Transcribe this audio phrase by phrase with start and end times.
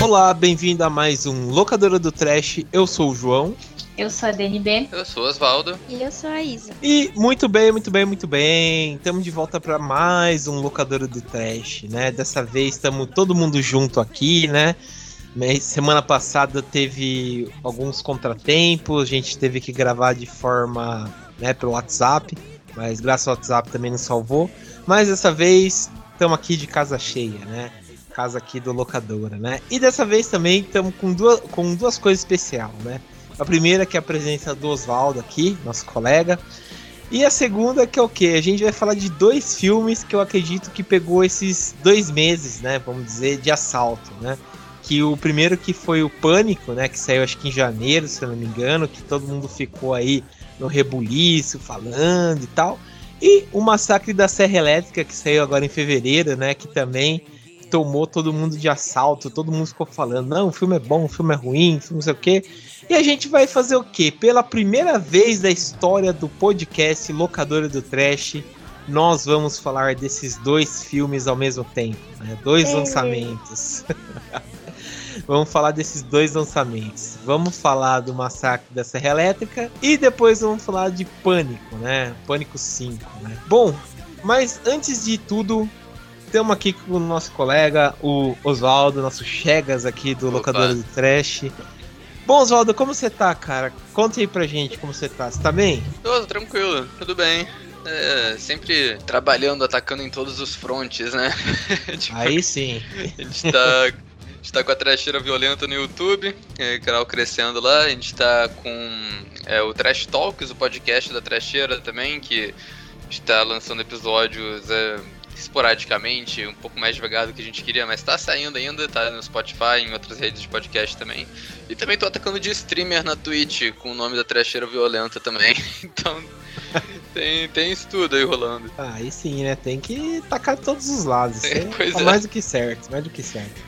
[0.00, 2.64] Olá, bem-vindo a mais um Locadora do Trash.
[2.72, 3.54] Eu sou o João.
[3.98, 4.88] Eu sou a DNB.
[4.92, 5.76] Eu sou o Osvaldo.
[5.88, 6.70] E eu sou a Isa.
[6.80, 8.94] E muito bem, muito bem, muito bem.
[8.94, 12.12] Estamos de volta para mais um Locadora do Trash, né?
[12.12, 14.76] Dessa vez estamos todo mundo junto aqui, né?
[15.60, 22.38] Semana passada teve alguns contratempos, a gente teve que gravar de forma, né, pelo WhatsApp,
[22.76, 24.48] mas graças ao WhatsApp também nos salvou.
[24.86, 27.72] Mas dessa vez estamos aqui de casa cheia, né?
[28.14, 29.60] Casa aqui do locadora, né?
[29.68, 33.00] E dessa vez também estamos com duas, com duas coisas especiais, né?
[33.38, 36.38] A primeira que é a presença do Oswaldo aqui, nosso colega.
[37.10, 38.34] E a segunda que é o que?
[38.34, 42.60] A gente vai falar de dois filmes que eu acredito que pegou esses dois meses,
[42.60, 42.78] né?
[42.84, 44.36] Vamos dizer, de assalto, né?
[44.82, 46.88] Que o primeiro que foi o Pânico, né?
[46.88, 49.94] Que saiu acho que em janeiro, se eu não me engano, que todo mundo ficou
[49.94, 50.22] aí
[50.58, 52.78] no rebuliço, falando e tal.
[53.22, 56.54] E o Massacre da Serra Elétrica, que saiu agora em fevereiro, né?
[56.54, 57.22] Que também
[57.70, 61.08] tomou todo mundo de assalto, todo mundo ficou falando, não, o filme é bom, o
[61.08, 62.42] filme é ruim, o filme não sei o quê.
[62.88, 64.10] E a gente vai fazer o quê?
[64.10, 68.42] Pela primeira vez da história do podcast Locadora do Trash,
[68.88, 72.38] nós vamos falar desses dois filmes ao mesmo tempo, né?
[72.42, 73.84] Dois lançamentos.
[75.28, 77.18] vamos falar desses dois lançamentos.
[77.26, 82.14] Vamos falar do Massacre da Serra Elétrica e depois vamos falar de Pânico, né?
[82.26, 83.36] Pânico 5, né?
[83.46, 83.74] Bom,
[84.24, 85.68] mas antes de tudo,
[86.24, 90.38] estamos aqui com o nosso colega, o Oswaldo, nosso Chegas aqui do Opa.
[90.38, 91.44] Locadora do Trash.
[92.28, 93.72] Bom, Oswaldo, como você tá, cara?
[93.94, 95.30] Conta aí pra gente como você tá.
[95.30, 95.82] Você tá bem?
[96.02, 97.48] Tô tranquilo, tudo bem.
[97.86, 101.32] É, sempre trabalhando, atacando em todos os frontes, né?
[101.98, 102.82] Tipo, Aí sim.
[103.18, 103.84] a gente tá.
[103.84, 103.86] A
[104.42, 107.84] gente tá com a Trasheira Violenta no YouTube, é, canal crescendo lá.
[107.84, 109.00] A gente tá com
[109.46, 112.54] é, o Trash Talks, o podcast da Trasheira também, que
[113.08, 115.00] está lançando episódios é,
[115.38, 119.10] esporadicamente, um pouco mais devagar do que a gente queria, mas tá saindo ainda, tá
[119.10, 121.26] no Spotify, em outras redes de podcast também.
[121.68, 125.54] E também tô atacando de streamer na Twitch, com o nome da Trasheira Violenta também.
[125.82, 126.22] Então,
[127.14, 128.70] tem, tem isso tudo aí rolando.
[128.76, 129.54] Ah, aí sim, né?
[129.56, 131.44] Tem que tacar de todos os lados.
[131.48, 132.04] É, Pois tá é.
[132.04, 133.62] mais do que certo, mais do que certo.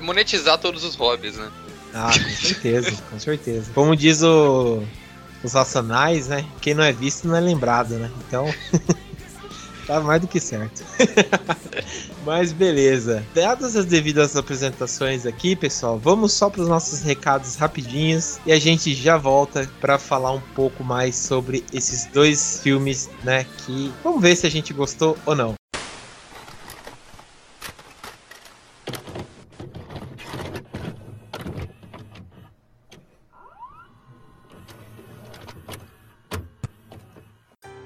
[0.00, 1.50] Monetizar todos os hobbies, né?
[1.94, 3.70] Ah, com certeza, com certeza.
[3.74, 4.82] Como diz o,
[5.42, 6.44] os racionais, né?
[6.60, 8.10] Quem não é visto não é lembrado, né?
[8.26, 8.52] Então.
[9.86, 10.84] tá mais do que certo.
[12.24, 13.24] Mas beleza.
[13.34, 18.58] Dadas as devidas apresentações aqui, pessoal, vamos só para os nossos recados rapidinhos e a
[18.58, 23.44] gente já volta para falar um pouco mais sobre esses dois filmes, né?
[23.58, 25.61] Que vamos ver se a gente gostou ou não.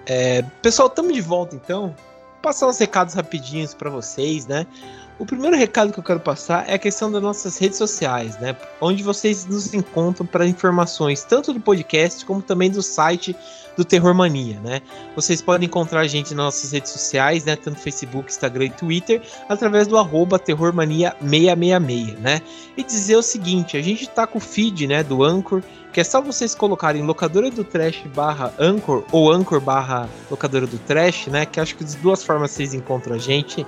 [0.06, 1.88] É, pessoal, estamos de volta então.
[1.88, 4.66] Vou passar uns recados rapidinhos para vocês, né?
[5.18, 8.54] O primeiro recado que eu quero passar é a questão das nossas redes sociais, né?
[8.82, 13.34] Onde vocês nos encontram para informações tanto do podcast como também do site
[13.78, 14.82] do Terror Mania, né?
[15.14, 17.56] Vocês podem encontrar a gente nas nossas redes sociais, né?
[17.56, 22.42] Tanto Facebook, Instagram e Twitter, através do arroba terrormania666, né?
[22.76, 25.62] E dizer o seguinte, a gente tá com o feed, né, do Anchor,
[25.94, 30.78] que é só vocês colocarem locadora do trash barra Anchor ou Anchor barra locadora do
[30.80, 31.46] trash, né?
[31.46, 33.66] Que acho que de duas formas vocês encontram a gente.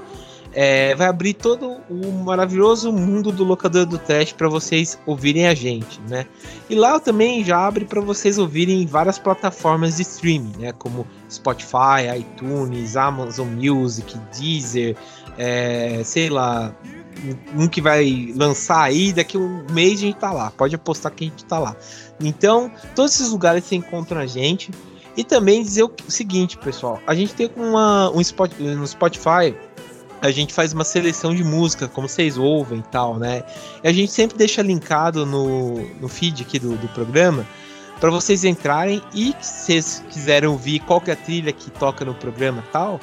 [0.60, 5.54] É, vai abrir todo o maravilhoso mundo do locador do trash para vocês ouvirem a
[5.54, 6.26] gente, né?
[6.68, 10.72] E lá também já abre para vocês ouvirem em várias plataformas de streaming, né?
[10.72, 14.96] Como Spotify, iTunes, Amazon Music, Deezer,
[15.38, 16.74] é, sei lá,
[17.54, 20.50] um que vai lançar aí daqui um mês a gente tá lá.
[20.50, 21.76] Pode apostar que a gente tá lá.
[22.20, 24.72] Então, todos esses lugares você encontra a gente.
[25.16, 29.52] E também dizer o seguinte, pessoal, a gente tem uma um spot, no Spotify
[30.20, 33.42] a gente faz uma seleção de música, como vocês ouvem e tal, né?
[33.82, 37.46] E a gente sempre deixa linkado no, no feed aqui do, do programa
[38.00, 42.04] para vocês entrarem e se vocês quiserem ouvir qual que é a trilha que toca
[42.04, 43.00] no programa tal,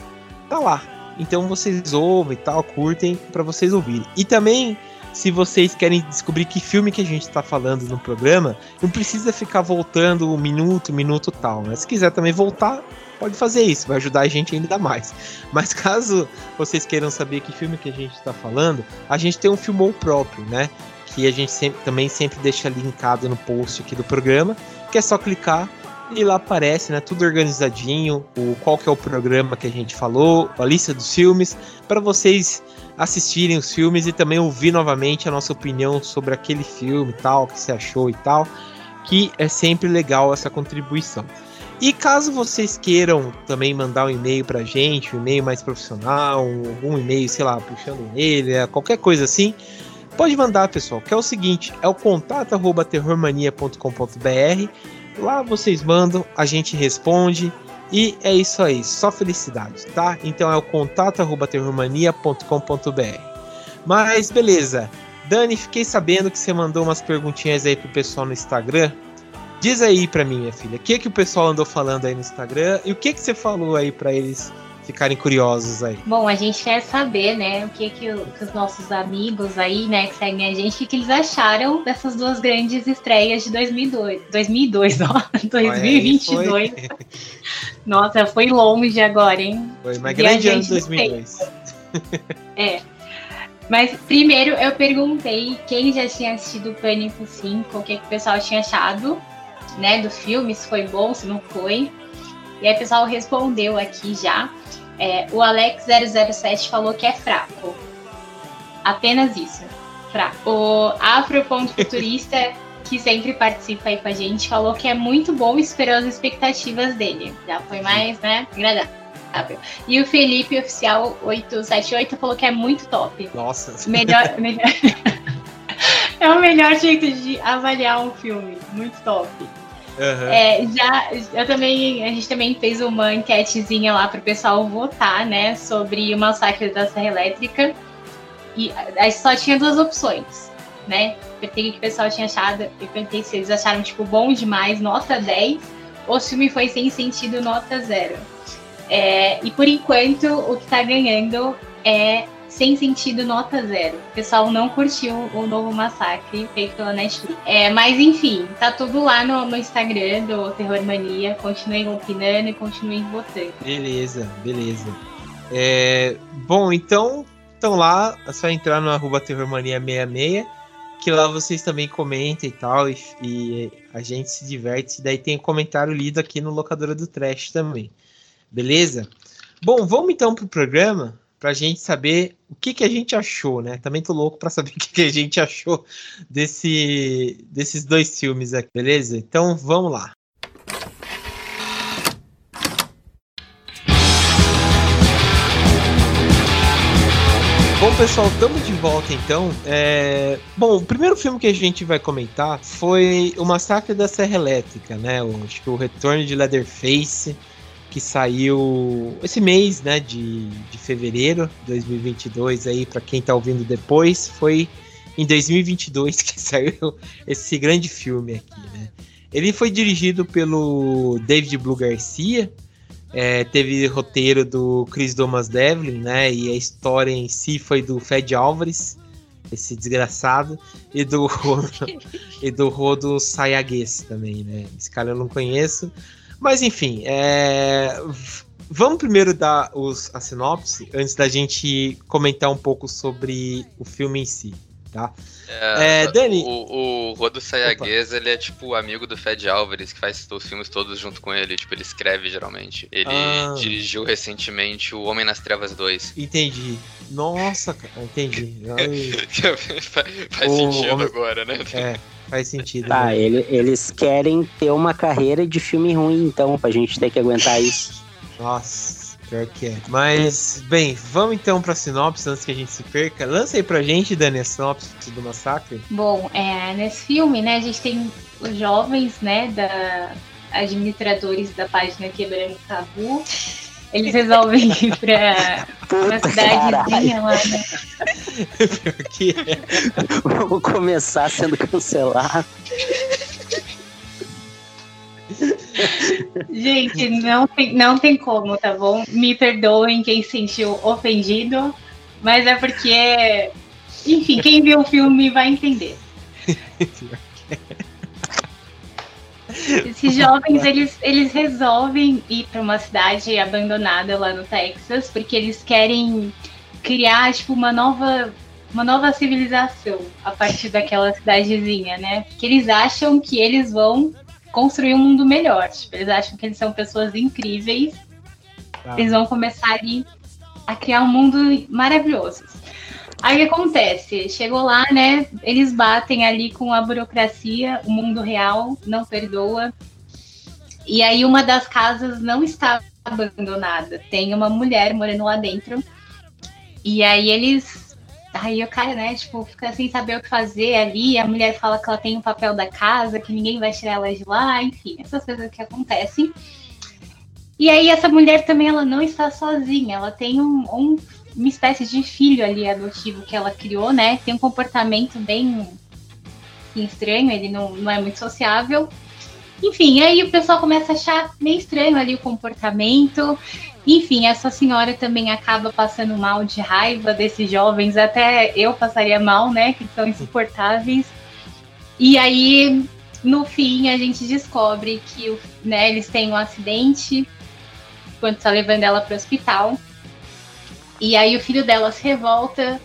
[0.50, 0.82] tá lá.
[1.18, 4.06] Então vocês ouvem tal, curtem para vocês ouvirem.
[4.16, 4.78] E também,
[5.14, 9.32] se vocês querem descobrir que filme que a gente tá falando no programa, não precisa
[9.32, 11.76] ficar voltando um minuto, um minuto tal, né?
[11.76, 12.84] Se quiser também voltar,
[13.20, 15.14] pode fazer isso, vai ajudar a gente ainda mais.
[15.52, 16.28] Mas caso
[16.58, 19.94] vocês queiram saber que filme que a gente está falando, a gente tem um filmou
[19.94, 20.70] próprio, né?
[21.08, 24.56] Que a gente sempre, também sempre deixa linkado no post aqui do programa,
[24.92, 25.70] que é só clicar
[26.12, 29.96] E lá aparece, né, tudo organizadinho, o qual que é o programa que a gente
[29.96, 31.58] falou, a lista dos filmes,
[31.88, 32.62] para vocês
[32.98, 37.48] assistirem os filmes e também ouvir novamente a nossa opinião sobre aquele filme tal, o
[37.48, 38.48] que você achou e tal,
[39.06, 41.26] que é sempre legal essa contribuição.
[41.82, 46.64] E caso vocês queiram também mandar um e-mail pra gente, um e-mail mais profissional, um,
[46.84, 49.54] um e-mail, sei lá, puxando ele, qualquer coisa assim,
[50.16, 54.70] pode mandar, pessoal, que é o seguinte, é o contato@terrormania.com.br.
[55.20, 57.52] Lá vocês mandam, a gente responde
[57.92, 60.18] e é isso aí, só felicidade, tá?
[60.24, 63.20] Então é o contato@terrormania.com.br.
[63.86, 64.90] Mas beleza.
[65.28, 68.92] Dani, fiquei sabendo que você mandou umas perguntinhas aí pro pessoal no Instagram.
[69.62, 72.22] Diz aí pra mim, minha filha, o que que o pessoal andou falando aí no
[72.22, 74.54] Instagram e o que que você falou aí para eles
[74.86, 75.98] ficarem curiosos aí?
[76.06, 79.88] Bom, a gente quer saber, né, o que que, o, que os nossos amigos aí,
[79.88, 83.52] né, que seguem a gente, o que, que eles acharam dessas duas grandes estreias de
[83.52, 84.22] 2002.
[84.32, 86.48] 2002, ó, 2022.
[86.48, 86.74] Foi.
[87.86, 89.72] Nossa, foi longe agora, hein?
[89.82, 91.40] Foi mais grande ano de 2002.
[92.56, 92.82] É.
[93.68, 98.10] Mas primeiro eu perguntei quem já tinha assistido o Pânico 5, o que, que o
[98.10, 99.20] pessoal tinha achado
[99.78, 101.92] né, do filme, se foi bom, se não foi.
[102.62, 104.50] E aí o pessoal respondeu aqui já.
[104.98, 107.76] É, o Alex007 falou que é fraco.
[108.84, 109.64] Apenas isso.
[110.12, 110.50] Fraco.
[110.50, 112.54] O Afro.futurista,
[112.86, 116.06] que sempre participa aí com a gente, falou que é muito bom e esperou as
[116.06, 117.34] expectativas dele.
[117.46, 119.60] Já foi mais, né, agradável.
[119.88, 123.30] E o Felipe Oficial 878 falou que é muito top.
[123.34, 123.90] Nossa.
[123.90, 124.36] Melhor.
[124.40, 124.62] melhor...
[126.20, 128.58] é o melhor jeito de avaliar um filme.
[128.72, 129.28] Muito top.
[129.98, 130.28] Uhum.
[130.28, 135.26] É, já, eu também, a gente também fez uma enquetezinha lá para o pessoal votar,
[135.26, 137.74] né, sobre o massacre da Serra Elétrica.
[138.58, 140.52] E aí só tinha duas opções,
[140.88, 141.16] né?
[141.40, 142.70] Perguntei o que o pessoal tinha achado.
[142.80, 145.60] Perguntei se eles acharam, tipo, bom demais, nota 10,
[146.08, 148.16] ou se o filme foi sem sentido, nota 0.
[148.90, 152.26] É, e por enquanto, o que está ganhando é
[152.56, 153.98] sem sentido nota zero.
[153.98, 157.38] O pessoal não curtiu o novo massacre feito pela Netflix.
[157.46, 161.36] É, mas enfim, tá tudo lá no, no Instagram do Terror Mania.
[161.36, 163.54] Continuem opinando e continuem votando.
[163.62, 164.86] Beleza, beleza.
[165.52, 166.16] É,
[166.48, 170.46] bom, então estão lá, é só entrar no arroba terrormania66,
[171.04, 175.02] que lá vocês também comentam e tal, e, e a gente se diverte.
[175.02, 177.92] Daí tem um comentário lido aqui no Locadora do Trash também.
[178.50, 179.08] Beleza?
[179.62, 183.78] Bom, vamos então pro programa pra gente saber o que, que a gente achou, né?
[183.78, 185.86] Também tô louco para saber o que, que a gente achou
[186.28, 189.16] desse, desses dois filmes aqui, beleza?
[189.16, 190.12] Então vamos lá.
[197.80, 199.52] Bom, pessoal, estamos de volta então.
[199.68, 200.40] É...
[200.58, 204.96] Bom, o primeiro filme que a gente vai comentar foi O Massacre da Serra Elétrica,
[204.96, 205.22] né?
[205.22, 207.38] O, acho que o Retorno de Leatherface
[207.96, 213.64] que saiu esse mês, né, de, de fevereiro de 2022 aí para quem tá ouvindo
[213.64, 214.68] depois, foi
[215.18, 216.94] em 2022 que saiu
[217.26, 218.90] esse grande filme aqui, né?
[219.34, 222.52] Ele foi dirigido pelo David Blue Garcia,
[223.14, 226.34] é, teve roteiro do Chris Thomas Devlin, né?
[226.34, 228.98] E a história em si foi do Fed Álvares,
[229.50, 230.60] esse desgraçado,
[230.94, 231.30] e do
[232.44, 234.66] e do Rodo Sayagues também, né?
[234.78, 235.90] Esse cara eu não conheço.
[236.40, 238.00] Mas enfim, é...
[238.70, 244.22] vamos primeiro dar os, a sinopse antes da gente comentar um pouco sobre o filme
[244.22, 244.54] em si,
[244.92, 245.14] tá?
[245.48, 246.44] É, é, Dani.
[246.44, 250.70] O, o Rodo Sayagues, ele é tipo amigo do Fed Álvares, que faz os filmes
[250.70, 251.56] todos junto com ele.
[251.56, 252.88] Tipo, ele escreve geralmente.
[252.92, 253.54] Ele ah.
[253.58, 256.14] dirigiu recentemente O Homem nas Trevas 2.
[256.18, 256.78] Entendi.
[257.12, 258.62] Nossa, cara, entendi.
[260.32, 261.06] faz o sentido homem...
[261.06, 261.60] agora, né?
[261.74, 262.00] É.
[262.36, 262.90] Faz sentido.
[262.90, 263.18] Tá, né?
[263.18, 267.62] ele, eles querem ter uma carreira de filme ruim, então, pra gente ter que aguentar
[267.62, 268.04] isso.
[268.38, 269.78] Nossa, pior que é.
[269.88, 273.26] Mas, bem, vamos então pra sinopse antes que a gente se perca.
[273.26, 275.82] Lança aí pra gente, Dani, a sinopse do massacre.
[275.90, 278.12] Bom, é, nesse filme, né, a gente tem
[278.42, 280.12] os jovens, né, da
[280.52, 283.24] administradores da página Quebrando Tabu
[283.96, 287.64] eles resolvem ir pra uma cidadezinha lá, né?
[288.58, 289.58] Pior que é.
[290.22, 292.46] Vamos começar sendo cancelado.
[296.52, 299.06] Gente, não tem, não tem como, tá bom?
[299.08, 301.74] Me perdoem quem se sentiu ofendido,
[302.22, 303.50] mas é porque,
[304.06, 305.98] enfim, quem viu o filme vai entender.
[309.86, 315.64] Esses jovens, eles, eles resolvem ir para uma cidade abandonada lá no Texas, porque eles
[315.64, 316.34] querem
[316.84, 318.34] criar, tipo, uma nova,
[318.74, 322.22] uma nova civilização a partir daquela cidadezinha, né?
[322.22, 324.14] Porque eles acham que eles vão
[324.52, 325.68] construir um mundo melhor.
[325.70, 327.96] Tipo, eles acham que eles são pessoas incríveis.
[328.86, 328.96] Ah.
[328.98, 330.06] Eles vão começar ali
[330.68, 332.44] a criar um mundo maravilhoso.
[333.26, 334.30] Aí acontece?
[334.30, 335.26] Chegou lá, né?
[335.42, 339.74] Eles batem ali com a burocracia, o mundo real não perdoa.
[340.86, 344.00] E aí uma das casas não está abandonada.
[344.12, 345.84] Tem uma mulher morando lá dentro.
[346.84, 347.98] E aí eles.
[348.32, 351.18] Aí o cara, né, tipo, fica sem saber o que fazer ali.
[351.18, 354.14] A mulher fala que ela tem o papel da casa, que ninguém vai tirar ela
[354.14, 356.32] de lá, enfim, essas coisas que acontecem.
[357.58, 360.98] E aí essa mulher também ela não está sozinha, ela tem um, um,
[361.36, 364.20] uma espécie de filho ali adotivo que ela criou, né?
[364.24, 365.68] Tem um comportamento bem
[366.76, 368.90] estranho, ele não, não é muito sociável.
[369.64, 373.38] Enfim, aí o pessoal começa a achar meio estranho ali o comportamento.
[373.88, 379.52] Enfim, essa senhora também acaba passando mal de raiva desses jovens, até eu passaria mal,
[379.52, 379.74] né?
[379.74, 381.06] Que são insuportáveis.
[382.00, 382.86] E aí,
[383.24, 387.28] no fim, a gente descobre que né, eles têm um acidente
[388.20, 389.80] quando está levando ela para o hospital.
[391.00, 392.80] E aí o filho dela se revolta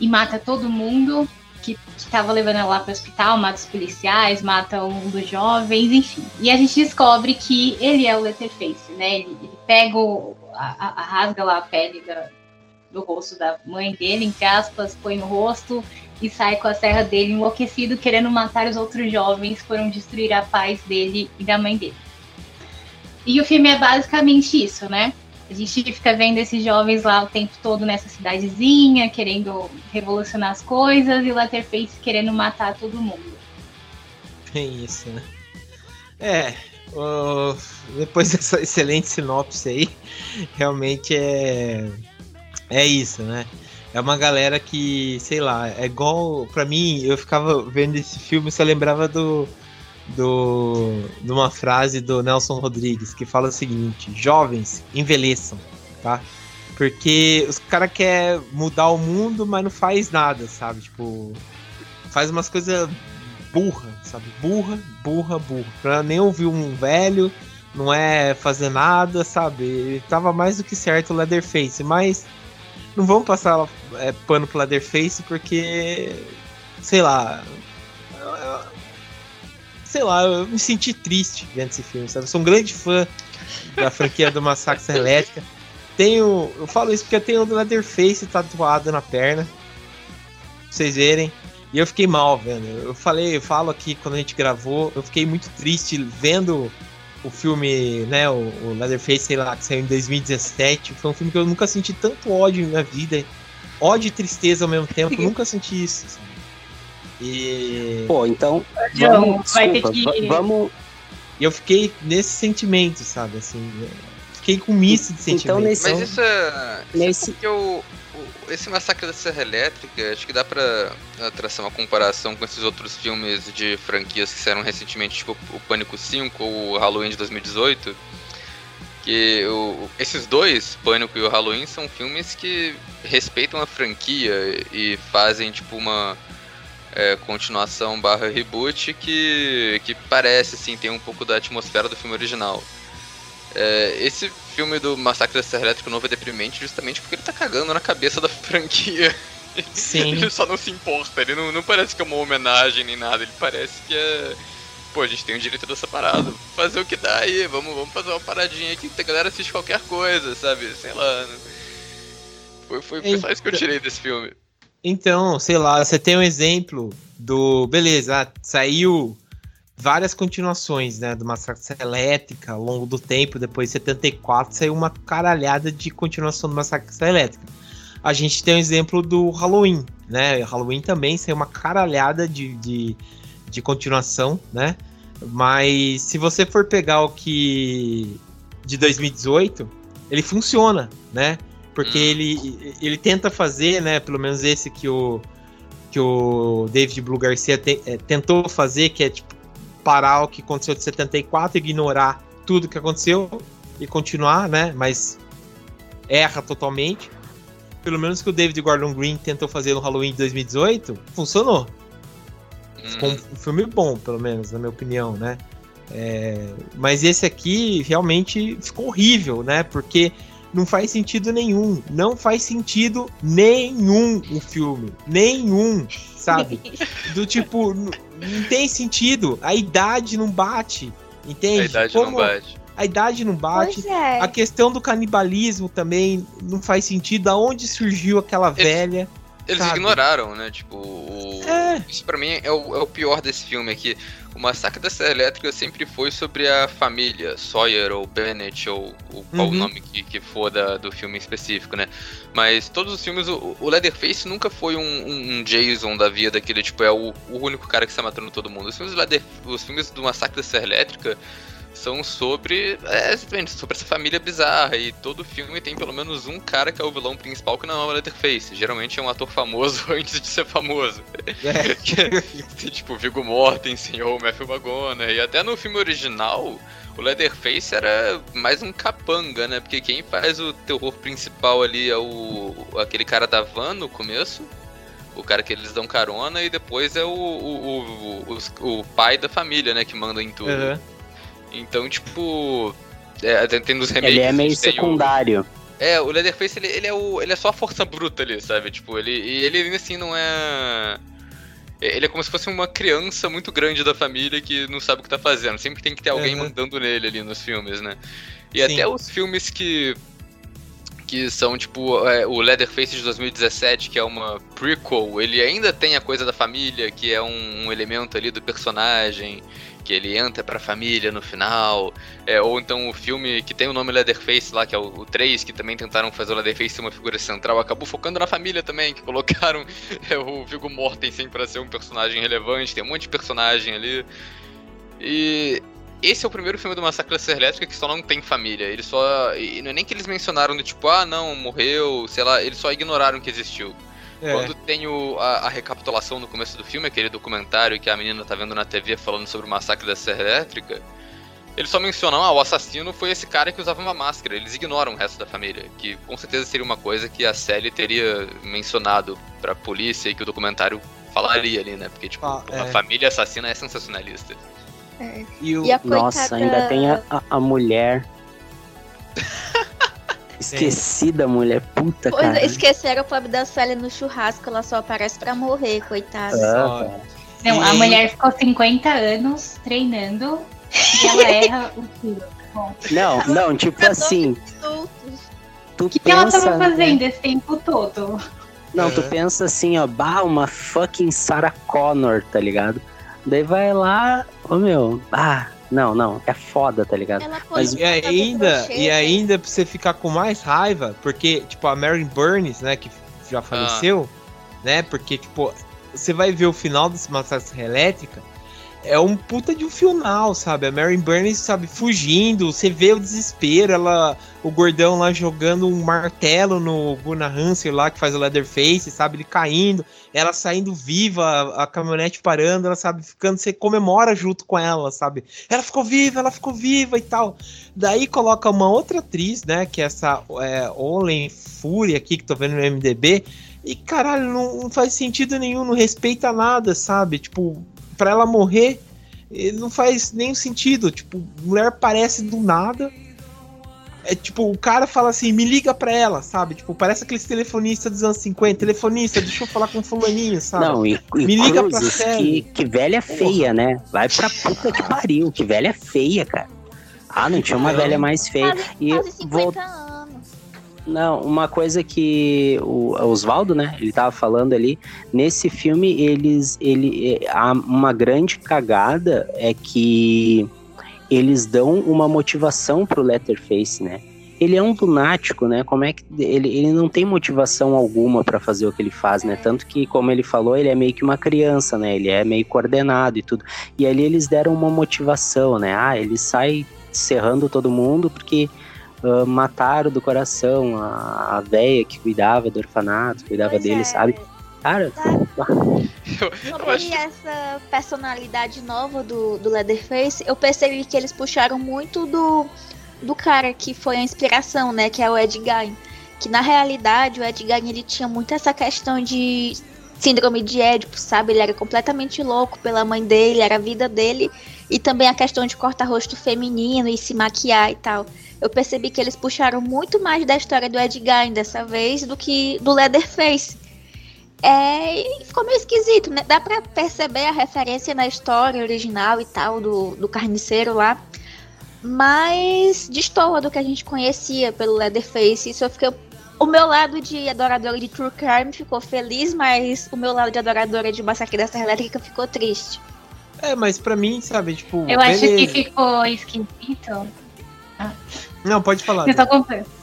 [0.00, 1.28] e mata todo mundo
[1.62, 5.92] que estava levando ela lá para o hospital, mata os policiais, mata um dos jovens,
[5.92, 6.24] enfim.
[6.40, 9.20] E a gente descobre que ele é o Letterface, né?
[9.20, 12.28] Ele, ele pega, o, a, a, rasga lá a pele da,
[12.90, 15.84] do rosto da mãe dele, entre aspas, põe no rosto
[16.20, 20.42] e sai com a serra dele enlouquecido, querendo matar os outros jovens, foram destruir a
[20.42, 21.96] paz dele e da mãe dele.
[23.26, 25.12] E o filme é basicamente isso, né?
[25.50, 30.60] A gente fica vendo esses jovens lá o tempo todo nessa cidadezinha, querendo revolucionar as
[30.60, 33.38] coisas, e o Letterface querendo matar todo mundo.
[34.54, 35.22] É isso, né?
[36.20, 36.54] É,
[36.92, 37.56] uh,
[37.96, 39.88] depois dessa excelente sinopse aí,
[40.54, 41.88] realmente é,
[42.68, 43.46] é isso, né?
[43.94, 46.46] É uma galera que, sei lá, é igual.
[46.52, 49.48] Pra mim, eu ficava vendo esse filme só lembrava do
[50.16, 55.58] do, de uma frase do Nelson Rodrigues que fala o seguinte: jovens envelheçam,
[56.02, 56.20] tá?
[56.76, 60.80] Porque os cara quer mudar o mundo, mas não faz nada, sabe?
[60.80, 61.32] Tipo,
[62.10, 62.88] faz umas coisas
[63.52, 64.26] burra, sabe?
[64.40, 65.66] Burra, burra, burra.
[65.82, 67.32] Pra nem ouvir um velho,
[67.74, 69.64] não é fazer nada, sabe?
[69.64, 72.24] Ele tava mais do que certo o Leatherface, mas
[72.96, 76.12] não vamos passar é, pano pro Leatherface porque,
[76.80, 77.42] sei lá,
[79.88, 82.24] sei lá, eu me senti triste vendo esse filme, sabe?
[82.24, 83.06] Eu sou um grande fã
[83.74, 85.42] da franquia do Massacre Elétrica.
[85.96, 89.44] Tenho, eu falo isso porque eu tenho o Leatherface tatuado na perna.
[89.44, 91.32] Pra vocês verem.
[91.72, 92.66] E eu fiquei mal vendo.
[92.66, 96.70] Eu falei, eu falo aqui quando a gente gravou, eu fiquei muito triste vendo
[97.24, 100.94] o filme, né, o, o Leatherface, sei lá, que saiu em 2017.
[100.94, 103.24] Foi um filme que eu nunca senti tanto ódio na vida.
[103.80, 105.14] Ódio e tristeza ao mesmo tempo.
[105.14, 106.18] Eu nunca senti isso.
[107.20, 108.04] E.
[108.06, 108.64] Pô, então.
[108.94, 110.26] Vamos, vai desculpa, ter que...
[110.26, 110.70] vamos.
[111.40, 113.38] Eu fiquei nesse sentimento, sabe?
[113.38, 113.70] Assim,
[114.34, 115.44] fiquei com um misto de sentimentos.
[115.44, 115.90] Então, nesse...
[115.90, 116.84] Mas isso é.
[116.94, 117.30] Nesse...
[117.30, 117.84] Isso é o,
[118.50, 120.92] esse massacre da Serra Elétrica, acho que dá pra
[121.36, 125.96] traçar uma comparação com esses outros filmes de franquias que saíram recentemente, tipo o Pânico
[125.96, 127.94] 5 ou o Halloween de 2018.
[129.02, 134.32] Que o, esses dois, Pânico e o Halloween, são filmes que respeitam a franquia
[134.72, 136.16] e fazem tipo uma
[136.98, 142.12] é, continuação barra reboot que, que parece, assim, tem um pouco da atmosfera do filme
[142.12, 142.60] original.
[143.54, 147.32] É, esse filme do Massacre da Serra Elétrica novo é deprimente justamente porque ele tá
[147.32, 149.14] cagando na cabeça da franquia.
[149.72, 150.10] Sim.
[150.12, 153.22] ele só não se importa, ele não, não parece que é uma homenagem nem nada,
[153.22, 154.36] ele parece que é.
[154.92, 156.32] Pô, a gente tem o direito dessa parada.
[156.56, 159.52] Fazer o que dá aí, vamos, vamos fazer uma paradinha aqui que a galera assiste
[159.52, 160.74] qualquer coisa, sabe?
[160.74, 161.26] Sei lá.
[161.26, 161.38] Né?
[162.66, 164.32] Foi, foi, foi só isso que eu tirei desse filme.
[164.88, 167.66] Então, sei lá, você tem um exemplo do.
[167.66, 169.14] Beleza, saiu
[169.76, 171.14] várias continuações, né?
[171.14, 173.38] Do Massacre Elétrica ao longo do tempo.
[173.38, 177.44] Depois, em 74, saiu uma caralhada de continuação do Massacre Elétrica.
[178.02, 180.42] A gente tem um exemplo do Halloween, né?
[180.42, 182.96] Halloween também saiu uma caralhada de, de,
[183.50, 184.74] de continuação, né?
[185.20, 188.18] Mas se você for pegar o que.
[188.64, 189.68] de 2018,
[190.10, 191.36] ele funciona, né?
[191.78, 192.02] Porque hum.
[192.02, 194.00] ele, ele tenta fazer, né?
[194.00, 195.20] Pelo menos esse que o,
[195.92, 199.32] que o David Blue Garcia te, é, tentou fazer, que é tipo
[199.84, 203.30] parar o que aconteceu de 74, ignorar tudo que aconteceu
[203.78, 204.72] e continuar, né?
[204.74, 205.20] Mas
[206.08, 207.12] erra totalmente.
[207.84, 211.64] Pelo menos que o David Gordon Green tentou fazer no Halloween de 2018, funcionou.
[212.76, 212.88] Hum.
[212.88, 215.38] Ficou um, um filme bom, pelo menos, na minha opinião, né?
[215.92, 216.44] É,
[216.74, 219.62] mas esse aqui realmente ficou horrível, né?
[219.62, 220.10] Porque
[220.52, 221.82] não faz sentido nenhum.
[221.90, 224.92] Não faz sentido nenhum o filme.
[225.06, 225.86] Nenhum,
[226.16, 226.60] sabe?
[227.14, 229.38] Do tipo, não tem sentido.
[229.42, 230.92] A idade não bate.
[231.26, 231.60] Entende?
[231.60, 232.10] A idade Como...
[232.12, 232.58] não bate.
[232.76, 233.86] A idade não bate.
[233.88, 234.20] É.
[234.20, 237.28] A questão do canibalismo também não faz sentido.
[237.28, 239.08] Aonde surgiu aquela eles, velha?
[239.48, 239.78] Eles sabe?
[239.78, 240.50] ignoraram, né?
[240.50, 241.42] Tipo, o...
[241.46, 241.82] é.
[241.88, 243.96] isso pra mim é o, é o pior desse filme aqui.
[244.34, 249.24] O Massacre da Serra Elétrica sempre foi sobre a família, Sawyer ou Bennett, ou, ou
[249.24, 249.54] qual uhum.
[249.54, 251.88] o nome que, que for da, do filme específico, né?
[252.34, 256.32] Mas todos os filmes, o, o Leatherface nunca foi um, um, um, Jason da vida,
[256.32, 258.68] daquele tipo, é o, o único cara que está matando todo mundo.
[258.68, 261.16] Os filmes, Leather, os filmes do Massacre da Serra Elétrica
[261.74, 262.78] são sobre.
[262.84, 264.76] É, sobre essa família bizarra.
[264.76, 267.82] E todo filme tem pelo menos um cara que é o vilão principal que não
[267.82, 268.54] é o Leatherface.
[268.54, 271.02] Geralmente é um ator famoso antes de ser famoso.
[271.44, 271.74] É.
[272.70, 275.16] tipo, Viggo Mortensen ou Matthew McConaughey.
[275.16, 276.58] E até no filme original,
[276.96, 279.60] o Leatherface era mais um capanga, né?
[279.60, 284.42] Porque quem faz o terror principal ali é o aquele cara da van no começo.
[285.14, 289.18] O cara que eles dão carona e depois é o, o, o, o, o pai
[289.18, 289.84] da família, né?
[289.84, 290.50] Que manda em tudo.
[290.50, 290.97] Uhum.
[291.52, 292.74] Então, tipo.
[293.22, 294.16] É, tem nos remakes.
[294.16, 295.42] Ele é meio secundário.
[295.42, 295.58] O...
[295.80, 298.70] É, o Leatherface, ele, ele, é o, ele é só a força bruta ali, sabe?
[298.70, 300.98] Tipo, ele, ele assim não é.
[301.80, 305.02] Ele é como se fosse uma criança muito grande da família que não sabe o
[305.04, 305.58] que tá fazendo.
[305.58, 306.44] Sempre tem que ter alguém uhum.
[306.44, 307.96] mandando nele ali nos filmes, né?
[308.52, 308.74] E Sim.
[308.74, 309.94] até os filmes que.
[311.06, 315.96] Que são tipo é, o Leatherface de 2017, que é uma prequel, ele ainda tem
[315.96, 319.42] a coisa da família, que é um, um elemento ali do personagem
[319.88, 321.94] que ele entra pra família no final,
[322.26, 325.06] é, ou então o filme que tem o nome Leatherface lá, que é o, o
[325.06, 328.62] 3, que também tentaram fazer o Leatherface ser uma figura central, acabou focando na família
[328.62, 329.64] também, que colocaram
[330.10, 334.04] é, o Viggo Mortensen para ser um personagem relevante, tem um monte de personagem ali.
[335.00, 335.62] E
[336.02, 338.66] esse é o primeiro filme do Massacre da Elétrica que só não tem família.
[338.66, 339.34] Eles só.
[339.36, 342.58] E não é nem que eles mencionaram do tipo, ah não, morreu, sei lá, eles
[342.58, 343.74] só ignoraram que existiu.
[344.20, 344.32] É.
[344.32, 348.24] Quando tem o, a, a, recapitulação no começo do filme, aquele documentário que a menina
[348.24, 350.82] tá vendo na TV falando sobre o massacre da Serra Elétrica,
[351.56, 354.36] eles só mencionam, ah, o assassino foi esse cara que usava uma máscara.
[354.36, 357.70] Eles ignoram o resto da família, que com certeza seria uma coisa que a Sally
[357.70, 360.80] teria mencionado pra polícia e que o documentário
[361.12, 361.88] falaria ali, né?
[361.88, 362.60] Porque, tipo, ah, é.
[362.60, 364.36] a família assassina é sensacionalista.
[365.00, 365.24] É.
[365.40, 365.64] E o...
[365.64, 368.04] E Nossa, ainda tem a, a mulher
[370.40, 372.44] Esqueci da mulher, puta pois, cara.
[372.44, 376.36] Esqueceram o pobre da Sally no churrasco, ela só aparece pra morrer, coitada.
[376.36, 376.98] Ah,
[377.44, 380.40] Não, a mulher ficou 50 anos treinando
[381.02, 382.24] e ela erra o tiro.
[382.90, 384.36] Não, não, tipo assim.
[385.80, 388.20] O que, que ela tava fazendo esse tempo todo?
[388.74, 392.80] Não, tu pensa assim, ó, bah, uma fucking Sarah Connor, tá ligado?
[393.28, 397.24] Daí vai lá, ô meu, ah, não, não, é foda, tá ligado?
[397.50, 402.04] Mas e ainda, e ainda pra você ficar com mais raiva, porque, tipo, a Mary
[402.04, 402.90] Burns, né, que
[403.30, 404.56] já faleceu, ah.
[404.64, 404.82] né?
[404.82, 405.52] Porque, tipo,
[405.94, 408.22] você vai ver o final desse Massacre Elétrica,
[408.88, 410.66] é um puta de um final, sabe?
[410.66, 415.82] A Mary Burns, sabe, fugindo, você vê o desespero, ela, o gordão lá jogando um
[415.84, 419.16] martelo no Gunnar Hansen lá, que faz o Leatherface, sabe?
[419.16, 424.46] Ele caindo, ela saindo viva, a, a caminhonete parando, ela, sabe, ficando, você comemora junto
[424.46, 425.22] com ela, sabe?
[425.50, 427.36] Ela ficou viva, ela ficou viva e tal.
[427.76, 432.34] Daí coloca uma outra atriz, né, que é essa é, Olen Fury aqui, que tô
[432.34, 433.22] vendo no MDB,
[433.62, 437.18] e caralho, não, não faz sentido nenhum, não respeita nada, sabe?
[437.18, 437.62] Tipo,
[437.98, 438.80] para ela morrer,
[439.54, 440.90] não faz nenhum sentido.
[440.90, 442.90] Tipo, mulher aparece do nada.
[444.04, 446.54] É tipo, o cara fala assim, me liga pra ela, sabe?
[446.54, 448.58] Tipo, parece aqueles telefonistas dos anos 50.
[448.58, 450.64] Telefonista, deixa eu falar com fulaninho, sabe?
[450.64, 451.80] Não, e, e me liga pra
[452.16, 453.78] que, que velha feia, né?
[453.92, 456.48] Vai pra puta que pariu, que velha feia, cara.
[457.10, 458.54] Ah, não tinha uma velha mais feia.
[458.54, 459.62] Quase, e quase 50 vou...
[459.62, 459.87] anos.
[460.88, 464.78] Não, uma coisa que o Oswaldo, né, ele tava falando ali,
[465.12, 470.48] nesse filme eles ele há uma grande cagada é que
[471.10, 474.00] eles dão uma motivação pro Letterface, né?
[474.40, 475.62] Ele é um lunático, né?
[475.64, 479.24] Como é que ele, ele não tem motivação alguma para fazer o que ele faz,
[479.24, 479.36] né?
[479.36, 481.96] Tanto que, como ele falou, ele é meio que uma criança, né?
[481.96, 483.44] Ele é meio coordenado e tudo.
[483.76, 485.74] E ali eles deram uma motivação, né?
[485.74, 488.48] Ah, ele sai serrando todo mundo porque
[489.02, 493.84] uh, mataram do coração a, a véia que cuidava do orfanato, cuidava pois dele, é.
[493.84, 494.14] sabe?
[494.62, 494.92] Cara,
[496.50, 496.94] sobre acho...
[496.94, 502.46] essa personalidade nova do, do Leatherface, eu percebi que eles puxaram muito do,
[503.02, 504.90] do cara que foi a inspiração, né?
[504.90, 505.76] Que é o Ed Gein.
[506.18, 509.56] Que na realidade o Ed Gein ele tinha muito essa questão de
[509.98, 511.32] síndrome de Édipo, sabe?
[511.32, 514.30] Ele era completamente louco pela mãe dele, era a vida dele.
[514.70, 518.04] E também a questão de cortar rosto feminino e se maquiar e tal.
[518.40, 522.16] Eu percebi que eles puxaram muito mais da história do Ed Gein dessa vez do
[522.16, 523.56] que do Leatherface.
[524.40, 526.24] É, e ficou meio esquisito, né?
[526.26, 531.00] Dá pra perceber a referência na história original e tal do, do carniceiro lá,
[531.82, 535.50] mas destoa do que a gente conhecia pelo Leatherface.
[535.50, 535.90] Isso eu fiquei.
[536.38, 540.38] O meu lado de adoradora de True Crime ficou feliz, mas o meu lado de
[540.38, 542.80] adoradora de Massacre da Serra Elétrica ficou triste.
[543.42, 544.78] É, mas pra mim, sabe, tipo.
[544.88, 545.26] Eu beleza.
[545.26, 547.08] acho que ficou esquisito.
[548.44, 549.04] Não, pode falar.
[549.12, 549.26] Só,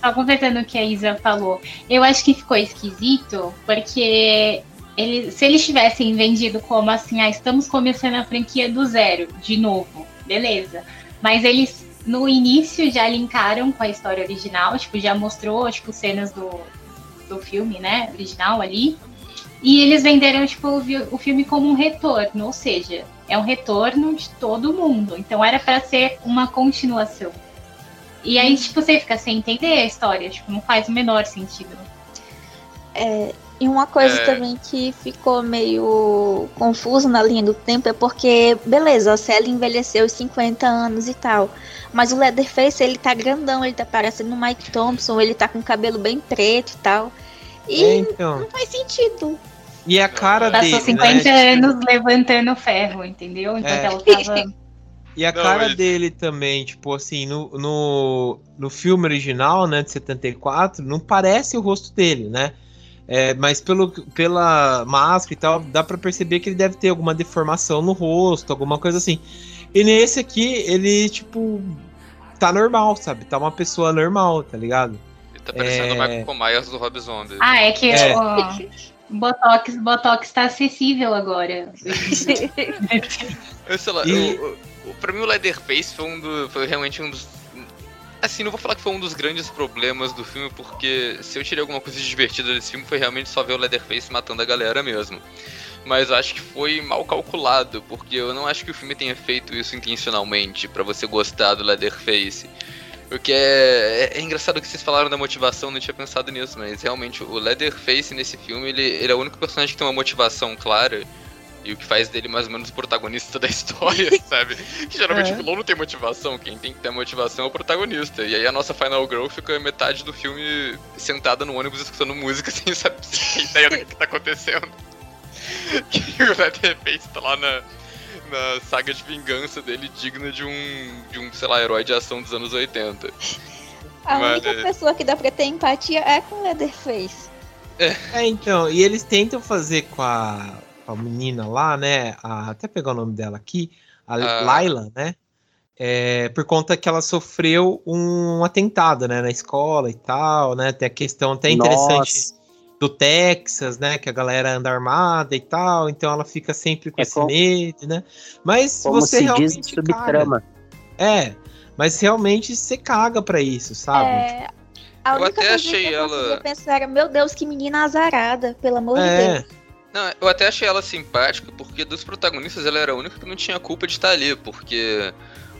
[0.01, 1.61] só completando o que a Isa falou.
[1.89, 4.63] Eu acho que ficou esquisito porque
[4.97, 9.57] ele, se eles tivessem vendido como assim, ah, estamos começando a franquia do zero, de
[9.57, 10.83] novo, beleza.
[11.21, 16.31] Mas eles no início já linkaram com a história original, tipo, já mostrou, tipo, cenas
[16.31, 16.49] do,
[17.27, 18.97] do filme, né, original ali.
[19.61, 24.15] E eles venderam, tipo, o, o filme como um retorno, ou seja, é um retorno
[24.15, 25.15] de todo mundo.
[25.17, 27.31] Então era para ser uma continuação.
[28.25, 31.77] E aí, tipo, você fica sem entender a história, tipo, não faz o menor sentido.
[32.93, 34.25] É, e uma coisa é.
[34.25, 40.05] também que ficou meio confuso na linha do tempo é porque, beleza, a Sally envelheceu
[40.05, 41.49] os 50 anos e tal.
[41.93, 45.59] Mas o Leatherface, ele tá grandão, ele tá parecendo o Mike Thompson, ele tá com
[45.59, 47.11] o cabelo bem preto e tal.
[47.69, 48.39] E é, então.
[48.41, 49.39] não faz sentido.
[49.87, 50.73] E a cara Passou dele.
[50.73, 51.53] Passou 50 né?
[51.53, 51.85] anos tipo...
[51.85, 53.57] levantando ferro, entendeu?
[53.57, 53.85] Enquanto é.
[53.85, 54.53] ela tava.
[55.15, 59.91] E a não, cara dele também, tipo assim, no, no, no filme original, né, de
[59.91, 62.53] 74, não parece o rosto dele, né?
[63.07, 67.13] É, mas pelo, pela máscara e tal, dá para perceber que ele deve ter alguma
[67.13, 69.19] deformação no rosto, alguma coisa assim.
[69.73, 71.61] E nesse aqui, ele, tipo,
[72.39, 73.25] tá normal, sabe?
[73.25, 74.99] Tá uma pessoa normal, tá ligado?
[75.33, 75.91] Ele tá parecendo é...
[75.91, 77.37] o Michael Myers do Rob Zombie.
[77.39, 78.15] Ah, é que é.
[78.17, 78.65] o
[79.17, 81.71] Botox, Botox tá acessível agora.
[83.67, 84.09] eu sei lá, e...
[84.09, 84.57] eu, eu,
[84.93, 87.27] pra mim o Leatherface foi, um do, foi realmente um dos
[88.25, 91.43] Assim, não vou falar que foi um dos grandes problemas do filme, porque se eu
[91.43, 94.81] tirei alguma coisa divertida desse filme foi realmente só ver o Leatherface matando a galera
[94.81, 95.21] mesmo.
[95.85, 99.53] Mas acho que foi mal calculado, porque eu não acho que o filme tenha feito
[99.53, 102.49] isso intencionalmente para você gostar do Leatherface.
[103.11, 106.57] O que é, é, é, engraçado que vocês falaram da motivação, não tinha pensado nisso,
[106.57, 109.93] mas realmente o Leatherface nesse filme, ele, ele é o único personagem que tem uma
[109.93, 111.03] motivação clara
[111.65, 114.55] e o que faz dele mais ou menos o protagonista da história, sabe?
[114.55, 115.33] Que geralmente é.
[115.33, 118.23] o vilão não tem motivação, quem tem que ter motivação é o protagonista.
[118.23, 122.51] E aí a nossa Final Girl fica metade do filme sentada no ônibus escutando música
[122.51, 124.69] sem saber sem ideia do que, tá acontecendo.
[125.89, 127.61] que o Leatherface tá lá na,
[128.29, 132.21] na saga de vingança dele, digna de um, de um, sei lá, herói de ação
[132.21, 133.11] dos anos 80.
[134.05, 137.29] A Mas, única pessoa que dá pra ter empatia é com o Leatherface.
[137.77, 137.95] É.
[138.13, 142.15] é, então, e eles tentam fazer com a a menina lá, né?
[142.21, 143.71] A, até pegar o nome dela aqui,
[144.07, 144.45] a uh...
[144.45, 145.15] Laila, né?
[145.77, 150.71] É, por conta que ela sofreu um atentado, né, na escola e tal, né?
[150.71, 152.35] Tem a questão até interessante Nossa.
[152.79, 153.97] do Texas, né?
[153.97, 157.27] Que a galera anda armada e tal, então ela fica sempre com é esse como,
[157.27, 158.03] medo, né?
[158.41, 160.41] Mas você realmente diz, subtrama.
[160.97, 161.35] É,
[161.75, 164.09] mas realmente você caga para isso, sabe?
[164.09, 164.47] É,
[165.03, 166.39] a única eu até achei que eu ela.
[166.39, 169.01] pensar era, meu Deus, que menina azarada, pelo amor é.
[169.03, 169.64] de Deus.
[169.95, 173.33] Não, eu até achei ela simpática, porque dos protagonistas ela era a única que não
[173.33, 175.13] tinha culpa de estar ali, porque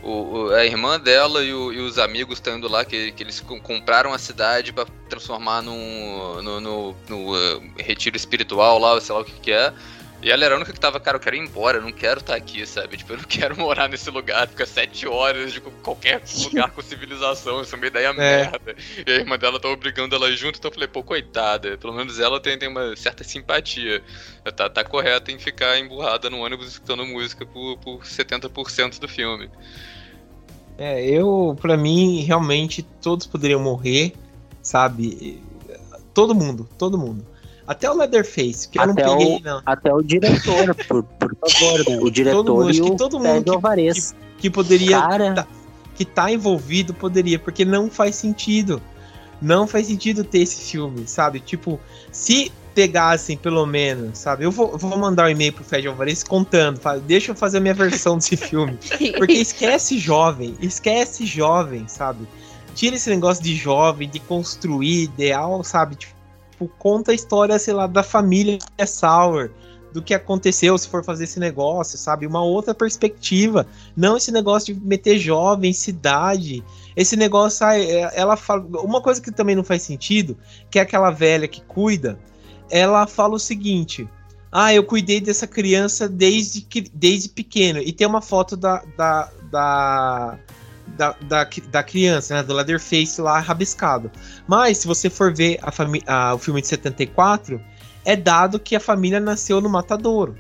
[0.04, 3.24] o, o, a irmã dela e, o, e, os amigos estão indo lá, que, que
[3.24, 9.15] eles compraram a cidade para transformar num, no, no, no uh, retiro espiritual lá, sei
[9.15, 9.74] lá o que, que é.
[10.26, 12.20] E ela era a única que tava, cara, eu quero ir embora, eu não quero
[12.20, 12.98] estar tá aqui, sabe?
[12.98, 17.62] Tipo, eu não quero morar nesse lugar, fica sete horas de qualquer lugar com civilização,
[17.62, 18.14] isso é uma ideia é.
[18.14, 18.76] merda.
[19.06, 22.20] E a irmã dela tá obrigando ela junto, então eu falei, pô, coitada, pelo menos
[22.20, 24.02] ela tem, tem uma certa simpatia.
[24.56, 29.48] Tá, tá correta em ficar emburrada no ônibus escutando música por, por 70% do filme.
[30.76, 34.14] É, eu, para mim, realmente todos poderiam morrer,
[34.60, 35.40] sabe?
[36.16, 37.35] Todo mundo, todo mundo.
[37.67, 39.62] Até o Leatherface, que até eu não peguei, o, não.
[39.65, 41.97] Até o diretor, por, por favor, né?
[42.01, 44.99] O diretor todo mundo, e o todo mundo que, que, que, poderia.
[44.99, 45.34] Cara...
[45.34, 45.47] Tá,
[45.95, 48.82] que tá envolvido poderia, porque não faz sentido.
[49.41, 51.39] Não faz sentido ter esse filme, sabe?
[51.39, 51.80] Tipo,
[52.12, 54.43] se pegassem pelo menos, sabe?
[54.43, 57.62] Eu vou, vou mandar um e-mail pro Fred Alvarez contando, fala, deixa eu fazer a
[57.62, 58.78] minha versão desse filme.
[59.17, 62.28] Porque esquece jovem, esquece jovem, sabe?
[62.73, 65.95] Tira esse negócio de jovem, de construir ideal, sabe?
[65.95, 66.14] Tipo,
[66.56, 69.52] tipo, conta a história, sei lá, da família Sauer,
[69.94, 72.26] do que aconteceu se for fazer esse negócio, sabe?
[72.26, 73.68] Uma outra perspectiva.
[73.96, 76.63] Não esse negócio de meter jovem, cidade.
[76.96, 78.65] Esse negócio, é, ela fala.
[78.82, 80.38] Uma coisa que também não faz sentido,
[80.70, 82.20] que é aquela velha que cuida,
[82.70, 84.08] ela fala o seguinte.
[84.52, 87.80] Ah, eu cuidei dessa criança desde, que, desde pequeno.
[87.80, 90.39] E tem uma foto da, da, da
[90.88, 92.43] da, da, da criança, né?
[92.43, 94.12] Do Leatherface lá rabiscado.
[94.48, 95.71] Mas, se você for ver a
[96.08, 97.62] a, o filme de 74,
[98.04, 100.36] é dado que a família nasceu no matadouro.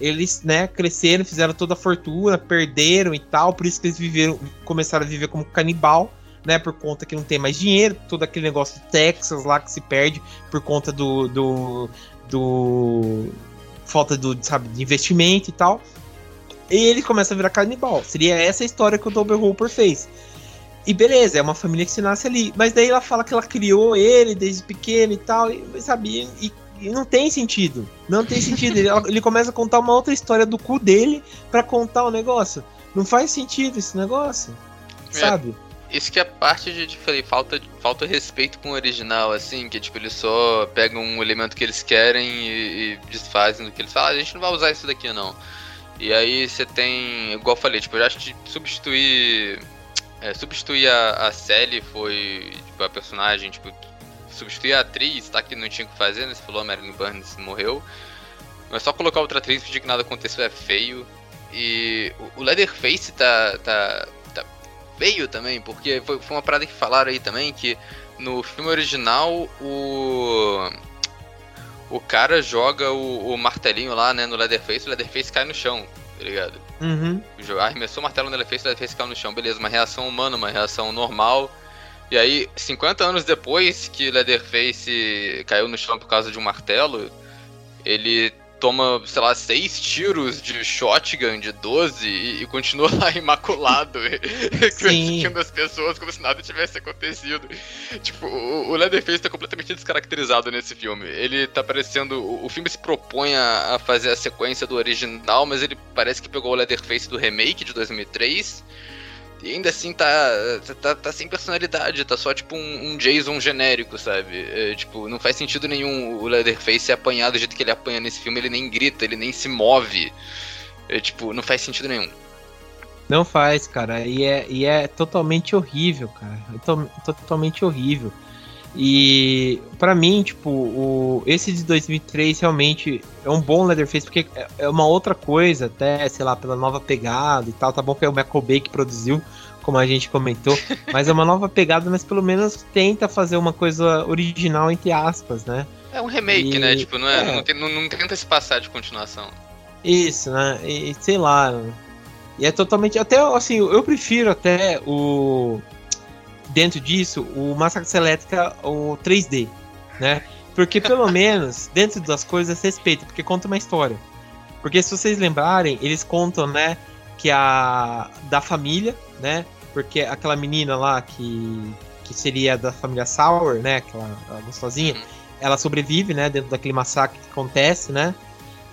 [0.00, 4.38] Eles, né, cresceram, fizeram toda a fortuna, perderam e tal, por isso que eles viveram,
[4.64, 6.14] começaram a viver como canibal,
[6.46, 9.72] né, por conta que não tem mais dinheiro, todo aquele negócio de Texas lá que
[9.72, 11.90] se perde por conta do, do,
[12.30, 13.28] do
[13.84, 15.82] falta do, sabe, de investimento e tal.
[16.70, 18.02] E ele começa a virar canibal.
[18.04, 20.08] Seria essa a história que o Double Hooper fez.
[20.86, 22.52] E beleza, é uma família que se nasce ali.
[22.56, 26.28] Mas daí ela fala que ela criou ele desde pequeno e tal, e, sabe?
[26.40, 27.88] E, e não tem sentido.
[28.08, 28.78] Não tem sentido.
[28.78, 32.64] ele, ele, começa a contar uma outra história do cu dele para contar o negócio.
[32.94, 34.56] Não faz sentido esse negócio.
[35.10, 35.12] É.
[35.12, 35.54] Sabe?
[35.90, 39.80] Isso que é parte de, tipo, falei, falta, falta respeito com o original, assim, que
[39.80, 43.92] tipo, eles só pegam um elemento que eles querem e, e desfazem do que eles
[43.92, 45.34] falam, ah, a gente não vai usar isso daqui não.
[45.98, 49.60] E aí você tem, igual eu falei, tipo, eu acho que substituir.
[50.20, 53.72] É, substituir a, a Sally foi, tipo, a personagem, tipo,
[54.30, 55.42] substituir a atriz, tá?
[55.42, 56.34] Que não tinha o que fazer, né?
[56.34, 57.82] Você falou, a Marilyn Burns morreu.
[58.70, 61.06] Mas só colocar outra atriz pedir que nada aconteceu é feio.
[61.52, 64.44] E o Leatherface tá, tá, tá
[64.98, 67.78] feio também, porque foi, foi uma parada que falaram aí também, que
[68.18, 70.70] no filme original o
[71.90, 75.86] o cara joga o, o, martelinho lá, né, no Leatherface, o Leatherface cai no chão,
[76.18, 76.60] tá ligado?
[76.80, 77.22] Uhum.
[77.60, 80.50] Arremessou o martelo no Leatherface, o Leatherface caiu no chão, beleza, uma reação humana, uma
[80.50, 81.50] reação normal.
[82.10, 87.10] E aí, 50 anos depois que Leatherface caiu no chão por causa de um martelo,
[87.84, 93.98] ele toma, sei lá, seis tiros de shotgun de 12 e, e continua lá imaculado,
[94.78, 97.48] criticando as pessoas como se nada tivesse acontecido.
[98.02, 101.06] Tipo, o, o Leatherface tá completamente descaracterizado nesse filme.
[101.06, 102.22] Ele tá parecendo.
[102.22, 106.20] O, o filme se propõe a, a, fazer a sequência do original, mas ele parece
[106.20, 108.64] que pegou o Leatherface do remake de 2003
[109.42, 110.06] e ainda assim tá,
[110.80, 114.36] tá, tá sem personalidade, tá só tipo um, um Jason genérico, sabe?
[114.36, 118.00] É, tipo, não faz sentido nenhum o Leatherface ser apanhado do jeito que ele apanha
[118.00, 120.12] nesse filme, ele nem grita, ele nem se move.
[120.88, 122.08] É, tipo, não faz sentido nenhum.
[123.08, 126.38] Não faz, cara, e é, e é totalmente horrível, cara.
[126.54, 128.12] É to, totalmente horrível.
[128.80, 134.46] E para mim, tipo, o, esse de 2003 realmente é um bom Leatherface, porque é,
[134.56, 137.72] é uma outra coisa, até, sei lá, pela nova pegada e tal.
[137.72, 139.20] Tá bom que é o Michael Bay que produziu,
[139.62, 140.56] como a gente comentou,
[140.92, 145.44] mas é uma nova pegada, mas pelo menos tenta fazer uma coisa original, entre aspas,
[145.44, 145.66] né?
[145.92, 146.76] É um remake, e, né?
[146.76, 147.34] Tipo, não, é, é.
[147.34, 149.28] Não, tem, não, não, tenta se passar de continuação.
[149.82, 150.60] Isso, né?
[150.62, 151.52] E sei lá.
[152.38, 152.96] E é totalmente.
[152.96, 155.60] Até assim, eu prefiro até o
[156.48, 159.48] dentro disso o Massacre Elétrica o 3D,
[160.00, 160.22] né?
[160.54, 163.96] Porque pelo menos dentro das coisas respeita, porque conta uma história.
[164.60, 166.76] Porque se vocês lembrarem, eles contam, né,
[167.16, 169.44] que a da família, né?
[169.72, 171.74] Porque aquela menina lá que
[172.08, 174.08] que seria da família Sauer, né, aquela
[174.46, 175.02] gostosinha, uhum.
[175.42, 178.14] ela sobrevive, né, dentro daquele massacre que acontece, né?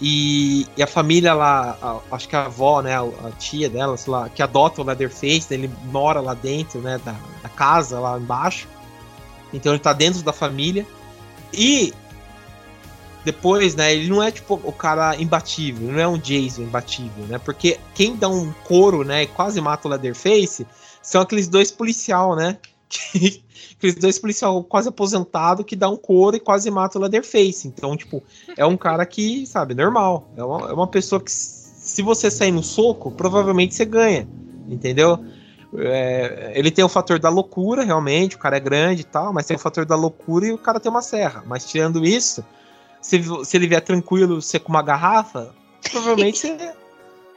[0.01, 3.95] E, e, a família lá, a, acho que a avó, né, a, a, tia dela,
[3.95, 8.19] sei lá, que adota o Leatherface, ele mora lá dentro, né, da, da, casa lá
[8.19, 8.67] embaixo.
[9.53, 10.85] Então ele tá dentro da família.
[11.53, 11.93] E
[13.23, 17.39] depois, né, ele não é tipo o cara imbatível, não é um Jason imbatível, né?
[17.39, 20.67] Porque quem dá um couro, né, e quase mata o Leatherface
[21.01, 22.57] são aqueles dois policial, né?
[22.95, 23.43] Que,
[23.77, 27.67] aqueles dois policial quase aposentado que dá um couro e quase mata o Leatherface.
[27.67, 28.23] Então, tipo,
[28.57, 30.29] é um cara que, sabe, normal.
[30.35, 34.27] É uma, é uma pessoa que, se você sair no soco, provavelmente você ganha.
[34.67, 35.23] Entendeu?
[35.77, 39.45] É, ele tem o fator da loucura, realmente, o cara é grande e tal, mas
[39.45, 41.43] tem o fator da loucura e o cara tem uma serra.
[41.45, 42.43] Mas tirando isso,
[43.01, 45.53] se, se ele vier tranquilo, você com uma garrafa,
[45.91, 46.73] provavelmente você,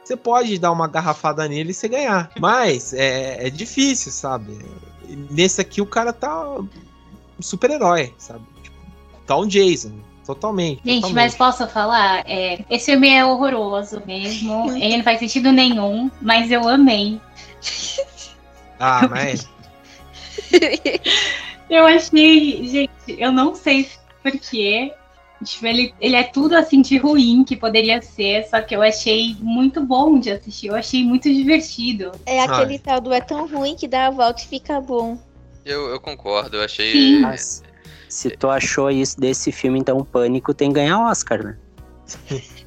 [0.03, 2.31] você pode dar uma garrafada nele e você ganhar.
[2.39, 4.57] Mas é, é difícil, sabe?
[5.29, 6.67] Nesse aqui o cara tá um
[7.39, 8.43] super-herói, sabe?
[8.61, 8.77] Tipo,
[9.25, 9.93] tá um Jason.
[10.25, 10.81] Totalmente.
[10.85, 11.15] Gente, totalmente.
[11.15, 12.23] mas posso falar?
[12.27, 14.71] É, esse filme é horroroso mesmo.
[14.77, 17.19] Ele não faz sentido nenhum, mas eu amei.
[18.79, 19.49] Ah, mas.
[21.69, 22.67] eu achei.
[22.67, 23.89] Gente, eu não sei
[24.21, 24.93] porquê.
[25.43, 29.37] Tipo, ele, ele é tudo assim de ruim que poderia ser, só que eu achei
[29.39, 32.11] muito bom de assistir, eu achei muito divertido.
[32.25, 32.79] É aquele Ai.
[32.79, 35.17] tal do é tão ruim que dá a volta e fica bom.
[35.63, 36.91] Eu, eu concordo, eu achei.
[36.91, 37.19] Sim.
[37.21, 37.63] Mas,
[38.09, 41.57] se tu achou isso desse filme, então o Pânico tem que ganhar Oscar, né?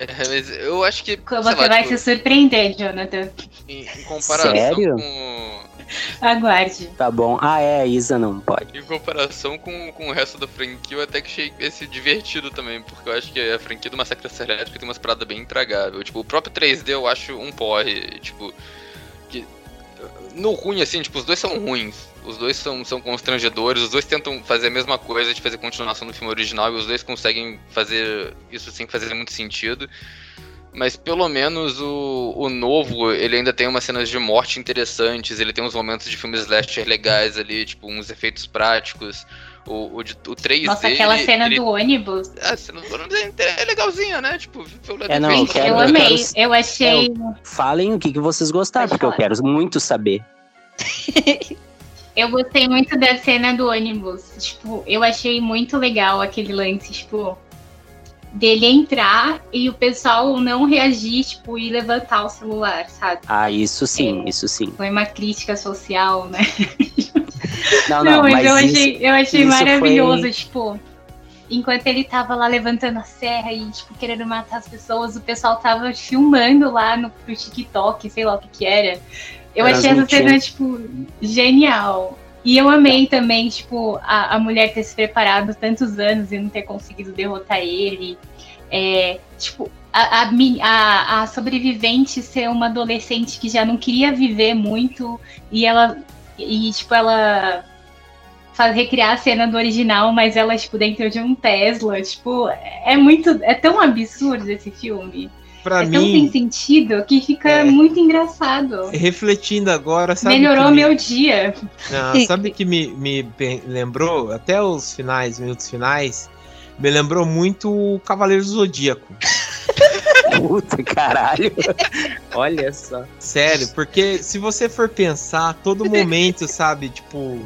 [0.00, 1.14] É, mas eu acho que.
[1.14, 3.28] Você lá, vai tipo, se surpreender, Jonathan.
[3.68, 4.96] Em, em comparação Sério?
[4.96, 5.60] com
[6.20, 6.86] Aguarde.
[6.96, 7.38] Tá bom.
[7.40, 8.76] Ah, é, a Isa não pode.
[8.76, 12.82] Em comparação com, com o resto da franquia, eu até que achei esse divertido também,
[12.82, 16.04] porque eu acho que a franquia do Massacre Elétrica tem umas paradas bem intragáveis.
[16.04, 18.52] Tipo, o próprio 3D eu acho um porre, tipo...
[19.28, 19.44] Que,
[20.34, 22.08] no ruim, assim, tipo, os dois são ruins.
[22.24, 26.06] Os dois são, são constrangedores, os dois tentam fazer a mesma coisa de fazer continuação
[26.06, 29.88] do filme original, e os dois conseguem fazer isso sem fazer muito sentido.
[30.72, 35.52] Mas pelo menos o, o novo, ele ainda tem umas cenas de morte interessantes, ele
[35.52, 39.26] tem uns momentos de filmes slasher legais ali, tipo, uns efeitos práticos.
[39.66, 41.56] O, o, o 3 Nossa, aquela cena ele...
[41.56, 42.32] do ônibus.
[42.40, 44.38] Ah, a cena do ônibus é, é legalzinha, né?
[44.38, 44.64] Tipo,
[45.08, 47.08] é, não, eu, quero, eu amei, eu, eu achei.
[47.08, 49.28] Eu, falem o que, que vocês gostaram, Pode porque falar.
[49.28, 50.24] eu quero muito saber.
[52.16, 54.32] eu gostei muito da cena do ônibus.
[54.38, 57.36] Tipo, eu achei muito legal aquele lance, tipo,
[58.32, 63.20] dele entrar e o pessoal não reagir, tipo, e levantar o celular, sabe?
[63.26, 64.72] Ah, isso sim, é, isso sim.
[64.76, 66.40] Foi uma crítica social, né?
[67.88, 70.32] Não, não, não mas, mas eu isso, achei, eu achei maravilhoso, foi...
[70.32, 70.80] tipo,
[71.50, 75.56] enquanto ele tava lá levantando a serra e, tipo, querendo matar as pessoas, o pessoal
[75.56, 79.00] tava filmando lá no TikTok, sei lá o que que era.
[79.54, 80.80] Eu achei essa cena, tipo,
[81.20, 82.16] genial.
[82.44, 86.48] E eu amei também, tipo, a, a mulher ter se preparado tantos anos e não
[86.48, 88.16] ter conseguido derrotar ele.
[88.70, 90.28] É, tipo, a,
[90.62, 95.98] a, a, sobrevivente ser uma adolescente que já não queria viver muito e ela
[96.38, 97.64] e tipo ela
[98.54, 102.48] faz recriar a cena do original, mas ela tipo dentro de um Tesla, tipo,
[102.84, 105.30] é muito é tão absurdo esse filme
[105.62, 105.92] pra é mim.
[105.92, 108.90] tão sem sentido que fica é, muito engraçado.
[108.90, 110.38] Refletindo agora, sabe?
[110.38, 110.76] Melhorou me...
[110.76, 111.54] meu dia.
[111.90, 113.28] Não, sabe que me, me
[113.66, 116.28] lembrou, até os finais, minutos finais,
[116.78, 119.14] me lembrou muito o Cavaleiro do Zodíaco.
[120.36, 121.52] Puta caralho.
[122.34, 123.04] Olha só.
[123.18, 127.40] Sério, porque se você for pensar, todo momento, sabe, tipo,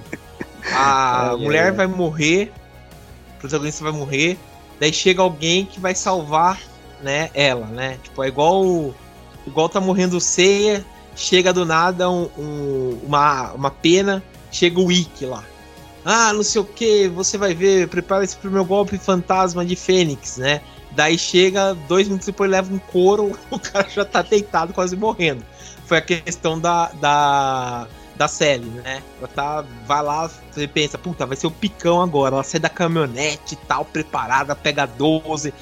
[0.73, 2.53] a mulher vai morrer,
[3.37, 4.39] o protagonista vai morrer,
[4.79, 6.61] daí chega alguém que vai salvar
[7.05, 7.99] né, ela, né?
[8.03, 8.95] Tipo, é igual
[9.47, 15.27] igual tá morrendo ceia, chega do nada um, um, uma, uma pena, chega o Wiki
[15.27, 15.45] lá.
[16.05, 20.39] Ah, não sei o que, você vai ver, prepare-se pro meu golpe fantasma de Fênix,
[20.39, 20.61] né?
[20.93, 25.45] Daí chega, dois minutos depois leva um couro, o cara já tá deitado, quase morrendo.
[25.87, 27.87] Foi a questão da, da,
[28.17, 29.03] da Sally, né?
[29.19, 32.37] Ela tá, vai lá, você pensa, puta, vai ser o picão agora.
[32.37, 35.53] Ela sai da caminhonete e tal, preparada, pega 12,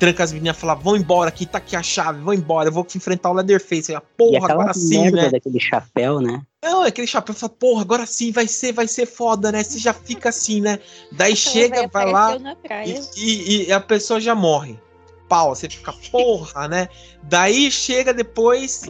[0.00, 2.72] tranca as meninas e fala: vão embora aqui, tá aqui a chave, vão embora, eu
[2.72, 3.92] vou enfrentar o Leatherface.
[3.92, 5.28] Ela, porra, agora sim, né?
[5.28, 6.42] daquele chapéu, né?
[6.62, 9.62] Não, aquele chapéu fala, porra, agora sim vai ser, vai ser foda, né?
[9.62, 10.78] Você já fica assim, né?
[11.12, 12.36] Daí chega, vai, vai lá
[12.84, 14.78] e, e, e, a pessoa já morre.
[15.28, 16.88] Pau, você fica, porra, né?
[17.22, 18.86] Daí chega depois,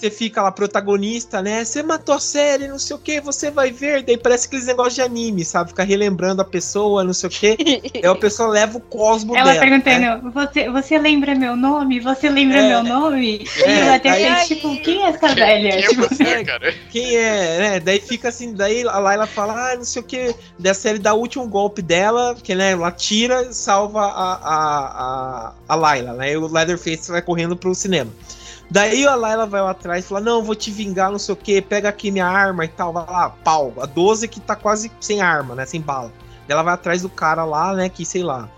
[0.00, 1.62] você fica lá protagonista, né?
[1.64, 4.02] Você matou a série, não sei o que, você vai ver.
[4.02, 5.70] Daí parece aqueles negócios de anime, sabe?
[5.70, 7.56] Fica relembrando a pessoa, não sei o que.
[8.02, 9.66] Aí a pessoa leva o cosmo Ela dela.
[9.66, 10.32] Ela perguntando, né?
[10.32, 12.00] você, você lembra meu nome?
[12.00, 13.46] Você lembra é, meu nome?
[13.62, 15.70] É, e até fez, tipo, quem é essa velha?
[15.70, 16.74] Quem, tipo, é você, cara?
[16.90, 17.80] Quem é, né?
[17.80, 20.34] Daí fica assim, daí a Laila fala, ah, não sei o que.
[20.58, 24.86] Da série dá o último golpe dela, que né, ela tira salva a, a,
[25.48, 26.32] a, a Laila, né?
[26.32, 28.10] E o Leatherface vai correndo pro cinema.
[28.70, 31.36] Daí a Layla vai lá atrás e fala: Não, vou te vingar, não sei o
[31.36, 32.92] que, pega aqui minha arma e tal.
[32.92, 33.74] Vai lá, pau.
[33.80, 35.66] A 12 que tá quase sem arma, né?
[35.66, 36.12] Sem bala.
[36.48, 37.88] Ela vai atrás do cara lá, né?
[37.88, 38.48] Que sei lá.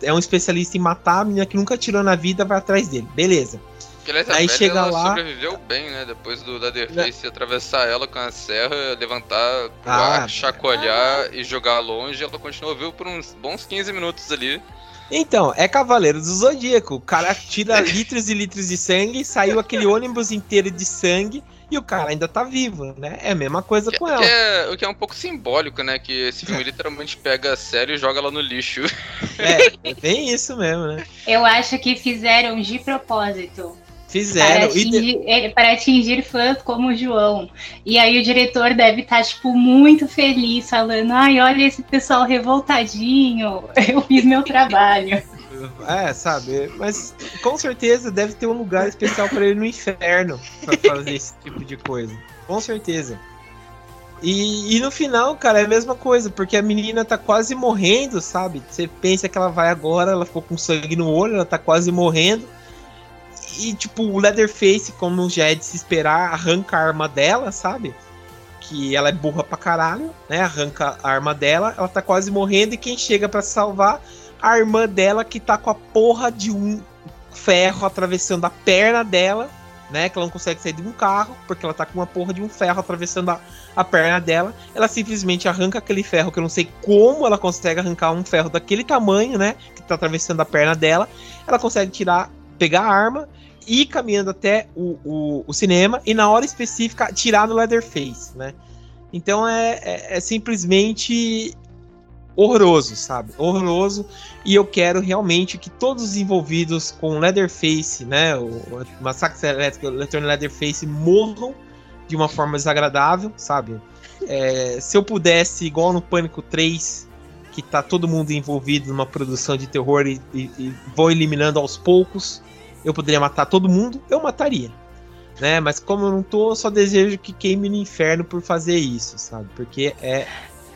[0.00, 3.08] É um especialista em matar a menina que nunca tirou na vida, vai atrás dele.
[3.14, 3.60] Beleza.
[4.04, 5.08] Porque, Aí chega ela lá.
[5.08, 6.04] sobreviveu bem, né?
[6.06, 7.28] Depois do Leatherface né?
[7.28, 11.28] atravessar ela com a serra, levantar pro ah, ar, chacoalhar ah.
[11.30, 14.62] e jogar longe, ela continuou viu por uns bons 15 minutos ali.
[15.10, 16.96] Então, é Cavaleiro do Zodíaco.
[16.96, 21.76] O cara tira litros e litros de sangue, saiu aquele ônibus inteiro de sangue e
[21.76, 23.18] o cara ainda tá vivo, né?
[23.22, 24.18] É a mesma coisa que, com ela.
[24.18, 25.98] Que é, o que é um pouco simbólico, né?
[25.98, 28.82] Que esse filme literalmente pega a série e joga ela no lixo.
[29.38, 31.06] É, é bem isso mesmo, né?
[31.26, 33.76] Eu acho que fizeram de propósito.
[34.08, 34.54] Fizeram.
[34.54, 35.48] Para atingir, de...
[35.50, 37.48] para atingir fãs como o João.
[37.84, 42.24] E aí o diretor deve estar, tá, tipo, muito feliz, falando: ai, olha esse pessoal
[42.24, 45.22] revoltadinho, eu fiz meu trabalho.
[45.88, 46.70] É, sabe?
[46.76, 51.34] Mas com certeza deve ter um lugar especial para ele no inferno para fazer esse
[51.42, 52.16] tipo de coisa.
[52.46, 53.18] Com certeza.
[54.22, 58.20] E, e, no final, cara, é a mesma coisa, porque a menina tá quase morrendo,
[58.20, 58.62] sabe?
[58.70, 61.90] Você pensa que ela vai agora, ela ficou com sangue no olho, ela tá quase
[61.90, 62.46] morrendo.
[63.58, 67.92] E, tipo, o Leatherface, como já é de se esperar, arranca a arma dela, sabe?
[68.60, 70.40] Que ela é burra pra caralho, né?
[70.40, 74.00] Arranca a arma dela, ela tá quase morrendo, e quem chega para salvar?
[74.40, 76.80] A irmã dela que tá com a porra de um
[77.32, 79.50] ferro atravessando a perna dela,
[79.90, 80.08] né?
[80.08, 82.40] Que ela não consegue sair de um carro, porque ela tá com uma porra de
[82.40, 83.40] um ferro atravessando a,
[83.74, 84.54] a perna dela.
[84.72, 88.48] Ela simplesmente arranca aquele ferro, que eu não sei como ela consegue arrancar um ferro
[88.48, 89.56] daquele tamanho, né?
[89.74, 91.08] Que tá atravessando a perna dela.
[91.44, 93.28] Ela consegue tirar, pegar a arma
[93.68, 98.54] ir caminhando até o, o, o, cinema e na hora específica tirar no Leatherface, né?
[99.12, 101.54] Então é, é, é, simplesmente
[102.34, 103.32] horroroso, sabe?
[103.36, 104.06] Horroroso.
[104.44, 108.36] E eu quero realmente que todos os envolvidos com Leatherface, né?
[108.36, 111.54] O, o Massacre Elétrico o Return Leatherface morram
[112.06, 113.80] de uma forma desagradável, sabe?
[114.26, 117.08] É, se eu pudesse, igual no Pânico 3,
[117.52, 121.76] que tá todo mundo envolvido numa produção de terror e, e, e vou eliminando aos
[121.76, 122.42] poucos,
[122.84, 124.70] eu poderia matar todo mundo, eu mataria.
[125.40, 125.60] Né?
[125.60, 129.18] Mas como eu não tô, eu só desejo que queime no inferno por fazer isso,
[129.18, 129.48] sabe?
[129.54, 130.26] Porque é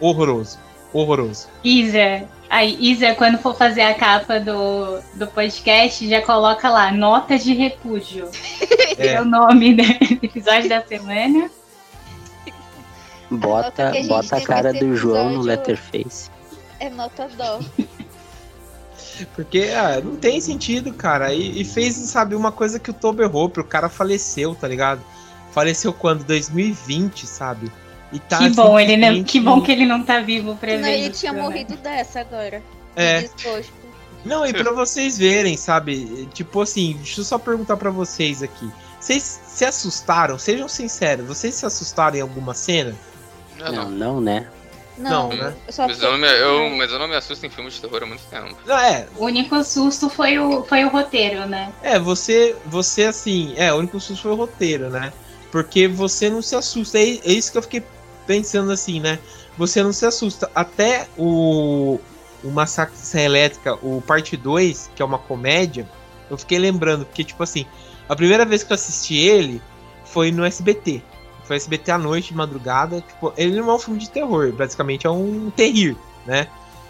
[0.01, 0.59] horroroso.
[0.93, 1.49] Horroroso.
[1.65, 7.43] Isa, aí, Isa, quando for fazer a capa do, do podcast, já coloca lá, notas
[7.43, 8.29] de repúdio.
[8.99, 9.83] É, é o nome do
[10.23, 11.51] episódio da semana.
[13.31, 16.31] Bota, a bota a cara do João no Letterface.
[16.79, 17.61] É nota dó.
[19.35, 21.33] Porque ah, não tem sentido, cara.
[21.33, 25.01] E, e, fez, sabe, uma coisa que o Tober Hopper, o cara faleceu, tá ligado?
[25.53, 26.25] Faleceu quando?
[26.25, 27.71] 2020, sabe?
[28.13, 30.99] E tá que bom, ele não, que bom que ele não tá vivo pra ver.
[30.99, 31.41] Ele tinha né?
[31.41, 32.63] morrido dessa agora.
[32.95, 33.29] É.
[34.25, 36.29] Não, e pra vocês verem, sabe?
[36.33, 38.71] Tipo assim, deixa eu só perguntar para vocês aqui.
[39.01, 40.39] Vocês se assustaram?
[40.39, 42.95] Sejam sinceros, vocês se assustaram em alguma cena?
[43.59, 44.47] Não, não, não né?
[44.97, 45.55] Não, não né?
[45.67, 48.03] Eu mas, eu não me, eu, mas eu não me assusto em filmes de terror
[48.03, 48.57] há muito tempo.
[48.67, 49.07] Não, é.
[49.17, 51.73] O único susto foi o, foi o roteiro, né?
[51.83, 55.13] É, você, você assim, é, o único susto foi o roteiro, né?
[55.51, 56.99] Porque você não se assusta.
[56.99, 57.83] É, é isso que eu fiquei
[58.27, 59.19] pensando assim, né?
[59.57, 60.51] Você não se assusta.
[60.55, 61.99] Até o,
[62.45, 65.89] o Massacre Serra Elétrica, o parte 2, que é uma comédia,
[66.31, 67.67] eu fiquei lembrando, porque, tipo assim,
[68.09, 69.61] a primeira vez que eu assisti ele
[70.05, 71.03] foi no SBT.
[71.53, 73.03] Foi SBT à noite, de madrugada.
[73.03, 75.95] Tipo, ele não é um filme de terror, basicamente é um terrir,
[76.25, 76.49] né?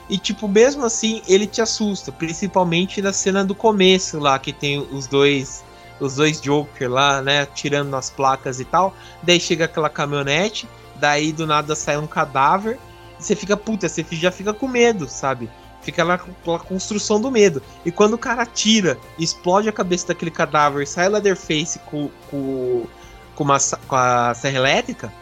[0.08, 4.78] E, tipo, mesmo assim, ele te assusta, principalmente na cena do começo lá, que tem
[4.78, 5.64] os dois
[5.98, 8.94] os dois Joker lá, né, tirando nas placas e tal.
[9.22, 12.78] Daí chega aquela caminhonete, daí do nada sai um cadáver,
[13.18, 15.48] e você fica, puta, você já fica com medo, sabe?
[15.80, 17.62] Fica lá com a construção do medo.
[17.84, 22.86] E quando o cara tira, explode a cabeça daquele cadáver, sai o Leatherface com, com
[23.34, 23.58] com, uma,
[23.88, 25.12] com a serra elétrica,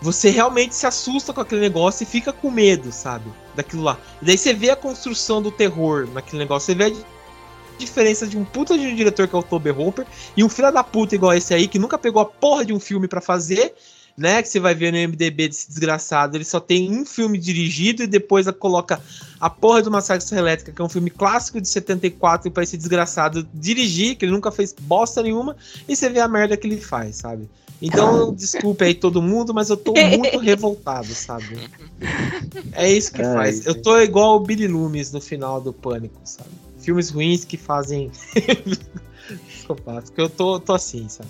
[0.00, 3.32] você realmente se assusta com aquele negócio e fica com medo, sabe?
[3.54, 3.98] Daquilo lá.
[4.20, 6.66] E daí você vê a construção do terror naquele negócio.
[6.66, 6.92] Você vê a
[7.78, 10.70] diferença de um puta de um diretor que é o Toby Hopper e um filho
[10.70, 13.74] da puta igual esse aí que nunca pegou a porra de um filme para fazer
[14.16, 14.42] né?
[14.42, 16.36] Que você vai ver no MDB desse desgraçado.
[16.36, 19.00] Ele só tem um filme dirigido e depois coloca
[19.38, 23.46] a porra do Massacre Elétrica, que é um filme clássico de 74, para esse desgraçado
[23.52, 25.56] dirigir, que ele nunca fez bosta nenhuma,
[25.86, 27.48] e você vê a merda que ele faz, sabe?
[27.80, 31.68] Então, desculpe aí todo mundo, mas eu tô muito revoltado, sabe?
[32.72, 33.66] É isso que faz.
[33.66, 36.50] Eu tô igual o Billy Loomis no final do Pânico, sabe?
[36.78, 38.10] Filmes ruins que fazem.
[39.66, 41.28] Porque eu tô, tô assim, sabe?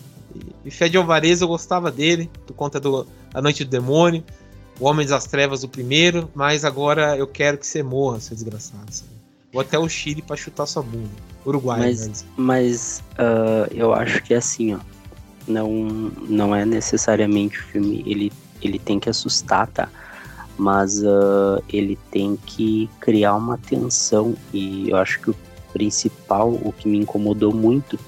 [0.65, 4.25] E Fé de Alvarez eu gostava dele, por conta do A Noite do Demônio,
[4.81, 8.93] O Homem das Trevas, o primeiro, mas agora eu quero que você morra, seu desgraçado.
[8.93, 9.11] Sabe?
[9.53, 11.09] Vou até o Chile para chutar sua bunda.
[11.47, 12.15] Uruguai, Mas, né?
[12.37, 14.79] mas uh, eu acho que é assim, ó.
[15.47, 15.71] Não,
[16.29, 19.89] não é necessariamente o filme, ele, ele tem que assustar, tá?
[20.59, 24.35] Mas uh, ele tem que criar uma tensão.
[24.53, 25.37] E eu acho que o
[25.73, 27.99] principal, o que me incomodou muito,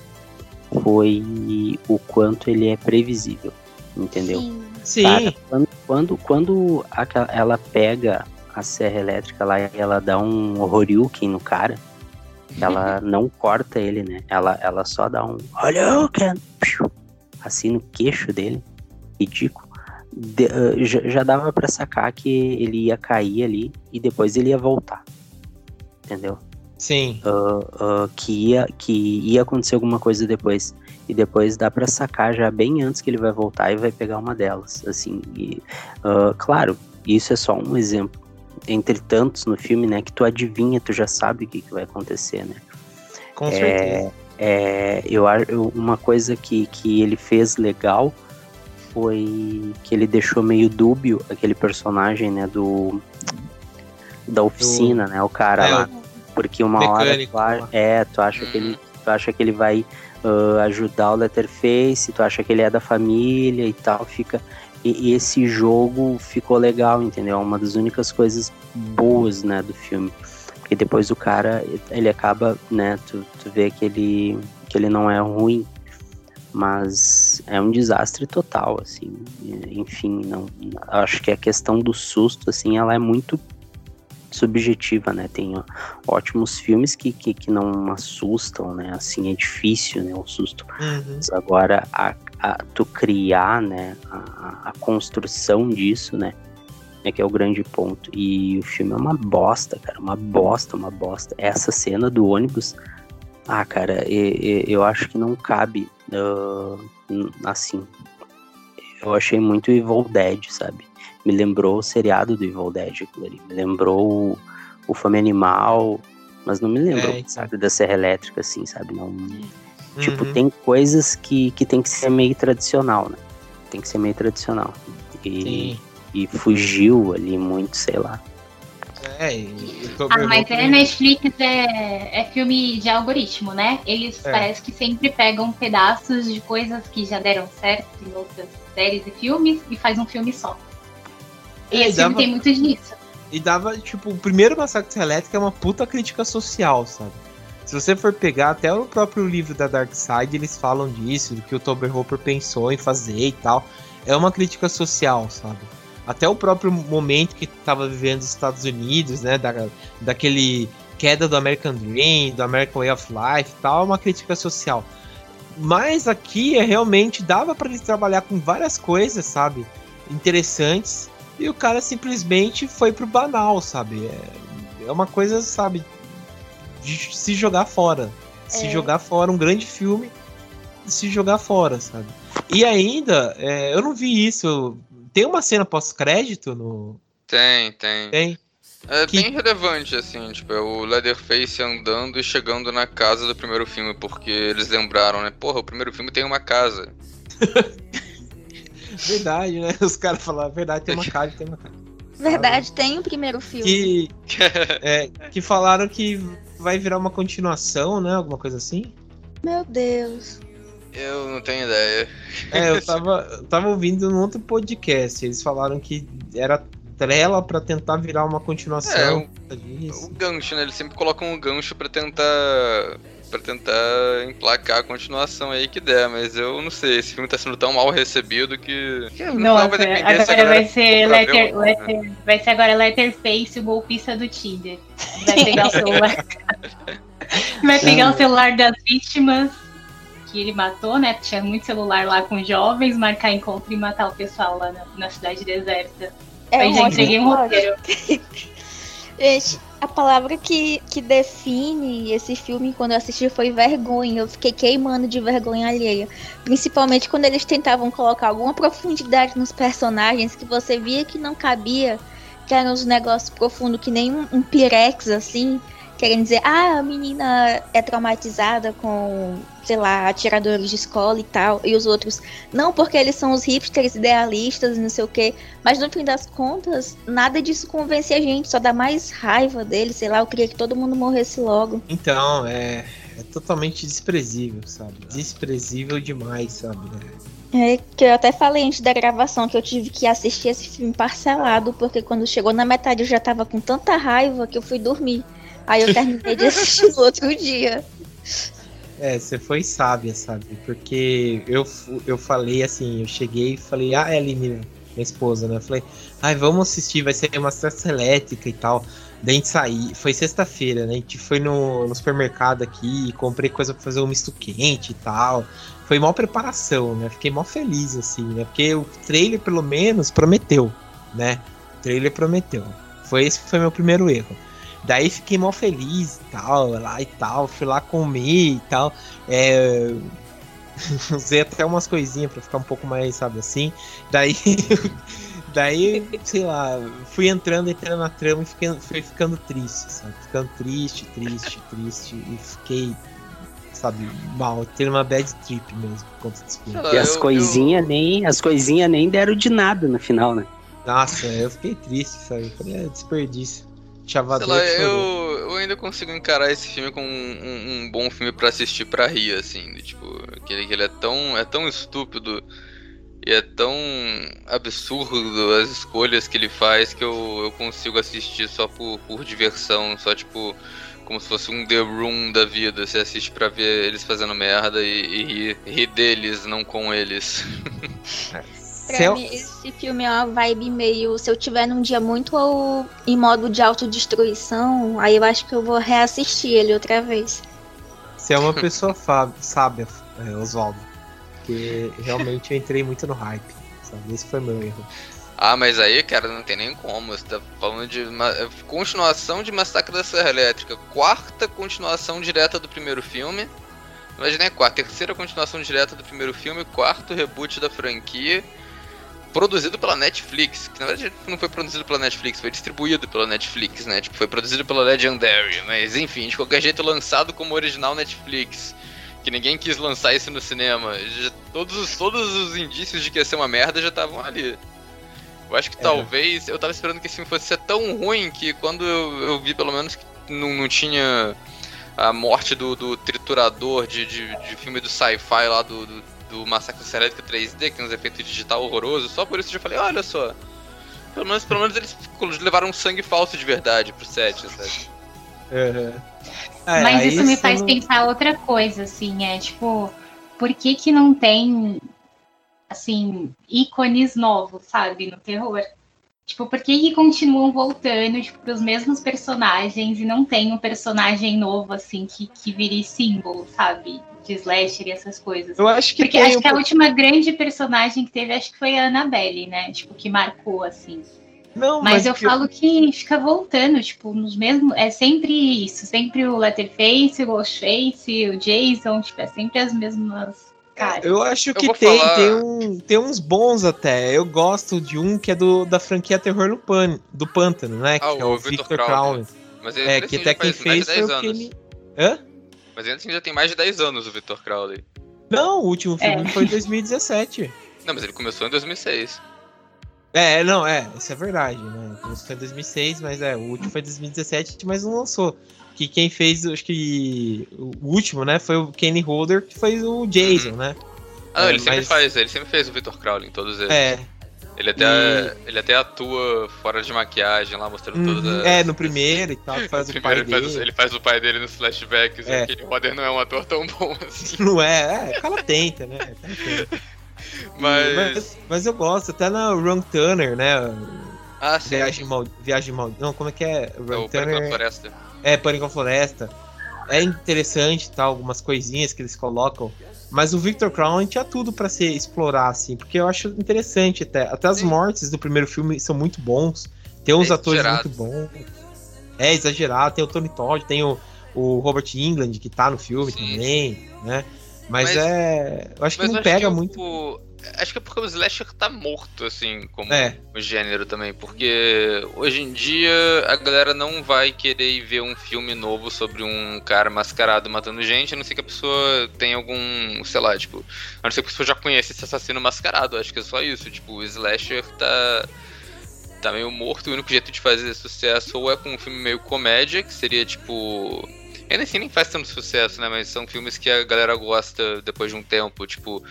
[0.83, 3.53] foi o quanto ele é previsível,
[3.97, 4.41] entendeu?
[4.85, 5.03] Sim.
[5.03, 10.61] Cara, quando, quando, quando a, ela pega a serra elétrica lá e ela dá um
[10.61, 11.77] Horyuken no cara,
[12.61, 14.21] ela não corta ele, né?
[14.29, 16.35] Ela, ela só dá um Horyuken
[17.45, 18.63] assim no queixo dele,
[19.19, 19.69] ridículo.
[20.13, 24.51] De, uh, já, já dava para sacar que ele ia cair ali e depois ele
[24.51, 25.05] ia voltar,
[26.05, 26.39] entendeu?
[26.79, 27.21] Sim.
[27.25, 27.59] Uh,
[28.05, 30.75] uh, que, ia, que ia acontecer alguma coisa depois.
[31.09, 34.19] E depois dá para sacar já bem antes que ele vai voltar e vai pegar
[34.19, 34.87] uma delas.
[34.87, 35.61] Assim, e,
[36.05, 38.21] uh, claro, isso é só um exemplo.
[38.67, 40.03] Entre tantos no filme, né?
[40.03, 42.57] Que tu adivinha, tu já sabe o que, que vai acontecer, né?
[43.35, 44.13] Com é, certeza.
[44.39, 45.25] É, eu,
[45.75, 48.15] uma coisa que, que ele fez legal
[48.93, 52.47] foi que ele deixou meio dúbio aquele personagem, né?
[52.47, 53.01] Do.
[54.27, 55.11] Da oficina, do...
[55.11, 55.23] né?
[55.23, 55.89] O cara é, lá.
[56.41, 59.85] Porque uma Mecânico, hora tu, é, tu acha que ele, tu acha que ele vai
[60.25, 64.41] uh, ajudar o Letterface, tu acha que ele é da família e tal, fica
[64.85, 67.39] e, e, esse jogo ficou legal, entendeu?
[67.39, 70.13] É uma das únicas coisas boas, né, do filme.
[70.61, 75.11] Porque depois o cara, ele acaba, né, tu, tu vê que ele, que ele não
[75.11, 75.67] é ruim,
[76.53, 79.13] mas é um desastre total, assim.
[79.71, 80.47] Enfim, não,
[80.89, 83.39] acho que a questão do susto, assim, ela é muito
[84.39, 85.29] subjetiva, né?
[85.33, 85.63] Tem ó,
[86.07, 88.91] ótimos filmes que, que, que, não assustam, né?
[88.95, 90.15] Assim, é difícil, né?
[90.15, 90.65] O susto.
[90.81, 91.17] Uhum.
[91.17, 93.97] Mas agora, a, a, tu criar, né?
[94.11, 96.33] A, a construção disso, né?
[97.05, 98.11] É que é o grande ponto.
[98.13, 99.99] E o filme é uma bosta, cara.
[100.01, 101.35] Uma bosta, uma bosta.
[101.39, 102.75] Essa cena do ônibus...
[103.47, 106.79] Ah, cara, eu, eu acho que não cabe uh,
[107.45, 107.87] assim.
[109.01, 110.88] Eu achei muito Evil Dead, sabe?
[111.29, 113.39] Me lembrou o seriado do Evil Dead, ali.
[113.47, 114.39] me lembrou o,
[114.87, 116.01] o Fome Animal,
[116.47, 118.95] mas não me lembrou, é, sabe, da Serra Elétrica, assim, sabe?
[118.95, 119.41] Não, uhum.
[120.01, 123.19] Tipo, tem coisas que, que tem que ser meio tradicional, né?
[123.71, 124.73] Tem que ser meio tradicional.
[125.23, 125.79] E,
[126.15, 128.23] e fugiu ali muito, sei lá.
[129.19, 129.47] É,
[130.11, 133.81] ah, mas é Netflix é, é filme de algoritmo, né?
[133.85, 134.31] Eles é.
[134.31, 139.11] parece que sempre pegam pedaços de coisas que já deram certo em outras séries e
[139.11, 140.57] filmes e faz um filme só.
[141.71, 142.95] E esse dava, filme tem muito disso.
[143.31, 147.13] E dava, tipo, o primeiro Massacre Elétrica é uma puta crítica social, sabe?
[147.65, 151.43] Se você for pegar até o próprio livro da Dark Side, eles falam disso, do
[151.43, 153.67] que o Tober Hopper pensou em fazer e tal.
[154.07, 155.59] É uma crítica social, sabe?
[156.07, 159.37] Até o próprio momento que tava vivendo os Estados Unidos, né?
[159.37, 159.67] Da,
[160.01, 160.67] daquele
[160.97, 164.83] queda do American Dream, do American Way of Life e tal, é uma crítica social.
[165.59, 169.67] Mas aqui é realmente dava para eles trabalhar com várias coisas, sabe?
[170.11, 174.07] Interessantes e o cara simplesmente foi pro banal, sabe?
[174.07, 175.85] É, é uma coisa, sabe,
[176.83, 178.11] de se jogar fora.
[178.49, 178.71] Se é.
[178.71, 180.11] jogar fora, um grande filme
[180.91, 182.07] se jogar fora, sabe?
[182.49, 184.77] E ainda, é, eu não vi isso.
[185.13, 187.01] Tem uma cena pós-crédito no.
[187.27, 188.11] Tem, tem.
[188.11, 188.39] Tem.
[188.87, 189.21] É que...
[189.21, 193.93] bem relevante, assim, tipo, é o Leatherface andando e chegando na casa do primeiro filme,
[193.95, 195.31] porque eles lembraram, né?
[195.31, 196.93] Porra, o primeiro filme tem uma casa.
[199.07, 199.75] Verdade, né?
[199.81, 201.75] Os caras falaram, verdade, tem uma casa, tem uma casa.
[202.19, 204.09] Verdade, tem o primeiro filme.
[204.27, 204.39] Que,
[204.83, 206.21] é, que falaram que
[206.59, 208.15] vai virar uma continuação, né?
[208.15, 208.93] Alguma coisa assim.
[209.43, 210.41] Meu Deus.
[210.93, 212.09] Eu não tenho ideia.
[212.51, 215.25] É, eu tava, tava ouvindo num outro podcast.
[215.25, 216.65] Eles falaram que era
[216.97, 219.29] trela para tentar virar uma continuação.
[219.49, 220.63] É, o, o gancho, né?
[220.63, 223.73] Eles sempre colocam um gancho para tentar para tentar
[224.29, 227.73] emplacar a continuação aí que der, mas eu não sei, esse filme tá sendo tão
[227.73, 229.09] mal recebido que.
[229.35, 234.79] Nossa, vai agora vai ser, letter, letter, vai ser agora Letterface, o golpista do Tinder.
[235.27, 236.25] Vai pegar o celular.
[237.63, 239.51] vai pegar o celular das vítimas
[240.31, 241.15] que ele matou, né?
[241.15, 245.11] Tinha muito celular lá com jovens, marcar encontro e matar o pessoal lá na, na
[245.11, 246.13] cidade deserta.
[246.51, 247.77] É já entreguei um roteiro.
[249.19, 254.23] Gente, a palavra que, que define esse filme quando eu assisti foi vergonha.
[254.23, 256.09] Eu fiquei queimando de vergonha alheia.
[256.45, 261.99] Principalmente quando eles tentavam colocar alguma profundidade nos personagens que você via que não cabia,
[262.47, 265.61] que eram uns negócios profundos, que nem um, um pirex assim
[265.99, 271.61] querem dizer, ah, a menina é traumatizada com, sei lá, atiradores de escola e tal,
[271.65, 272.23] e os outros,
[272.53, 275.35] não, porque eles são os hipsters idealistas e não sei o quê,
[275.65, 279.97] mas no fim das contas, nada disso convence a gente, só dá mais raiva deles,
[279.97, 281.83] sei lá, eu queria que todo mundo morresse logo.
[281.89, 282.85] Então, é,
[283.19, 284.95] é totalmente desprezível, sabe?
[285.11, 286.89] Desprezível demais, sabe?
[287.53, 290.93] É que eu até falei antes da gravação que eu tive que assistir esse filme
[290.93, 294.79] parcelado, porque quando chegou na metade eu já tava com tanta raiva que eu fui
[294.79, 295.25] dormir.
[295.69, 297.85] Aí eu terminei de assistir no outro dia.
[298.99, 300.45] É, você foi sábia, sabe?
[300.65, 301.65] Porque eu,
[302.07, 305.57] eu falei assim, eu cheguei e falei, ah, Aline, minha esposa, né?
[305.57, 305.83] Eu falei,
[306.23, 308.85] ai, vamos assistir, vai ser uma festa elétrica e tal.
[309.23, 310.95] Daí a gente sair, foi sexta-feira, né?
[310.95, 314.95] A gente foi no, no supermercado aqui, comprei coisa pra fazer um misto quente e
[314.95, 315.45] tal.
[315.87, 317.11] Foi mó preparação, né?
[317.11, 318.45] Fiquei mó feliz, assim, né?
[318.47, 320.73] Porque o trailer, pelo menos, prometeu,
[321.15, 321.39] né?
[321.79, 322.65] O trailer prometeu.
[323.05, 324.37] Foi esse foi meu primeiro erro.
[324.85, 328.93] Daí fiquei mal feliz e tal, lá e tal, fui lá comer e tal.
[329.29, 329.93] É,
[331.15, 333.73] usei até umas coisinhas para ficar um pouco mais, sabe assim.
[334.11, 334.37] Daí,
[335.53, 340.15] daí, sei lá, fui entrando, entrando na trama e fiquei, fui ficando triste, sabe?
[340.23, 342.15] Ficando triste, triste, triste.
[342.15, 342.97] E fiquei,
[343.73, 346.95] sabe, mal, tendo uma bad trip mesmo por conta desse filme.
[346.95, 350.47] E as coisinhas nem, as coisinhas nem deram de nada no final, né?
[350.87, 352.51] Nossa, eu fiquei triste, sabe?
[352.57, 353.68] falei, é desperdício.
[354.09, 358.11] Chavador Sei lá, eu, eu ainda consigo encarar esse filme como um, um, um bom
[358.11, 359.75] filme para assistir pra rir, assim.
[359.75, 360.07] Tipo,
[360.47, 362.43] que ele, que ele é tão, é tão estúpido
[363.27, 363.75] e é tão
[364.47, 369.99] absurdo as escolhas que ele faz que eu, eu consigo assistir só por, por diversão,
[369.99, 370.57] só tipo
[371.05, 372.87] como se fosse um The Room da vida.
[372.87, 377.45] Você assiste pra ver eles fazendo merda e, e rir, rir deles, não com eles.
[378.89, 381.19] Pra mim, esse filme é uma vibe meio.
[381.19, 382.35] Se eu tiver num dia muito
[383.07, 387.43] em modo de autodestruição, aí eu acho que eu vou reassistir ele outra vez.
[388.17, 388.97] Você é uma pessoa
[389.41, 389.87] sábia,
[390.19, 390.79] é, Oswaldo.
[391.37, 393.55] Porque realmente eu entrei muito no hype.
[393.83, 394.15] Sabe?
[394.15, 394.87] Esse foi meu erro.
[395.37, 397.13] Ah, mas aí, cara, não tem nem como.
[397.13, 398.35] Você tá falando de uma
[398.67, 400.77] continuação de Massacre da Serra Elétrica.
[400.93, 403.49] Quarta continuação direta do primeiro filme.
[404.17, 408.43] Imagina, é quarta, terceira continuação direta do primeiro filme, quarto reboot da franquia.
[409.33, 413.87] Produzido pela Netflix, que na verdade não foi produzido pela Netflix, foi distribuído pela Netflix,
[413.87, 414.01] né?
[414.01, 418.75] Tipo, foi produzido pela Legendary, mas enfim, de qualquer jeito lançado como original Netflix
[419.23, 420.99] que ninguém quis lançar isso no cinema.
[420.99, 424.59] Já, todos, todos os indícios de que ia ser uma merda já estavam ali.
[425.51, 425.81] Eu acho que é.
[425.81, 426.49] talvez.
[426.49, 429.55] Eu tava esperando que esse filme fosse ser tão ruim que quando eu, eu vi,
[429.55, 431.37] pelo menos, que não, não tinha
[431.97, 436.47] a morte do, do triturador de, de, de filme do sci-fi lá do, do, do
[436.47, 439.11] Massacre Elétrica 3D, que tem uns efeitos digital horrorosos.
[439.11, 440.35] Só por isso eu já falei: olha só.
[441.15, 441.97] Pelo menos, pelo menos eles
[442.41, 444.89] levaram um sangue falso de verdade pro set, sabe?
[445.51, 446.01] Uhum.
[446.67, 447.67] É, Mas isso me faz não...
[447.67, 449.93] pensar outra coisa, assim, é tipo,
[450.39, 451.81] por que que não tem
[452.69, 455.63] assim, ícones novos, sabe, no terror.
[456.27, 461.39] Tipo, por que, que continuam voltando, tipo, pros mesmos personagens e não tem um personagem
[461.39, 464.03] novo, assim, que, que vire símbolo, sabe?
[464.29, 465.59] De slasher e essas coisas.
[465.59, 466.41] Eu acho que Porque acho um...
[466.43, 469.73] que a última grande personagem que teve, acho que foi a Annabelle, né?
[469.73, 471.03] Tipo, que marcou, assim.
[471.57, 472.25] Não, mas, mas eu que...
[472.27, 474.77] falo que fica voltando, tipo, nos mesmos.
[474.77, 480.49] É sempre isso, sempre o Letterface, o Ghostface, o Jason, tipo, é sempre as mesmas
[480.79, 482.15] Cara, eu acho que eu tem, falar...
[482.15, 484.17] tem, um, tem uns bons até.
[484.17, 487.97] Eu gosto de um que é do, da franquia Terror no Pan, do Pântano, né?
[487.97, 489.27] Ah, que é o, Victor, Crowley.
[489.61, 491.51] Mas ele, é, que até quem fez foi o que
[491.99, 492.21] Hã?
[492.79, 494.85] Mas ainda assim já tem mais de 10 anos o Victor Crowley.
[495.29, 496.29] Não, o último filme é.
[496.29, 497.53] foi em 2017.
[497.85, 499.21] Não, mas ele começou em 2006.
[500.13, 501.99] É, não, é, isso é verdade, né?
[502.01, 505.37] Começou em 2006, mas é, o último foi em 2017, mas não lançou
[505.75, 510.07] que quem fez, acho que o último, né, foi o Kenny Holder, que fez o
[510.07, 510.57] Jason, uhum.
[510.59, 510.77] né?
[511.35, 513.73] Ah, é, ele sempre faz, ele sempre fez o Victor Crowley em todos eles.
[513.73, 513.99] É.
[514.59, 515.49] Ele até, e...
[515.49, 518.45] ele até atua fora de maquiagem lá, mostrando uhum, todas as...
[518.45, 520.43] É, no primeiro e tal, faz o pai ele dele.
[520.43, 522.43] Faz, ele faz o pai dele nos flashbacks, é.
[522.43, 524.37] e Kenny Holder não é um ator tão bom assim.
[524.43, 525.99] Não é, é, o cara tenta, né?
[525.99, 526.83] Tenta.
[527.59, 527.97] Mas...
[527.97, 528.39] mas...
[528.49, 528.67] mas...
[528.67, 530.55] eu gosto, até na Wrong Turner, né?
[531.41, 531.71] Ah, sim.
[531.71, 532.25] Viagem mal...
[532.41, 532.93] Viagem mal...
[532.99, 533.73] Não, como é que é?
[533.79, 534.41] Wrong é Turner...
[534.41, 534.93] na Floresta.
[535.23, 536.31] É, Pânico na Floresta.
[536.89, 538.05] É interessante, tá?
[538.05, 539.71] Algumas coisinhas que eles colocam.
[540.11, 544.23] Mas o Victor Crown tinha tudo para se explorar, assim, porque eu acho interessante até.
[544.23, 544.67] Até as Sim.
[544.67, 546.67] mortes do primeiro filme são muito bons.
[547.05, 548.29] Tem uns é atores muito bons.
[549.19, 549.95] É exagerado.
[549.95, 550.99] Tem o Tony Todd, tem o,
[551.35, 553.19] o Robert England, que tá no filme Sim.
[553.19, 554.25] também, né?
[554.69, 555.73] Mas, mas, é.
[555.79, 556.81] Eu acho que não pega que muito.
[556.81, 557.21] O,
[557.57, 560.17] Acho que é porque o slasher tá morto, assim, como é.
[560.37, 561.15] gênero também.
[561.15, 562.93] Porque hoje em dia
[563.27, 568.15] a galera não vai querer ver um filme novo sobre um cara mascarado matando gente,
[568.15, 570.65] a não ser que a pessoa tenha algum, sei lá, tipo,
[571.03, 572.97] a não ser que a pessoa já conheça esse assassino mascarado.
[572.97, 573.71] Acho que é só isso.
[573.71, 575.29] Tipo, o slasher tá.
[576.21, 576.91] tá meio morto.
[576.91, 580.25] O único jeito de fazer sucesso ou é com um filme meio comédia, que seria
[580.25, 581.09] tipo.
[581.51, 582.91] Ainda assim nem faz tanto sucesso, né?
[582.91, 586.05] Mas são filmes que a galera gosta depois de um tempo, tipo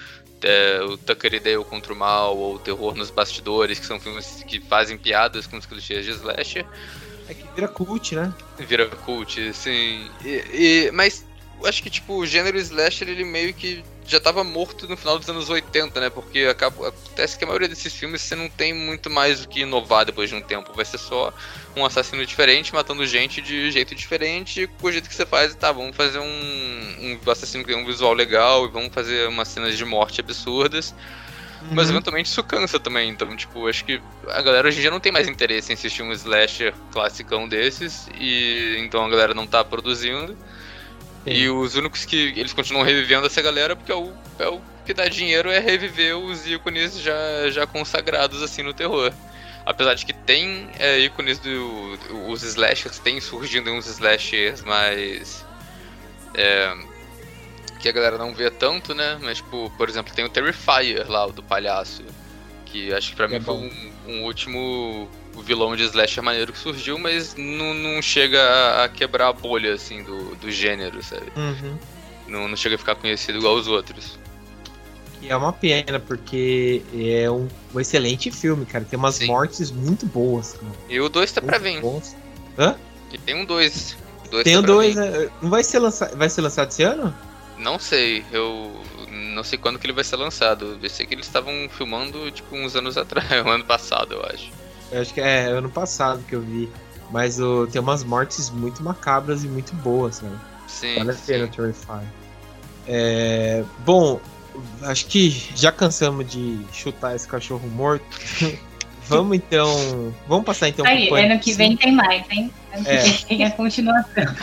[0.43, 3.99] é, o Tucker e Dale contra o Mal, ou o Terror nos Bastidores, que são
[3.99, 6.65] filmes que fazem piadas com os clichês de slasher.
[7.29, 8.33] É que vira cult, né?
[8.57, 10.09] Vira cult, sim.
[10.23, 11.25] E, e, mas
[11.65, 15.27] acho que, tipo, o gênero slasher, ele meio que já estava morto no final dos
[15.29, 16.09] anos 80, né?
[16.09, 19.61] Porque acaba, acontece que a maioria desses filmes você não tem muito mais o que
[19.61, 20.71] inovar depois de um tempo.
[20.73, 21.33] Vai ser só
[21.75, 25.53] um assassino diferente, matando gente de jeito diferente, e com o jeito que você faz,
[25.55, 26.23] tá, vamos fazer um,
[27.25, 30.95] um assassino que tem um visual legal e vamos fazer umas cenas de morte absurdas.
[31.61, 31.69] Uhum.
[31.71, 34.99] Mas eventualmente isso cansa também, então, tipo, acho que a galera hoje em dia não
[34.99, 39.63] tem mais interesse em assistir um slasher classicão desses, e então a galera não tá
[39.63, 40.37] produzindo.
[41.27, 44.93] E os únicos que eles continuam revivendo essa galera porque é o, é o que
[44.93, 49.11] dá dinheiro é reviver os ícones já, já consagrados assim no terror.
[49.65, 51.99] Apesar de que tem é, ícones do.
[52.29, 55.45] Os slashers tem surgindo uns slashers mais.
[56.33, 56.73] É,
[57.81, 59.19] que a galera não vê tanto, né?
[59.21, 62.03] Mas, tipo, por exemplo, tem o Terrifier lá, o do palhaço.
[62.65, 63.59] Que acho que pra é mim bom.
[63.59, 68.41] foi um, um último o vilão de slasher maneiro que surgiu, mas não, não chega
[68.41, 71.31] a, a, quebrar a bolha, assim, do, do gênero, sabe?
[71.35, 71.77] Uhum.
[72.27, 74.17] Não, não chega a ficar conhecido igual os outros.
[75.21, 78.83] E é uma pena, porque é um, um excelente filme, cara.
[78.83, 79.27] Tem umas Sim.
[79.27, 80.73] mortes muito boas, cara.
[80.89, 81.81] E o 2 tá muito pra vir.
[81.81, 82.15] Bons.
[82.57, 82.75] Hã?
[83.13, 83.97] E tem um 2.
[84.43, 85.29] Tem tá um 2, né?
[85.41, 87.15] Não vai ser, lançado, vai ser lançado esse ano?
[87.57, 88.71] Não sei, eu
[89.09, 90.77] não sei quando que ele vai ser lançado.
[90.81, 94.51] Eu sei que eles estavam filmando, tipo, uns anos atrás, um ano passado, eu acho.
[94.91, 96.69] Eu acho que é ano passado que eu vi.
[97.09, 100.31] Mas o, tem umas mortes muito macabras e muito boas, né?
[100.67, 100.95] Sim.
[100.95, 102.05] Vale a pena Terrify.
[102.85, 104.19] É, bom,
[104.83, 108.05] acho que já cansamos de chutar esse cachorro morto.
[109.07, 110.13] vamos então.
[110.27, 112.51] Vamos passar então Aí, ano que vem tem mais, hein?
[112.73, 112.97] Ano é.
[112.97, 114.35] que vem tem a continuação.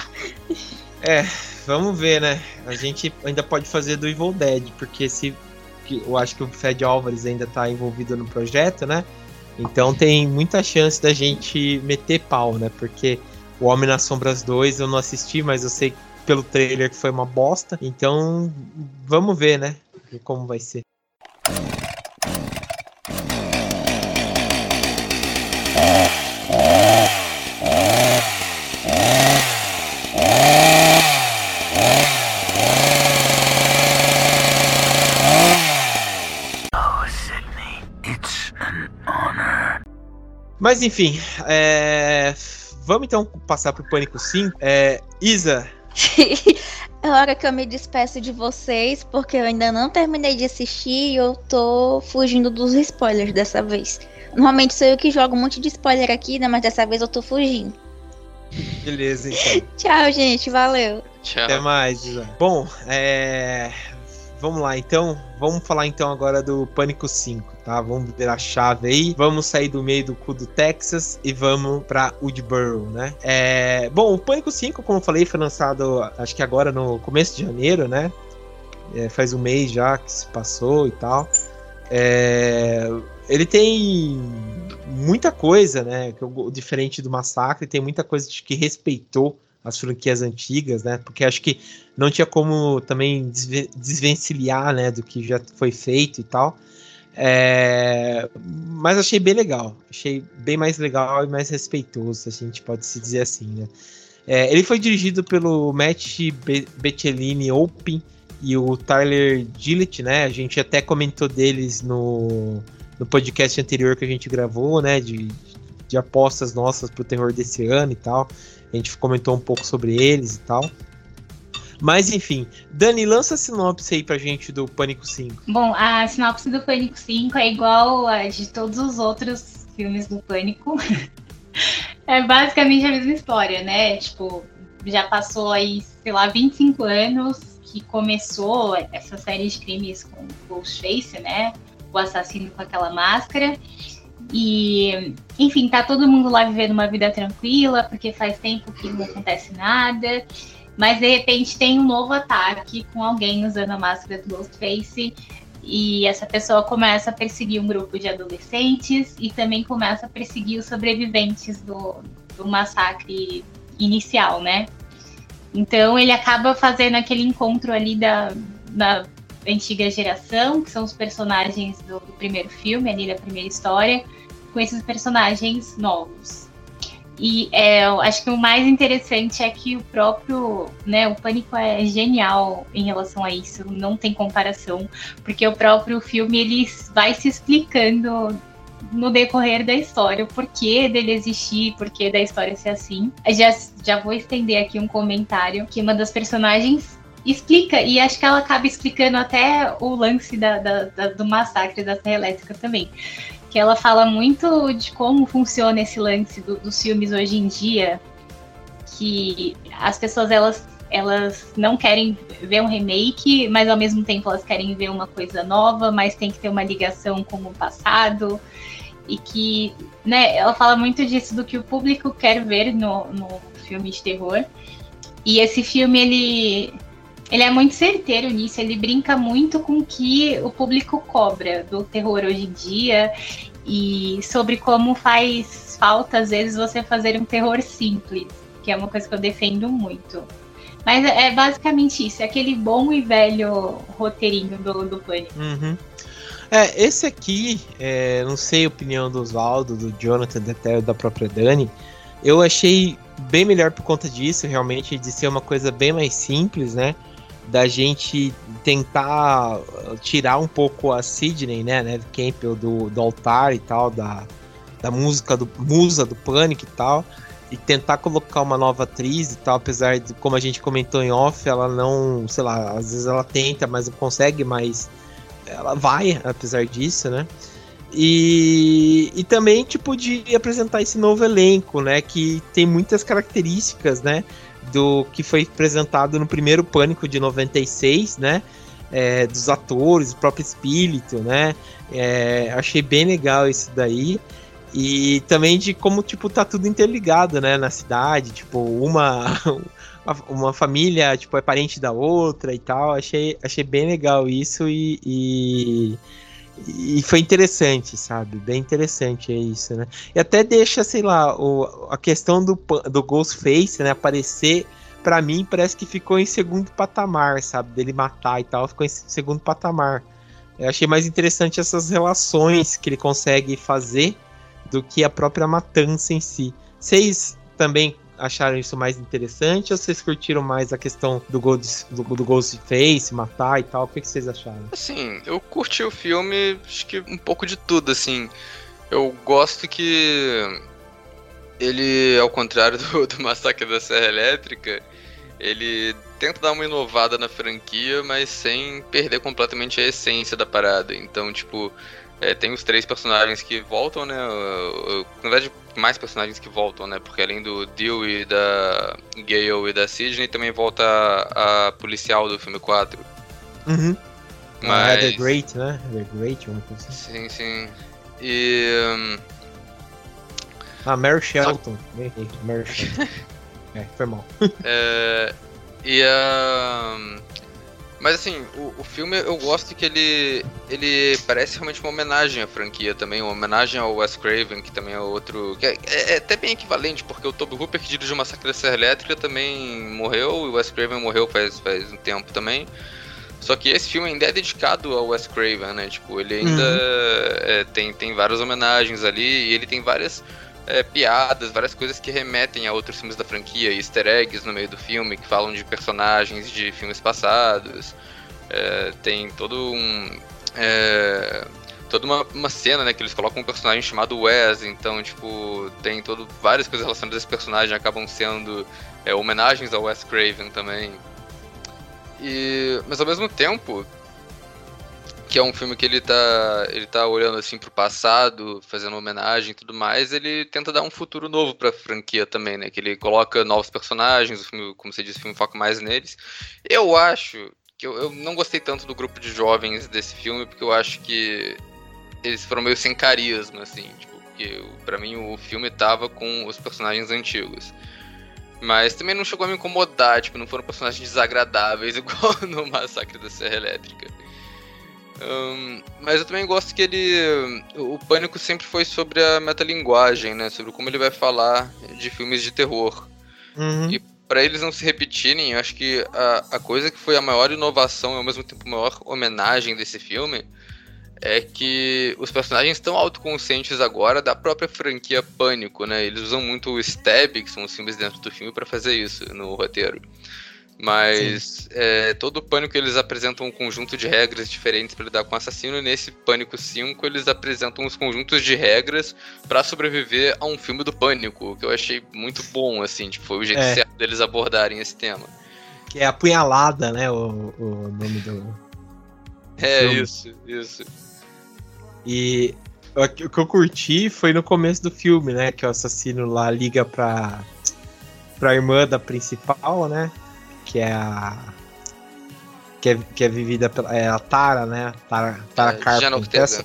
[1.07, 1.23] É,
[1.67, 2.41] vamos ver, né?
[2.67, 5.35] A gente ainda pode fazer do Evil Dead, porque se.
[5.91, 9.05] Eu acho que o Fred Álvares ainda tá envolvido no projeto, né?
[9.59, 12.71] Então tem muita chance da gente meter pau, né?
[12.79, 13.19] Porque
[13.61, 15.93] o Homem nas Sombras 2 eu não assisti, mas eu sei
[16.27, 17.79] pelo trailer que foi uma bosta.
[17.81, 18.53] Então
[19.05, 19.77] vamos ver, né?
[20.23, 20.83] Como vai ser.
[40.65, 42.35] Mas enfim, é...
[42.87, 44.57] vamos então passar pro Pânico 5.
[44.59, 44.99] É...
[45.21, 45.69] Isa.
[47.03, 51.11] é hora que eu me despeço de vocês, porque eu ainda não terminei de assistir
[51.13, 54.01] e eu tô fugindo dos spoilers dessa vez.
[54.31, 56.49] Normalmente sou eu que jogo um monte de spoiler aqui, né?
[56.49, 57.75] Mas dessa vez eu tô fugindo.
[58.83, 59.69] Beleza, então.
[59.77, 60.49] Tchau, gente.
[60.49, 61.05] Valeu.
[61.23, 61.45] Tchau.
[61.45, 62.27] Até mais, Isa.
[62.39, 63.71] Bom, é
[64.45, 65.19] vamos lá, então.
[65.41, 67.81] Vamos falar então agora do Pânico 5, tá?
[67.81, 69.15] Vamos virar a chave aí.
[69.17, 73.15] Vamos sair do meio do cu do Texas e vamos pra Woodboro, né?
[73.23, 73.89] É...
[73.89, 77.47] Bom, o Pânico 5, como eu falei, foi lançado acho que agora no começo de
[77.47, 78.13] janeiro, né?
[78.95, 81.27] É, faz um mês já que se passou e tal.
[81.91, 82.87] É...
[83.31, 84.21] Ele tem
[84.89, 86.13] muita coisa, né?
[86.53, 90.99] Diferente do Massacre, tem muita coisa que respeitou as franquias antigas, né?
[90.99, 91.59] Porque acho que
[91.97, 93.31] não tinha como também
[93.77, 96.59] desvencilhar, né, do que já foi feito e tal.
[97.17, 102.85] É, mas achei bem legal, achei bem mais legal e mais respeitoso, a gente pode
[102.85, 103.69] se dizer assim, né?
[104.27, 106.19] É, ele foi dirigido pelo Matt
[106.79, 108.03] Bettelini Open
[108.43, 110.25] e o Tyler Gillett, né?
[110.25, 112.63] A gente até comentou deles no,
[112.99, 114.99] no podcast anterior que a gente gravou, né?
[114.99, 115.29] De,
[115.89, 118.27] de apostas nossas pro terror desse ano e tal.
[118.73, 120.71] A gente comentou um pouco sobre eles e tal.
[121.81, 125.43] Mas enfim, Dani, lança a sinopse aí pra gente do Pânico 5.
[125.49, 130.21] Bom, a sinopse do Pânico 5 é igual a de todos os outros filmes do
[130.23, 130.77] Pânico.
[132.07, 133.97] é basicamente a mesma história, né?
[133.97, 134.45] Tipo,
[134.87, 141.21] já passou aí, sei lá, 25 anos que começou essa série de crimes com Ghostface,
[141.21, 141.53] né?
[141.93, 143.57] O assassino com aquela máscara.
[144.33, 149.05] E, enfim, tá todo mundo lá vivendo uma vida tranquila, porque faz tempo que não
[149.05, 150.25] acontece nada.
[150.77, 155.15] Mas de repente tem um novo ataque com alguém usando a máscara do Ghostface.
[155.63, 160.59] E essa pessoa começa a perseguir um grupo de adolescentes e também começa a perseguir
[160.59, 161.97] os sobreviventes do,
[162.37, 163.43] do massacre
[163.79, 164.67] inicial, né?
[165.55, 168.33] Então ele acaba fazendo aquele encontro ali da,
[168.71, 169.07] da
[169.47, 174.05] antiga geração, que são os personagens do, do primeiro filme, ali da primeira história,
[174.53, 176.44] com esses personagens novos.
[177.19, 181.85] E é, acho que o mais interessante é que o próprio, né, o Pânico é
[181.85, 184.89] genial em relação a isso, não tem comparação,
[185.23, 188.37] porque o próprio filme ele vai se explicando
[188.93, 193.13] no decorrer da história, o porquê dele existir, porquê da história ser assim.
[193.31, 198.27] Já, já vou estender aqui um comentário que uma das personagens explica, e acho que
[198.27, 202.91] ela acaba explicando até o lance da, da, da, do massacre da Serra Elétrica também.
[203.55, 208.01] Que ela fala muito de como funciona esse lance do, dos filmes hoje em dia,
[208.99, 214.43] que as pessoas elas, elas não querem ver um remake, mas ao mesmo tempo elas
[214.43, 218.41] querem ver uma coisa nova, mas tem que ter uma ligação com o passado.
[219.07, 219.73] E que,
[220.05, 224.03] né, ela fala muito disso do que o público quer ver no, no filme de
[224.03, 224.45] terror.
[225.25, 226.75] E esse filme, ele
[227.31, 231.83] ele é muito certeiro nisso, ele brinca muito com o que o público cobra do
[231.83, 233.13] terror hoje em dia
[233.67, 238.27] e sobre como faz falta, às vezes, você fazer um terror simples,
[238.63, 240.23] que é uma coisa que eu defendo muito.
[240.85, 245.33] Mas é basicamente isso, é aquele bom e velho roteirinho do, do Pânico.
[245.39, 245.77] Uhum.
[246.51, 251.27] É, esse aqui, é, não sei a opinião do Oswaldo, do Jonathan, até da própria
[251.27, 251.71] Dani,
[252.23, 252.99] eu achei
[253.31, 256.95] bem melhor por conta disso, realmente, de ser uma coisa bem mais simples, né?
[257.49, 258.33] Da gente
[258.63, 259.61] tentar
[260.01, 264.27] tirar um pouco a Sidney, né, né Campbell do, do altar e tal, da,
[264.81, 267.05] da música do musa do Pânico e tal,
[267.51, 271.13] e tentar colocar uma nova atriz e tal, apesar de, como a gente comentou em
[271.13, 274.89] off, ela não, sei lá, às vezes ela tenta, mas não consegue, mas
[275.47, 277.27] ela vai, apesar disso, né?
[277.97, 282.01] E, e também, tipo, de apresentar esse novo elenco, né?
[282.01, 284.25] Que tem muitas características, né?
[284.75, 288.43] Do que foi apresentado no primeiro Pânico de 96, né?
[288.93, 291.55] É, dos atores, o próprio espírito, né?
[291.93, 294.21] É, achei bem legal isso daí.
[294.75, 299.41] E também de como, tipo, tá tudo interligado, né, na cidade, tipo, uma
[300.29, 302.93] uma família, tipo, é parente da outra e tal.
[302.93, 305.99] Achei, achei bem legal isso e, e,
[306.67, 308.39] e foi interessante, sabe?
[308.39, 309.87] Bem interessante é isso, né?
[310.15, 312.59] E até deixa, sei lá, o, a questão do,
[312.91, 314.67] do Ghostface, né, aparecer
[315.03, 317.71] para mim parece que ficou em segundo patamar, sabe?
[317.73, 320.03] Dele matar e tal, ficou em segundo patamar.
[320.59, 324.17] Eu achei mais interessante essas relações que ele consegue fazer
[324.71, 326.55] do que a própria matança em si.
[326.79, 332.03] Vocês também acharam isso mais interessante ou vocês curtiram mais a questão do, Ghost, do,
[332.03, 333.85] do Ghostface, matar e tal?
[333.85, 334.69] O que, que vocês acharam?
[334.73, 338.29] Assim, eu curti o filme, acho que um pouco de tudo, assim.
[338.91, 340.61] Eu gosto que
[341.59, 344.83] ele, ao contrário do, do Massacre da Serra Elétrica,
[345.39, 350.95] ele tenta dar uma inovada na franquia, mas sem perder completamente a essência da parada.
[350.95, 351.73] Então, tipo,
[352.21, 354.17] é, tem os três personagens que voltam, né?
[355.23, 356.99] Na verdade, mais personagens que voltam, né?
[356.99, 362.39] Porque além do Dewey, da Gale e da Sidney, também volta a, a policial do
[362.39, 362.99] filme 4.
[363.67, 363.97] Uhum.
[364.63, 364.71] Mas...
[364.71, 365.81] Ah, é The Great, né?
[365.93, 367.29] The Great, uma coisa assim.
[367.29, 367.69] Sim, sim.
[368.21, 368.97] E.
[368.97, 369.19] Um...
[370.87, 371.77] Ah, Mary Shelton.
[371.77, 372.25] Só...
[372.45, 373.09] Mary Shelton.
[373.75, 374.25] é, foi mal.
[374.65, 375.35] é...
[375.85, 376.97] E a.
[376.99, 377.44] Uh...
[378.05, 382.47] Mas assim, o, o filme eu gosto que ele ele parece realmente uma homenagem à
[382.47, 385.57] franquia também, uma homenagem ao Wes Craven, que também é outro.
[385.59, 388.53] que é, é, é até bem equivalente, porque o Toby Hooper, que dirigiu Massacre da
[388.53, 392.67] Serra Elétrica, também morreu, e o Wes Craven morreu faz, faz um tempo também.
[393.41, 395.89] Só que esse filme ainda é dedicado ao Wes Craven, né?
[395.89, 397.39] Tipo, ele ainda uhum.
[397.41, 400.23] é, tem, tem várias homenagens ali, e ele tem várias
[400.67, 404.69] é, piadas, várias coisas que remetem a outros filmes da franquia, easter eggs no meio
[404.69, 407.95] do filme que falam de personagens de filmes passados.
[408.49, 410.19] É, tem todo um.
[410.57, 411.47] É,
[411.89, 416.03] toda uma, uma cena, né, que eles colocam um personagem chamado Wes, então, tipo, tem
[416.03, 418.67] todo, várias coisas relacionadas a esse personagem acabam sendo
[419.05, 420.93] é, homenagens ao Wes Craven também.
[422.21, 423.87] E, mas ao mesmo tempo,
[425.35, 429.51] que é um filme que ele tá, ele tá olhando assim pro passado, fazendo homenagem
[429.51, 432.71] e tudo mais, ele tenta dar um futuro novo pra franquia também, né?
[432.71, 436.17] Que ele coloca novos personagens, o filme, como você disse, o filme foca mais neles.
[436.71, 440.63] Eu acho que eu, eu não gostei tanto do grupo de jovens desse filme, porque
[440.63, 441.57] eu acho que
[442.23, 446.59] eles foram meio sem carisma, assim, tipo, porque pra mim o filme tava com os
[446.59, 447.75] personagens antigos.
[448.61, 453.19] Mas também não chegou a me incomodar, tipo, não foram personagens desagradáveis igual no Massacre
[453.19, 454.24] da Serra Elétrica.
[455.25, 457.63] Um, mas eu também gosto que ele.
[457.77, 460.51] O Pânico sempre foi sobre a metalinguagem, né?
[460.51, 463.09] Sobre como ele vai falar de filmes de terror.
[463.57, 463.91] Uhum.
[463.91, 463.99] E
[464.29, 467.51] para eles não se repetirem, eu acho que a, a coisa que foi a maior
[467.51, 470.45] inovação e ao mesmo tempo a maior homenagem desse filme
[471.21, 476.05] é que os personagens estão autoconscientes agora da própria franquia Pânico, né?
[476.05, 479.33] Eles usam muito o Stab, que são os filmes dentro do filme, para fazer isso
[479.35, 480.03] no roteiro.
[480.79, 485.39] Mas é, todo pânico eles apresentam um conjunto de regras diferentes para lidar com o
[485.39, 489.15] assassino, e nesse Pânico 5 eles apresentam uns conjuntos de regras
[489.49, 493.39] para sobreviver a um filme do Pânico, que eu achei muito bom, assim, tipo, foi
[493.39, 493.75] o jeito é.
[493.75, 495.27] certo deles abordarem esse tema.
[495.89, 498.55] Que é apunhalada, né, o, o nome do.
[499.59, 500.03] É, filme.
[500.03, 500.85] isso, isso.
[502.05, 502.55] E
[502.97, 506.85] o que eu curti foi no começo do filme, né, que o assassino lá liga
[506.85, 507.45] pra,
[508.41, 510.11] pra irmã da principal, né,
[510.65, 511.37] que é a.
[512.81, 513.95] Que é, que é vivida pela.
[513.95, 514.93] É a Tara, né?
[515.09, 516.01] Tara, Tara é, Carpenter.
[516.01, 516.45] Diana Ortega.
[516.45, 516.65] Essa,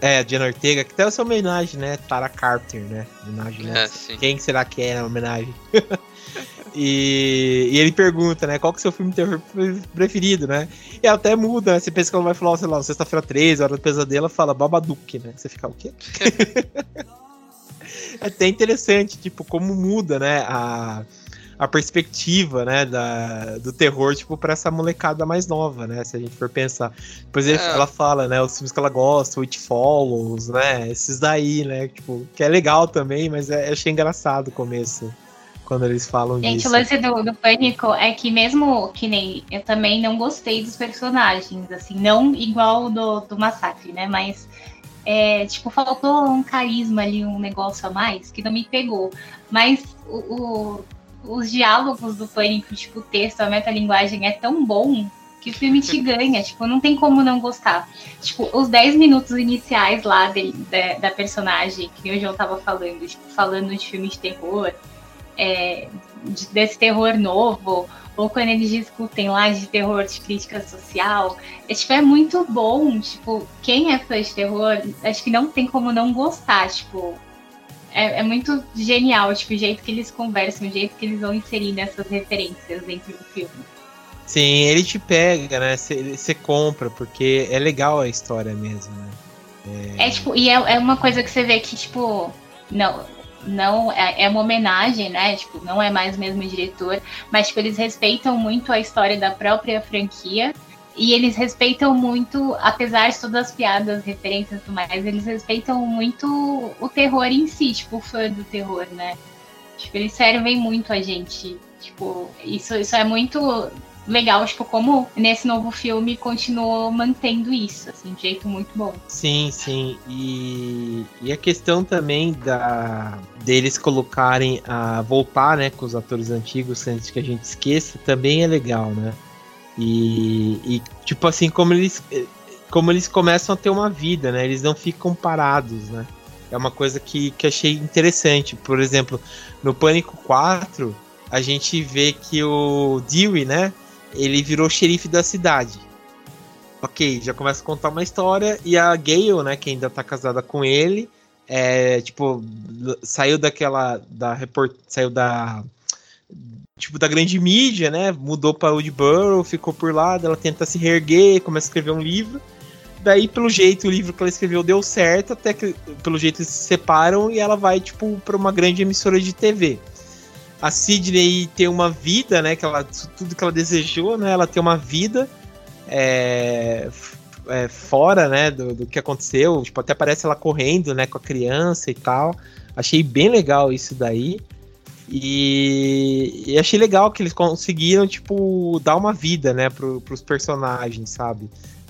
[0.00, 1.96] é, Diana Ortega, que tem essa homenagem, né?
[1.96, 3.06] Tara Carpenter, né?
[3.24, 3.88] Homenagem, né?
[4.08, 5.54] É, Quem será que é a homenagem?
[6.74, 8.58] e, e, ele pergunta, né?
[8.58, 9.40] Qual que é o seu filme de terror
[9.94, 10.68] preferido, né?
[11.00, 11.80] E ela até muda, né?
[11.80, 14.52] Você pensa que ela vai falar, sei lá, sexta-feira 13, hora do pesadelo, ela fala
[14.52, 15.32] Babadook, né?
[15.36, 15.92] Você fica o quê?
[18.20, 20.44] é até interessante, tipo, como muda, né?
[20.48, 21.04] A
[21.58, 26.20] a perspectiva, né, da, do terror, tipo, pra essa molecada mais nova, né, se a
[26.20, 26.92] gente for pensar.
[27.24, 27.54] Depois é.
[27.54, 31.88] ela fala, né, os filmes que ela gosta, o It Follows, né, esses daí, né,
[31.88, 35.12] tipo, que é legal também, mas é, achei engraçado o começo,
[35.64, 36.70] quando eles falam gente, disso.
[36.74, 40.62] Gente, o lance do, do Pânico é que mesmo que nem, eu também não gostei
[40.62, 44.48] dos personagens, assim, não igual do, do Massacre, né, mas
[45.04, 49.10] é, tipo, faltou um carisma ali, um negócio a mais, que não me pegou.
[49.50, 50.84] Mas o, o,
[51.28, 55.06] os diálogos do Pânico, tipo, o texto, a metalinguagem é tão bom
[55.40, 57.88] que o filme te ganha, tipo, não tem como não gostar.
[58.20, 63.06] Tipo, os 10 minutos iniciais lá de, de, da personagem, que o João tava falando,
[63.06, 64.72] tipo, falando de filme de terror,
[65.36, 65.88] é,
[66.24, 71.36] de, desse terror novo, ou quando eles discutem lá de terror de crítica social,
[71.68, 75.66] é, tipo, é muito bom, tipo, quem é fã de terror, acho que não tem
[75.66, 77.14] como não gostar, tipo,
[77.92, 81.34] é, é, muito genial, tipo, o jeito que eles conversam, o jeito que eles vão
[81.34, 83.50] inserindo essas referências dentro do filme.
[84.26, 85.76] Sim, ele te pega, né?
[85.76, 89.08] Você compra, porque é legal a história mesmo, né?
[89.98, 92.32] É, é tipo, e é, é uma coisa que você vê que, tipo,
[92.70, 93.04] não,
[93.46, 95.36] não é, é uma homenagem, né?
[95.36, 99.30] Tipo, não é mais o mesmo diretor, mas tipo, eles respeitam muito a história da
[99.30, 100.54] própria franquia.
[100.98, 105.86] E eles respeitam muito, apesar de todas as piadas, referências e tudo mais, eles respeitam
[105.86, 109.16] muito o terror em si, tipo, o fã do terror, né?
[109.76, 111.56] Tipo, eles servem muito a gente.
[111.80, 113.70] Tipo, isso, isso é muito
[114.08, 118.92] legal, tipo, como nesse novo filme continuou mantendo isso, assim, de jeito muito bom.
[119.06, 119.96] Sim, sim.
[120.08, 126.88] E, e a questão também da deles colocarem a voltar, né, com os atores antigos
[126.88, 129.14] antes que a gente esqueça, também é legal, né?
[129.78, 132.02] E, e tipo assim, como eles
[132.70, 134.44] como eles começam a ter uma vida, né?
[134.44, 136.06] Eles não ficam parados, né?
[136.50, 138.56] É uma coisa que, que achei interessante.
[138.56, 139.20] Por exemplo,
[139.62, 140.94] no Pânico 4,
[141.30, 143.72] a gente vê que o Dewey, né?
[144.14, 145.78] ele virou xerife da cidade.
[146.80, 150.40] Ok, já começa a contar uma história e a Gale, né, que ainda tá casada
[150.40, 151.10] com ele,
[151.46, 152.44] é, tipo,
[153.02, 155.64] saiu daquela da report, saiu da
[156.78, 158.12] tipo da grande mídia, né?
[158.12, 162.40] Mudou para Woodborough, ficou por lá, ela tenta se reerguer, começa a escrever um livro.
[163.00, 166.48] Daí, pelo jeito, o livro que ela escreveu deu certo, até que pelo jeito eles
[166.48, 169.78] se separam e ela vai tipo para uma grande emissora de TV
[170.60, 172.56] a Sidney ter uma vida, né?
[172.56, 174.32] Que ela, tudo que ela desejou, né?
[174.32, 175.28] Ela ter uma vida
[175.86, 176.88] é,
[177.48, 178.50] é, fora, né?
[178.50, 179.62] Do, do, que aconteceu.
[179.62, 181.06] Tipo, até parece ela correndo, né?
[181.06, 182.34] Com a criança e tal.
[182.76, 184.40] Achei bem legal isso daí.
[185.10, 189.70] E, e achei legal que eles conseguiram, tipo, dar uma vida, né?
[189.70, 191.48] Pro, pros personagens, sabe?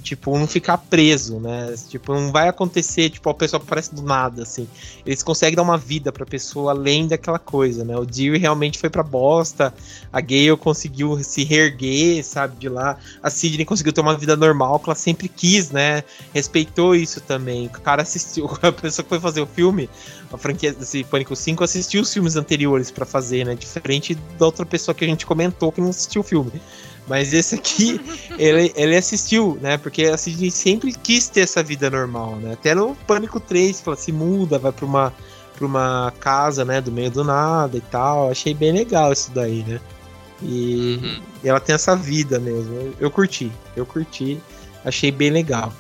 [0.09, 1.75] Tipo, não ficar preso, né?
[1.87, 4.67] Tipo, não vai acontecer, tipo, a pessoa aparece do nada, assim.
[5.05, 7.95] Eles conseguem dar uma vida pra pessoa além daquela coisa, né?
[7.95, 9.75] O Dewey realmente foi pra bosta,
[10.11, 12.97] a Gale conseguiu se reerguer, sabe, de lá.
[13.23, 16.03] A Sidney conseguiu ter uma vida normal que ela sempre quis, né?
[16.33, 17.67] Respeitou isso também.
[17.67, 19.91] O cara assistiu, a pessoa que foi fazer o filme,
[20.33, 23.55] a franquia desse Pânico 5, assistiu os filmes anteriores para fazer, né?
[23.55, 26.63] Diferente da outra pessoa que a gente comentou que não assistiu o filme.
[27.09, 28.01] Mas esse aqui,
[28.39, 29.79] ele, ele assistiu, né?
[29.79, 32.53] Porque a Sidney sempre quis ter essa vida normal, né?
[32.53, 35.15] Até no Pânico 3, que ela se muda, vai pra uma,
[35.57, 36.81] pra uma casa, né?
[36.81, 38.31] Do meio do nada e tal.
[38.31, 39.81] Achei bem legal isso daí, né?
[40.43, 41.23] E, uhum.
[41.43, 42.75] ela tem essa vida mesmo.
[42.75, 44.41] Eu, eu, curti, eu curti.
[44.85, 45.73] Achei bem legal.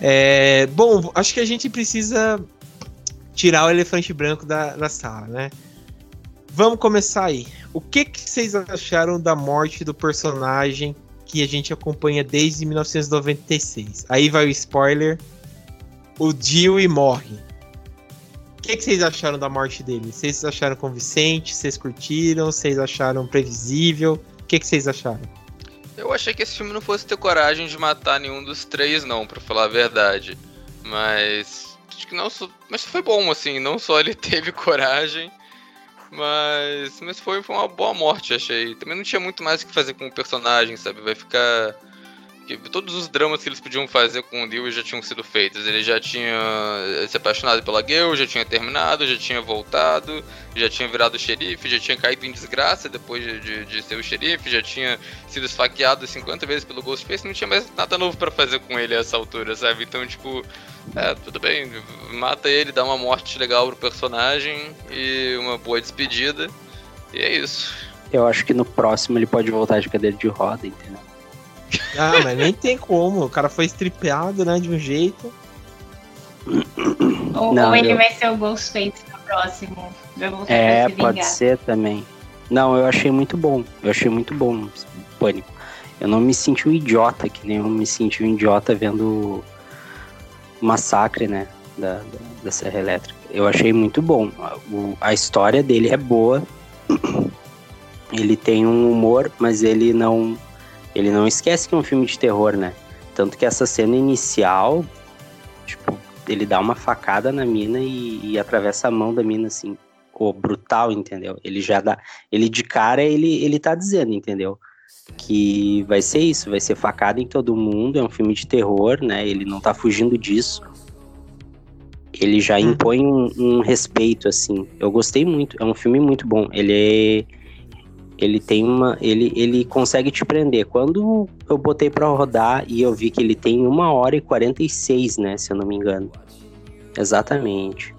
[0.00, 2.40] É, bom, acho que a gente precisa
[3.34, 5.50] tirar o elefante branco da, da sala, né?
[6.52, 7.46] Vamos começar aí.
[7.72, 10.94] O que, que vocês acharam da morte do personagem
[11.24, 14.06] que a gente acompanha desde 1996?
[14.08, 15.18] Aí vai o spoiler.
[16.18, 17.38] O Dewey morre.
[18.58, 20.12] O que, que vocês acharam da morte dele?
[20.12, 21.54] Vocês acharam convincente?
[21.54, 22.46] Vocês curtiram?
[22.46, 24.20] Vocês acharam previsível?
[24.40, 25.22] O que, que vocês acharam?
[25.96, 29.26] Eu achei que esse filme não fosse ter coragem de matar nenhum dos três, não,
[29.26, 30.36] para falar a verdade.
[30.82, 31.78] Mas.
[31.88, 32.28] Acho que não.
[32.68, 33.60] Mas foi bom, assim.
[33.60, 35.30] Não só ele teve coragem,
[36.10, 38.74] mas, mas foi, foi uma boa morte, achei.
[38.74, 41.00] Também não tinha muito mais o que fazer com o personagem, sabe?
[41.00, 41.74] Vai ficar
[42.58, 45.66] todos os dramas que eles podiam fazer com o Dewey já tinham sido feitos.
[45.66, 46.36] Ele já tinha
[47.08, 51.78] se apaixonado pela Gale, já tinha terminado, já tinha voltado, já tinha virado xerife, já
[51.78, 54.98] tinha caído em desgraça depois de, de, de ser o xerife, já tinha
[55.28, 58.94] sido esfaqueado 50 vezes pelo Ghostface, não tinha mais nada novo para fazer com ele
[58.94, 59.84] a essa altura, sabe?
[59.84, 60.42] Então, tipo,
[60.96, 61.70] é, tudo bem,
[62.12, 66.48] mata ele, dá uma morte legal pro personagem e uma boa despedida.
[67.12, 67.74] E é isso.
[68.12, 70.98] Eu acho que no próximo ele pode voltar de cadeira de roda, entendeu?
[71.96, 73.24] Ah, mas nem tem como.
[73.24, 75.32] O cara foi estripeado, né, de um jeito.
[77.32, 77.96] Ou, não, ou ele eu...
[77.96, 79.94] vai ser o Ghostface no próximo.
[80.48, 82.04] É, pode ser também.
[82.50, 83.64] Não, eu achei muito bom.
[83.82, 84.68] Eu achei muito bom
[85.18, 85.50] Pânico.
[86.00, 89.44] Eu não me senti um idiota, que nem eu me senti um idiota vendo
[90.60, 91.46] massacre, né,
[91.76, 93.18] da, da, da Serra Elétrica.
[93.30, 94.30] Eu achei muito bom.
[94.70, 96.42] O, a história dele é boa.
[98.12, 100.36] Ele tem um humor, mas ele não
[100.96, 102.74] ele não esquece que é um filme de terror, né?
[103.14, 104.84] Tanto que essa cena inicial,
[105.64, 105.96] tipo,
[106.26, 109.78] ele dá uma facada na mina e, e atravessa a mão da mina, assim,
[110.12, 111.38] o brutal, entendeu?
[111.42, 111.98] Ele já dá,
[112.30, 114.58] ele de cara, ele, ele tá dizendo, entendeu?
[115.16, 118.98] Que vai ser isso, vai ser facada em todo mundo, é um filme de terror,
[119.02, 119.26] né?
[119.26, 120.62] Ele não tá fugindo disso.
[122.12, 122.70] Ele já hum.
[122.70, 124.66] impõe um, um respeito, assim.
[124.78, 126.48] Eu gostei muito, é um filme muito bom.
[126.52, 127.40] Ele é
[128.20, 128.98] ele tem uma.
[129.00, 130.66] Ele, ele consegue te prender.
[130.66, 135.16] Quando eu botei para rodar e eu vi que ele tem uma hora e 46,
[135.16, 135.38] né?
[135.38, 136.10] Se eu não me engano.
[136.96, 137.94] Exatamente.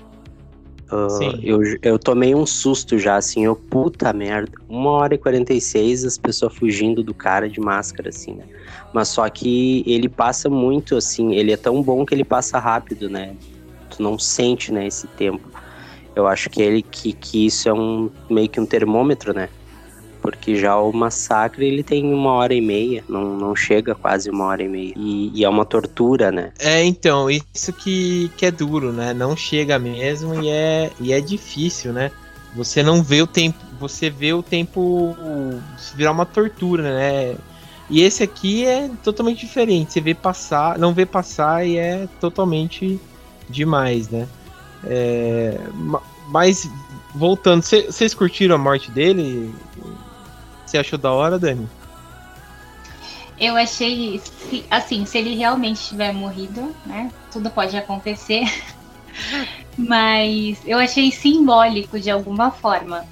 [0.91, 4.51] Uh, eu, eu tomei um susto já, assim, eu, puta merda.
[4.67, 8.43] Uma hora e 46, as pessoas fugindo do cara de máscara, assim, né?
[8.93, 13.09] Mas só que ele passa muito, assim, ele é tão bom que ele passa rápido,
[13.09, 13.35] né?
[13.89, 15.47] Tu não sente, né, esse tempo.
[16.13, 19.47] Eu acho que ele que, que isso é um meio que um termômetro, né?
[20.21, 24.45] Porque já o massacre ele tem uma hora e meia, não, não chega quase uma
[24.45, 24.93] hora e meia.
[24.95, 26.51] E, e, é uma tortura, né?
[26.59, 29.13] É, então, isso que, que é duro, né?
[29.13, 32.11] Não chega mesmo e é, e é difícil, né?
[32.55, 35.15] Você não vê o tempo, você vê o tempo
[35.95, 37.35] virar uma tortura, né?
[37.89, 39.93] E esse aqui é totalmente diferente.
[39.93, 42.99] Você vê passar, não vê passar e é totalmente
[43.49, 44.27] demais, né?
[44.85, 45.59] É,
[46.27, 46.69] mas
[47.13, 49.53] voltando, vocês curtiram a morte dele?
[50.71, 51.67] Você achou da hora, Dani?
[53.37, 54.21] Eu achei,
[54.69, 57.11] assim, se ele realmente tiver morrido, né?
[57.29, 58.45] Tudo pode acontecer.
[59.77, 63.05] Mas eu achei simbólico de alguma forma.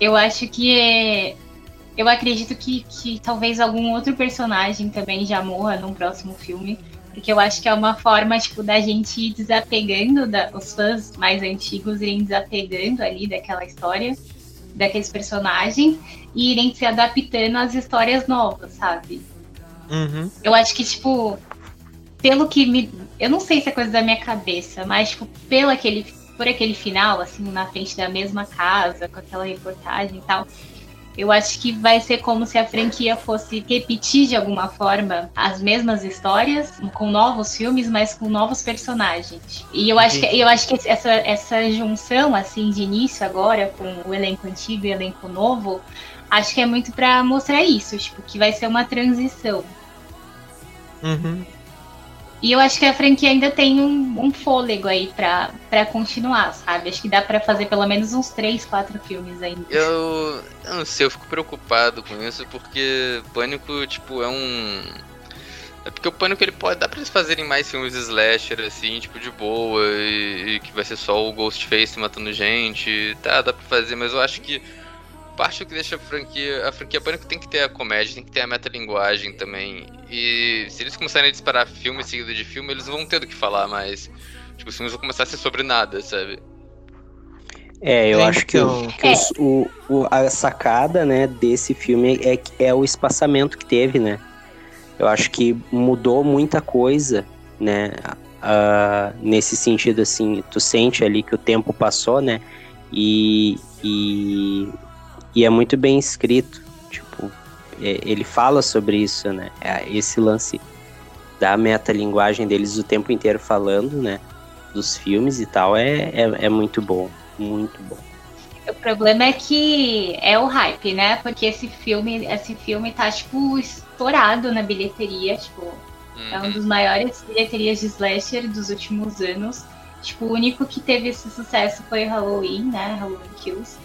[0.00, 1.36] Eu acho que é.
[1.98, 6.78] Eu acredito que, que talvez algum outro personagem também já morra num próximo filme.
[7.12, 11.16] Porque eu acho que é uma forma, tipo, da gente ir desapegando, da, os fãs
[11.16, 14.16] mais antigos irem desapegando ali daquela história
[14.76, 15.98] daqueles personagens
[16.34, 19.22] e irem se adaptando às histórias novas, sabe?
[19.90, 20.30] Uhum.
[20.44, 21.38] Eu acho que, tipo,
[22.18, 22.90] pelo que me.
[23.18, 26.04] Eu não sei se é coisa da minha cabeça, mas, tipo, pelo aquele,
[26.36, 30.46] por aquele final, assim, na frente da mesma casa, com aquela reportagem e tal,
[31.16, 35.60] eu acho que vai ser como se a franquia fosse repetir de alguma forma as
[35.62, 39.64] mesmas histórias, com novos filmes, mas com novos personagens.
[39.72, 44.08] E eu acho que, eu acho que essa, essa junção, assim, de início agora, com
[44.08, 45.80] o elenco antigo e o elenco novo,
[46.30, 49.64] acho que é muito para mostrar isso, tipo, que vai ser uma transição.
[51.02, 51.44] Uhum.
[52.42, 56.52] E eu acho que a franquia ainda tem um, um fôlego aí pra, pra continuar,
[56.52, 56.88] sabe?
[56.88, 59.64] Acho que dá pra fazer pelo menos uns 3, 4 filmes ainda.
[59.70, 64.82] Eu, eu não sei, eu fico preocupado com isso, porque Pânico, tipo, é um.
[65.86, 66.78] É porque o Pânico ele pode.
[66.78, 70.84] Dá pra eles fazerem mais filmes slasher, assim, tipo, de boa, e, e que vai
[70.84, 73.16] ser só o Ghostface matando gente.
[73.22, 74.60] Tá, dá pra fazer, mas eu acho que
[75.36, 76.68] parte que deixa a franquia.
[76.68, 79.86] A franquia Pânico tem que ter a comédia, tem que ter a metalinguagem também.
[80.10, 83.34] E se eles começarem a disparar filme seguido de filme, eles vão ter do que
[83.34, 84.10] falar, mas.
[84.56, 86.38] Tipo, os filmes vão começar a ser sobre nada, sabe?
[87.82, 92.64] É, eu acho que, o, que os, o, o, a sacada, né, desse filme é,
[92.64, 94.18] é o espaçamento que teve, né?
[94.98, 97.26] Eu acho que mudou muita coisa,
[97.60, 97.92] né?
[98.36, 102.40] Uh, nesse sentido, assim, tu sente ali que o tempo passou, né?
[102.90, 104.68] E, e
[105.36, 106.62] e é muito bem escrito.
[106.90, 107.30] Tipo,
[107.80, 109.50] é, ele fala sobre isso, né?
[109.60, 110.58] É, esse lance
[111.38, 114.18] da metalinguagem deles o tempo inteiro falando, né?
[114.72, 117.10] Dos filmes e tal, é, é, é muito bom.
[117.38, 117.98] Muito bom.
[118.66, 121.16] O problema é que é o hype, né?
[121.16, 126.32] Porque esse filme, esse filme tá, tipo, estourado na bilheteria, tipo, uhum.
[126.32, 126.52] é um uhum.
[126.52, 129.64] dos maiores bilheterias de slasher dos últimos anos.
[130.02, 132.96] Tipo, o único que teve esse sucesso foi Halloween, né?
[132.98, 133.76] Halloween Kills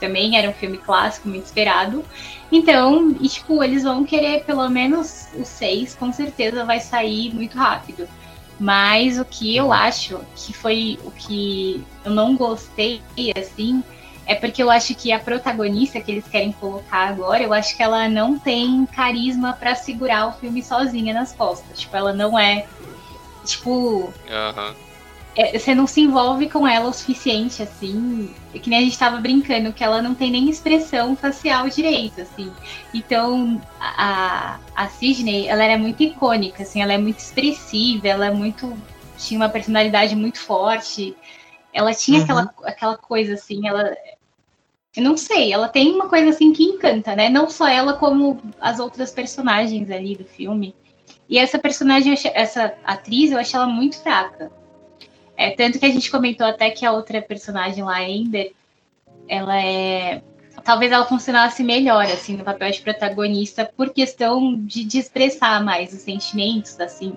[0.00, 2.04] também era um filme clássico, muito esperado.
[2.50, 7.56] Então, e, tipo, eles vão querer pelo menos o seis, com certeza vai sair muito
[7.56, 8.08] rápido.
[8.58, 13.00] Mas o que eu acho que foi o que eu não gostei,
[13.36, 13.82] assim,
[14.26, 17.82] é porque eu acho que a protagonista que eles querem colocar agora, eu acho que
[17.82, 21.80] ela não tem carisma para segurar o filme sozinha nas costas.
[21.80, 22.66] Tipo, ela não é.
[23.44, 24.12] Tipo.
[24.28, 24.89] Uhum
[25.40, 28.34] é, você não se envolve com ela o suficiente, assim.
[28.52, 32.52] Que nem a gente tava brincando, que ela não tem nem expressão facial direito, assim.
[32.92, 38.30] Então, a, a Sidney, ela era muito icônica, assim, ela é muito expressiva, ela é
[38.30, 38.76] muito.
[39.16, 41.16] tinha uma personalidade muito forte.
[41.72, 42.24] Ela tinha uhum.
[42.24, 43.96] aquela, aquela coisa, assim, ela.
[44.94, 47.30] Eu não sei, ela tem uma coisa assim que encanta, né?
[47.30, 50.74] Não só ela, como as outras personagens ali do filme.
[51.28, 54.50] E essa personagem, essa atriz, eu achei ela muito fraca.
[55.40, 58.52] É, tanto que a gente comentou até que a outra personagem lá, Ender,
[59.26, 60.20] ela é.
[60.62, 65.94] Talvez ela funcionasse melhor, assim, no papel de protagonista, por questão de, de expressar mais
[65.94, 67.16] os sentimentos, assim.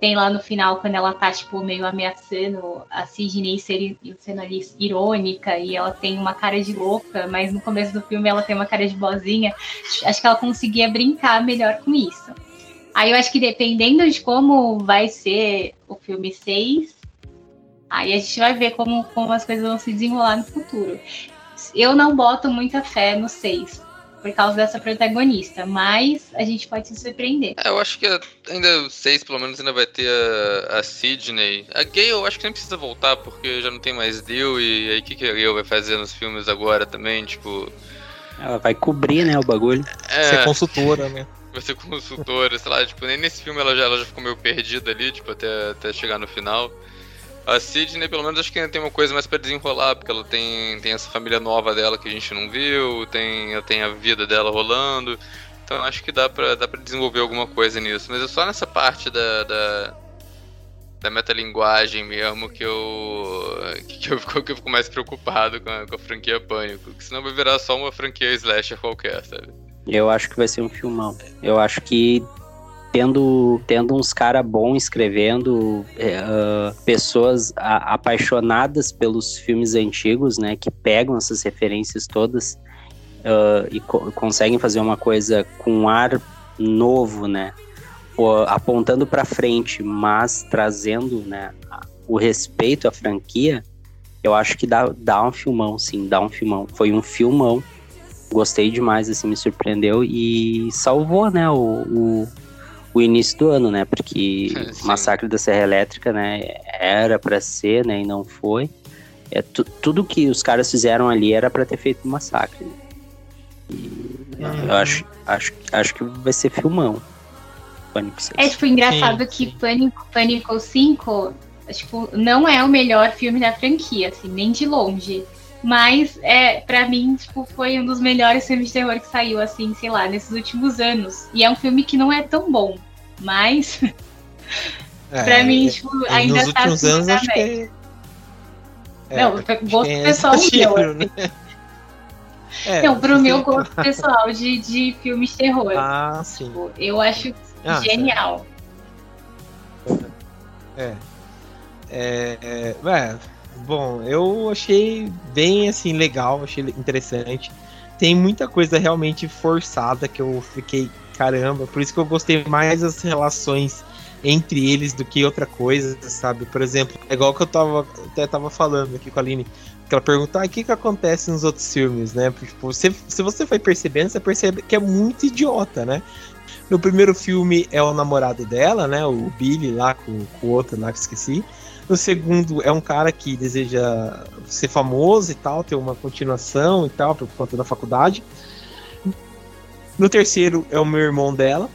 [0.00, 4.60] tem lá no final, quando ela tá, tipo, meio ameaçando a Sidney ser, sendo ali
[4.76, 8.56] irônica e ela tem uma cara de louca, mas no começo do filme ela tem
[8.56, 9.54] uma cara de boazinha.
[10.04, 12.34] Acho que ela conseguia brincar melhor com isso.
[12.92, 17.01] Aí eu acho que dependendo de como vai ser o filme 6,
[17.92, 20.98] aí a gente vai ver como, como as coisas vão se desenrolar no futuro.
[21.74, 23.82] Eu não boto muita fé no 6,
[24.22, 27.54] por causa dessa protagonista, mas a gente pode se surpreender.
[27.62, 28.06] É, eu acho que
[28.48, 31.66] ainda seis, pelo menos, ainda vai ter a, a Sidney.
[31.74, 34.90] A Gay eu acho que nem precisa voltar, porque já não tem mais Deal, e
[34.90, 37.70] aí o que, que a Gale vai fazer nos filmes agora também, tipo...
[38.40, 39.84] Ela vai cobrir, né, o bagulho.
[40.08, 40.24] É...
[40.24, 41.26] Ser consultora, né?
[41.52, 44.36] Vai ser consultora, sei lá, tipo, nem nesse filme ela já, ela já ficou meio
[44.36, 46.72] perdida ali, tipo, até, até chegar no final.
[47.46, 50.24] A Sidney, pelo menos, acho que ainda tem uma coisa mais para desenrolar, porque ela
[50.24, 54.26] tem, tem essa família nova dela que a gente não viu, tem, tem a vida
[54.26, 55.18] dela rolando.
[55.64, 58.06] Então acho que dá pra, dá pra desenvolver alguma coisa nisso.
[58.10, 59.94] Mas é só nessa parte da, da,
[61.00, 63.58] da metalinguagem mesmo que eu,
[63.88, 66.84] que eu, que eu fico mais preocupado com a, com a franquia Pânico.
[66.84, 69.48] Porque senão vai virar só uma franquia slasher qualquer, sabe?
[69.86, 71.16] Eu acho que vai ser um filmão.
[71.42, 72.24] Eu acho que
[72.92, 80.70] tendo, tendo uns caras bons escrevendo, uh, pessoas a, apaixonadas pelos filmes antigos, né, que
[80.70, 82.58] pegam essas referências todas
[83.20, 86.20] uh, e co conseguem fazer uma coisa com um ar
[86.58, 87.54] novo, né,
[88.46, 91.50] apontando para frente, mas trazendo, né,
[92.06, 93.64] o respeito à franquia,
[94.22, 96.66] eu acho que dá, dá um filmão, sim, dá um filmão.
[96.72, 97.62] Foi um filmão.
[98.30, 102.28] Gostei demais, assim, me surpreendeu e salvou, né, o, o
[102.94, 103.84] o início do ano, né?
[103.84, 104.52] Porque
[104.82, 106.42] o massacre da Serra Elétrica, né?
[106.78, 108.00] Era para ser, né?
[108.00, 108.68] E não foi.
[109.30, 112.64] É tu, tudo que os caras fizeram ali era para ter feito um massacre.
[112.64, 112.72] Né?
[114.38, 114.64] uhum.
[114.66, 117.00] Eu acho, acho, acho que vai ser filmão.
[117.92, 118.32] Pânico 6.
[118.36, 119.56] É tipo engraçado sim, que sim.
[119.58, 121.34] Pânico, Pânico 5,
[121.72, 125.24] tipo, não é o melhor filme da franquia, assim, nem de longe.
[125.62, 129.74] Mas é, para mim, tipo, foi um dos melhores filmes de terror que saiu, assim,
[129.74, 131.28] sei lá, nesses últimos anos.
[131.32, 132.76] E é um filme que não é tão bom,
[133.20, 133.80] mas
[135.12, 137.70] é, pra mim, tipo, ainda nos tá últimos anos acho que
[139.08, 139.32] é, Não,
[139.68, 140.94] gosto é pessoal meu.
[140.94, 141.10] Né?
[142.66, 145.72] É, não, pro meu gosto pessoal de, de filmes de terror.
[145.74, 146.44] Ah, sim.
[146.44, 147.34] Tipo, eu acho
[147.64, 148.46] ah, genial.
[150.76, 150.94] É.
[151.90, 153.16] É, é, é,
[153.66, 157.50] Bom, eu achei bem assim legal, achei interessante.
[157.98, 162.80] Tem muita coisa realmente forçada que eu fiquei caramba, por isso que eu gostei mais
[162.80, 163.84] das relações
[164.24, 166.46] entre eles do que outra coisa, sabe?
[166.46, 169.46] Por exemplo, é igual que eu tava até tava falando aqui com a Aline,
[169.88, 172.30] que ela perguntou, ah, o que que acontece nos outros filmes, né?
[172.30, 176.02] Porque, tipo, você, se você foi percebendo, você percebe que é muito idiota, né?
[176.70, 179.04] No primeiro filme é o namorado dela, né?
[179.04, 181.44] O Billy lá com, com o outro lá que esqueci.
[181.88, 186.90] No segundo, é um cara que deseja ser famoso e tal, ter uma continuação e
[186.90, 188.22] tal, por conta da faculdade.
[189.98, 191.68] No terceiro, é o meu irmão dela.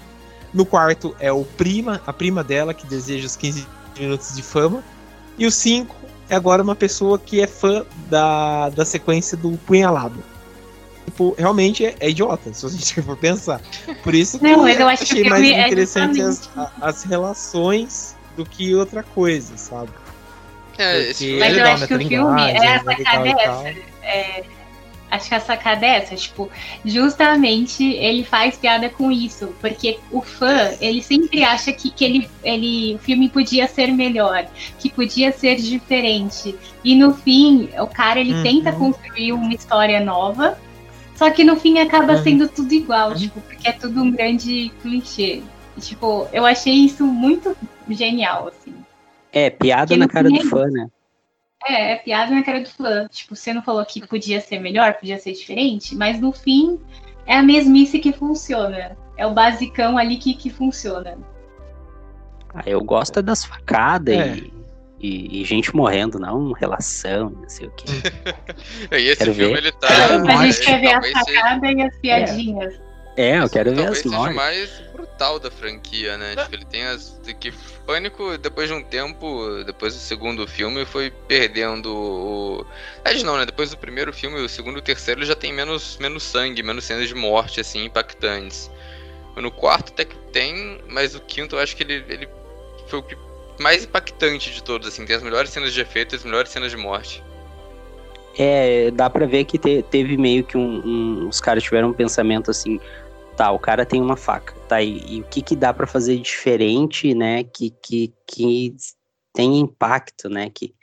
[0.54, 3.68] No quarto, é o prima, a prima dela, que deseja os 15
[4.00, 4.84] minutos de fama.
[5.38, 5.96] E o cinco
[6.30, 10.24] é agora uma pessoa que é fã da, da sequência do Punhalado.
[11.06, 13.62] Tipo, realmente é, é idiota, se a gente for pensar.
[14.04, 16.50] Por isso que Não, eu, eu achei mais é interessante as,
[16.82, 19.90] as relações do que outra coisa, sabe?
[20.78, 23.76] É, esse Mas eu acho que o filme é a sacada essa.
[24.04, 24.44] É,
[25.10, 26.50] acho que a sacada é essa, tipo,
[26.86, 32.30] justamente ele faz piada com isso, porque o fã, ele sempre acha que, que ele,
[32.44, 34.46] ele, o filme podia ser melhor,
[34.78, 36.56] que podia ser diferente.
[36.84, 38.44] E no fim, o cara, ele uhum.
[38.44, 40.58] tenta construir uma história nova,
[41.16, 42.24] só que no fim acaba uhum.
[42.24, 43.16] sendo tudo igual, uhum.
[43.16, 45.42] tipo, porque é tudo um grande clichê.
[45.80, 47.56] Tipo, eu achei isso muito
[47.94, 48.74] genial, assim.
[49.32, 50.88] É, piada na cara do fã, né?
[51.66, 53.08] É, é piada na cara do fã.
[53.08, 56.80] Tipo, você não falou que podia ser melhor, podia ser diferente, mas no fim
[57.26, 58.98] é a mesmice que funciona.
[59.18, 61.18] É o basicão ali que, que funciona.
[62.54, 64.38] Ah, eu gosto das facadas é.
[64.38, 64.54] e,
[65.00, 67.86] e, e, gente morrendo, não relação, não sei o quê.
[68.92, 69.60] e esse Quero filme ver.
[69.60, 69.88] ele tá.
[69.88, 72.74] a gente quer ver as facadas e as piadinhas.
[72.74, 72.87] É.
[73.18, 74.36] É, eu quero ver Talvez as seja mortes.
[74.36, 76.36] mais brutal da franquia, né?
[76.36, 77.20] Tipo, ele tem as.
[77.40, 77.52] Que
[77.84, 82.66] Pânico, depois de um tempo, depois do segundo filme, foi perdendo o.
[83.04, 83.46] É, não, né?
[83.46, 86.84] Depois do primeiro filme, o segundo e o terceiro já tem menos, menos sangue, menos
[86.86, 88.70] cenas de morte, assim, impactantes.
[89.36, 92.30] No quarto até que tem, mas o quinto eu acho que ele, ele
[92.88, 93.06] foi o
[93.60, 95.06] mais impactante de todos, assim.
[95.06, 97.24] Tem as melhores cenas de efeito e as melhores cenas de morte.
[98.38, 101.94] É, dá pra ver que te, teve meio que um, um, Os caras tiveram um
[101.94, 102.80] pensamento assim
[103.38, 104.54] Tá, o cara tem uma faca.
[104.68, 107.44] Tá, e, e o que que dá para fazer diferente, né?
[107.44, 108.76] Que, que, que
[109.32, 110.50] tem impacto, né?
[110.50, 110.74] Que,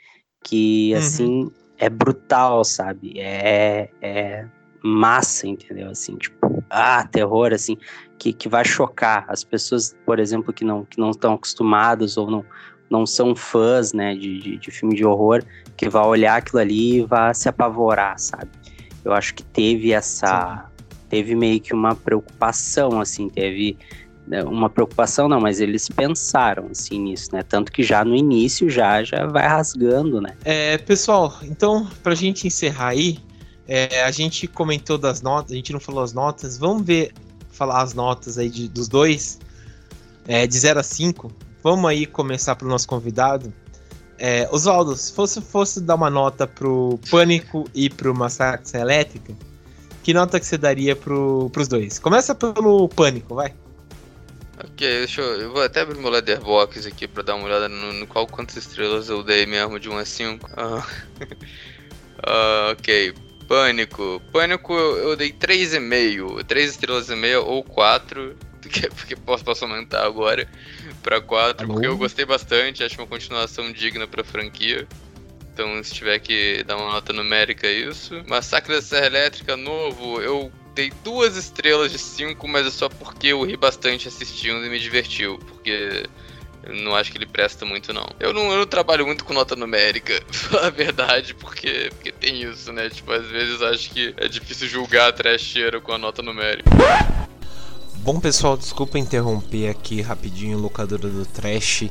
[0.41, 0.97] que uhum.
[0.97, 3.19] assim, é brutal, sabe?
[3.19, 4.47] É, é
[4.81, 5.89] massa, entendeu?
[5.89, 7.77] Assim, tipo, ah, terror, assim,
[8.17, 12.31] que, que vai chocar as pessoas, por exemplo, que não que não estão acostumadas ou
[12.31, 12.45] não,
[12.89, 15.43] não são fãs, né, de, de, de filme de horror,
[15.75, 18.49] que vai olhar aquilo ali e vai se apavorar, sabe?
[19.03, 20.74] Eu acho que teve essa, Sim.
[21.09, 23.77] Teve meio que uma preocupação, assim, teve
[24.27, 27.43] né, uma preocupação não, mas eles pensaram assim nisso, né?
[27.43, 30.35] Tanto que já no início já já vai rasgando, né?
[30.43, 33.19] É, pessoal, então pra gente encerrar aí,
[33.67, 37.11] é, a gente comentou das notas, a gente não falou as notas, vamos ver
[37.55, 39.39] falar as notas aí de, dos dois,
[40.27, 41.31] é, de 0 a 5.
[41.63, 43.51] Vamos aí começar pro nosso convidado.
[44.19, 49.33] É, Oswaldo, se fosse, fosse dar uma nota pro Pânico e pro Massacre Elétrica,
[50.05, 51.97] que nota que você daria pro, pros dois?
[51.97, 53.51] Começa pelo Pânico, vai.
[54.59, 55.41] Ok, deixa eu.
[55.41, 58.55] Eu vou até abrir meu Leatherbox aqui pra dar uma olhada no, no qual quantas
[58.55, 60.47] estrelas eu dei mesmo de 1 a 5.
[60.51, 63.15] Uh, uh, ok,
[63.47, 64.21] Pânico.
[64.31, 66.43] Pânico eu, eu dei 3,5.
[66.43, 68.35] 3 estrelas e meia ou 4.
[68.61, 70.47] Porque, posso, posso aumentar agora
[71.01, 71.65] pra 4.
[71.65, 74.87] Porque eu gostei bastante, acho uma continuação digna pra franquia.
[75.55, 78.21] Então, se tiver que dar uma nota numérica, é isso.
[78.27, 83.27] Massacre da Serra Elétrica novo, eu dei duas estrelas de 5, mas é só porque
[83.27, 85.39] eu ri bastante assistindo e me divertiu.
[85.39, 86.03] Porque
[86.67, 88.05] não acho que ele presta muito, não.
[88.19, 90.21] Eu não, eu não trabalho muito com nota numérica,
[90.61, 92.89] a verdade, porque, porque tem isso, né?
[92.89, 96.69] Tipo, às vezes acho que é difícil julgar a trecheira com a nota numérica.
[97.99, 101.85] Bom, pessoal, desculpa interromper aqui rapidinho, locadora do Trash.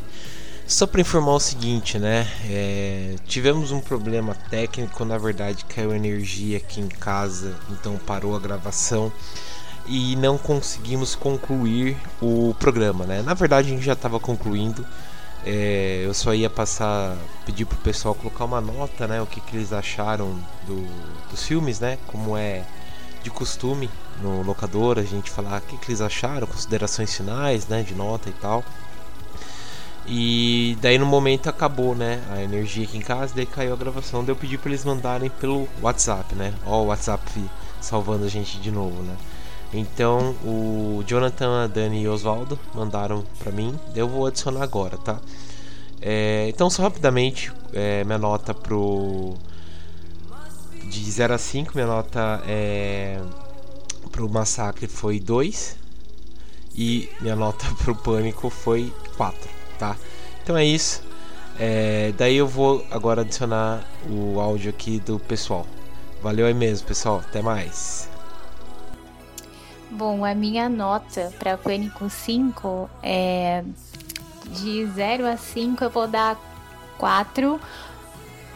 [0.66, 2.26] Só para informar o seguinte, né?
[2.48, 8.40] É, tivemos um problema técnico, na verdade caiu energia aqui em casa, então parou a
[8.40, 9.12] gravação
[9.86, 13.20] e não conseguimos concluir o programa, né?
[13.20, 14.86] Na verdade, a gente já estava concluindo.
[15.44, 17.14] É, eu só ia passar,
[17.44, 19.20] pedir pro pessoal colocar uma nota, né?
[19.20, 20.86] O que, que eles acharam do,
[21.30, 21.98] dos filmes, né?
[22.06, 22.64] Como é
[23.22, 23.90] de costume
[24.22, 27.82] no locador, a gente falar o que, que eles acharam, considerações finais, né?
[27.82, 28.64] De nota e tal.
[30.06, 32.22] E daí no momento acabou, né?
[32.31, 34.22] A energia aqui em casa, daí caiu a gravação.
[34.22, 36.52] Daí eu pedi para eles mandarem pelo WhatsApp, né?
[36.66, 37.22] Ó, o WhatsApp
[37.81, 39.16] salvando a gente de novo, né?
[39.72, 43.78] Então o Jonathan, a Dani e Oswaldo mandaram para mim.
[43.94, 45.18] Eu vou adicionar agora, tá?
[46.01, 49.35] É, então só rapidamente é, minha nota pro
[50.85, 53.18] de 0 a 5, minha nota é
[54.12, 55.76] pro massacre foi 2
[56.76, 59.96] e minha nota pro pânico foi 4, tá?
[60.42, 61.02] Então é isso.
[61.59, 65.66] É, daí eu vou agora adicionar o áudio aqui do pessoal.
[66.22, 67.18] Valeu aí mesmo, pessoal.
[67.18, 68.09] Até mais.
[69.90, 73.62] Bom, a minha nota para Pânico 5 é
[74.51, 76.36] de 0 a 5 eu vou dar
[76.98, 77.60] 4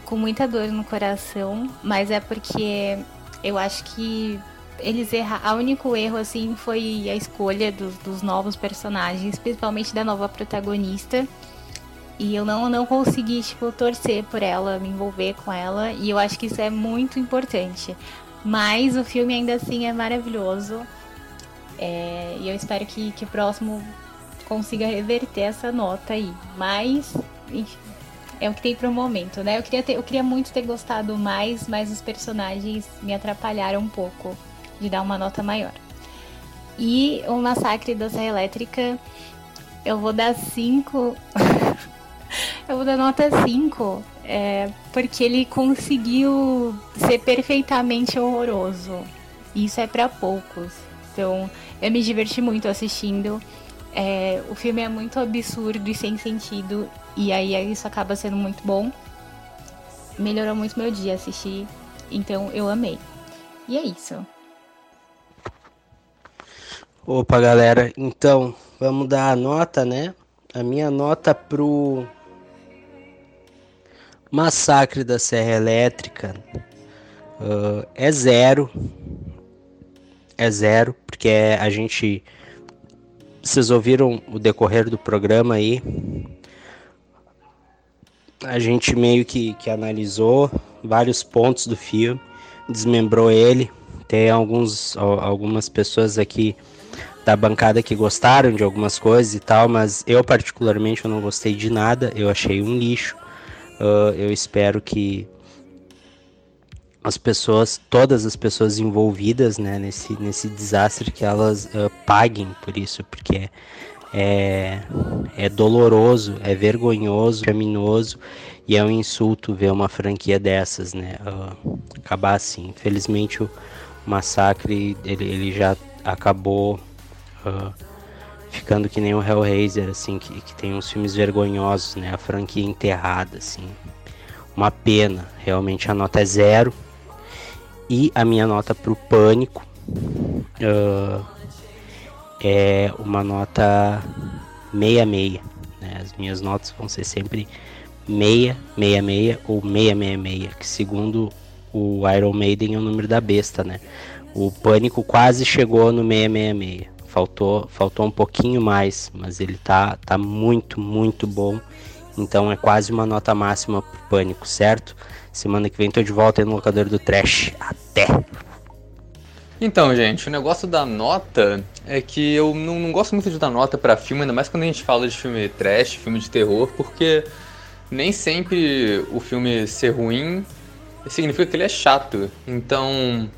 [0.05, 2.99] com muita dor no coração, mas é porque
[3.45, 4.40] eu acho que
[4.81, 5.57] eles erraram.
[5.57, 11.27] O único erro assim foi a escolha dos, dos novos personagens, principalmente da nova protagonista.
[12.19, 15.93] E eu não, não consegui, tipo, torcer por ela, me envolver com ela.
[15.93, 17.97] E eu acho que isso é muito importante.
[18.45, 20.85] Mas o filme ainda assim é maravilhoso.
[21.79, 23.83] É, e eu espero que, que o próximo
[24.49, 26.33] consiga reverter essa nota aí.
[26.57, 27.15] Mas,
[27.53, 27.79] enfim,
[28.41, 29.59] é o que tem pro momento, né?
[29.59, 33.89] Eu queria, ter, eu queria muito ter gostado mais, mas os personagens me atrapalharam um
[33.89, 34.37] pouco
[34.81, 35.73] de dar uma nota maior.
[36.79, 38.99] E o Massacre da Serra Elétrica,
[39.85, 41.17] eu vou dar 5.
[42.69, 44.03] eu vou dar nota 5.
[44.25, 49.03] É, porque ele conseguiu ser perfeitamente horroroso.
[49.55, 50.73] Isso é para poucos.
[51.13, 51.51] Então,
[51.81, 53.41] eu me diverti muito assistindo.
[53.93, 58.63] É, o filme é muito absurdo e sem sentido, e aí isso acaba sendo muito
[58.65, 58.93] bom.
[60.19, 61.67] Melhorou muito meu dia assistir,
[62.11, 62.99] então eu amei.
[63.67, 64.25] E é isso.
[67.10, 70.14] Opa, galera, então vamos dar a nota, né?
[70.52, 72.06] A minha nota pro
[74.30, 76.35] Massacre da Serra Elétrica
[77.40, 78.70] uh, é zero
[80.36, 82.22] é zero, porque a gente.
[83.43, 85.82] Vocês ouviram o decorrer do programa aí.
[88.44, 90.51] A gente meio que, que analisou
[90.85, 92.20] vários pontos do filme,
[92.68, 93.70] desmembrou ele.
[94.06, 96.55] Tem alguns, algumas pessoas aqui
[97.29, 101.55] da bancada que gostaram de algumas coisas e tal, mas eu particularmente eu não gostei
[101.55, 103.15] de nada, eu achei um lixo.
[103.79, 105.29] Uh, eu espero que
[107.05, 112.79] as pessoas, todas as pessoas envolvidas né, nesse, nesse desastre, que elas uh, paguem por
[112.79, 113.51] isso, porque
[114.15, 114.81] é,
[115.37, 118.19] é doloroso, é vergonhoso, criminoso
[118.67, 122.69] e é um insulto ver uma franquia dessas, né, uh, acabar assim.
[122.69, 123.51] Infelizmente o
[124.07, 126.81] massacre ele, ele já acabou
[128.51, 132.65] ficando que nem o Hellraiser, assim, que, que tem uns filmes vergonhosos, né, a franquia
[132.65, 133.69] enterrada, assim.
[134.57, 136.73] Uma pena, realmente a nota é zero.
[137.89, 141.25] E a minha nota pro Pânico uh,
[142.43, 144.03] é uma nota
[144.73, 145.41] 66.
[145.81, 146.01] Né?
[146.03, 147.49] As minhas notas vão ser sempre
[148.07, 151.31] 666 ou 666, que segundo
[151.73, 153.81] o Iron Maiden é o número da besta, né?
[154.35, 156.98] O Pânico quase chegou no 666.
[157.09, 161.59] Faltou, faltou um pouquinho mais, mas ele tá, tá muito, muito bom.
[162.16, 164.94] Então é quase uma nota máxima pro Pânico, certo?
[165.32, 167.52] Semana que vem tô de volta aí no locador do Trash.
[167.59, 168.06] Até!
[169.60, 173.51] Então, gente, o negócio da nota é que eu não, não gosto muito de dar
[173.51, 176.68] nota para filme, ainda mais quando a gente fala de filme trash, filme de terror,
[176.76, 177.24] porque
[177.90, 180.44] nem sempre o filme ser ruim
[181.09, 182.30] significa que ele é chato.
[182.47, 183.28] Então,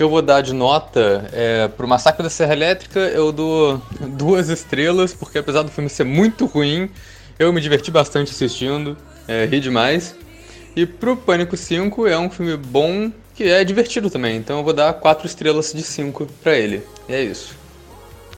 [0.00, 3.82] que eu vou dar de nota é pro Massacre da Serra Elétrica eu dou
[4.16, 6.88] duas estrelas, porque apesar do filme ser muito ruim,
[7.38, 8.96] eu me diverti bastante assistindo,
[9.28, 10.16] é, ri demais.
[10.74, 14.72] E pro Pânico 5 é um filme bom que é divertido também, então eu vou
[14.72, 16.82] dar 4 estrelas de 5 para ele.
[17.06, 17.59] E é isso.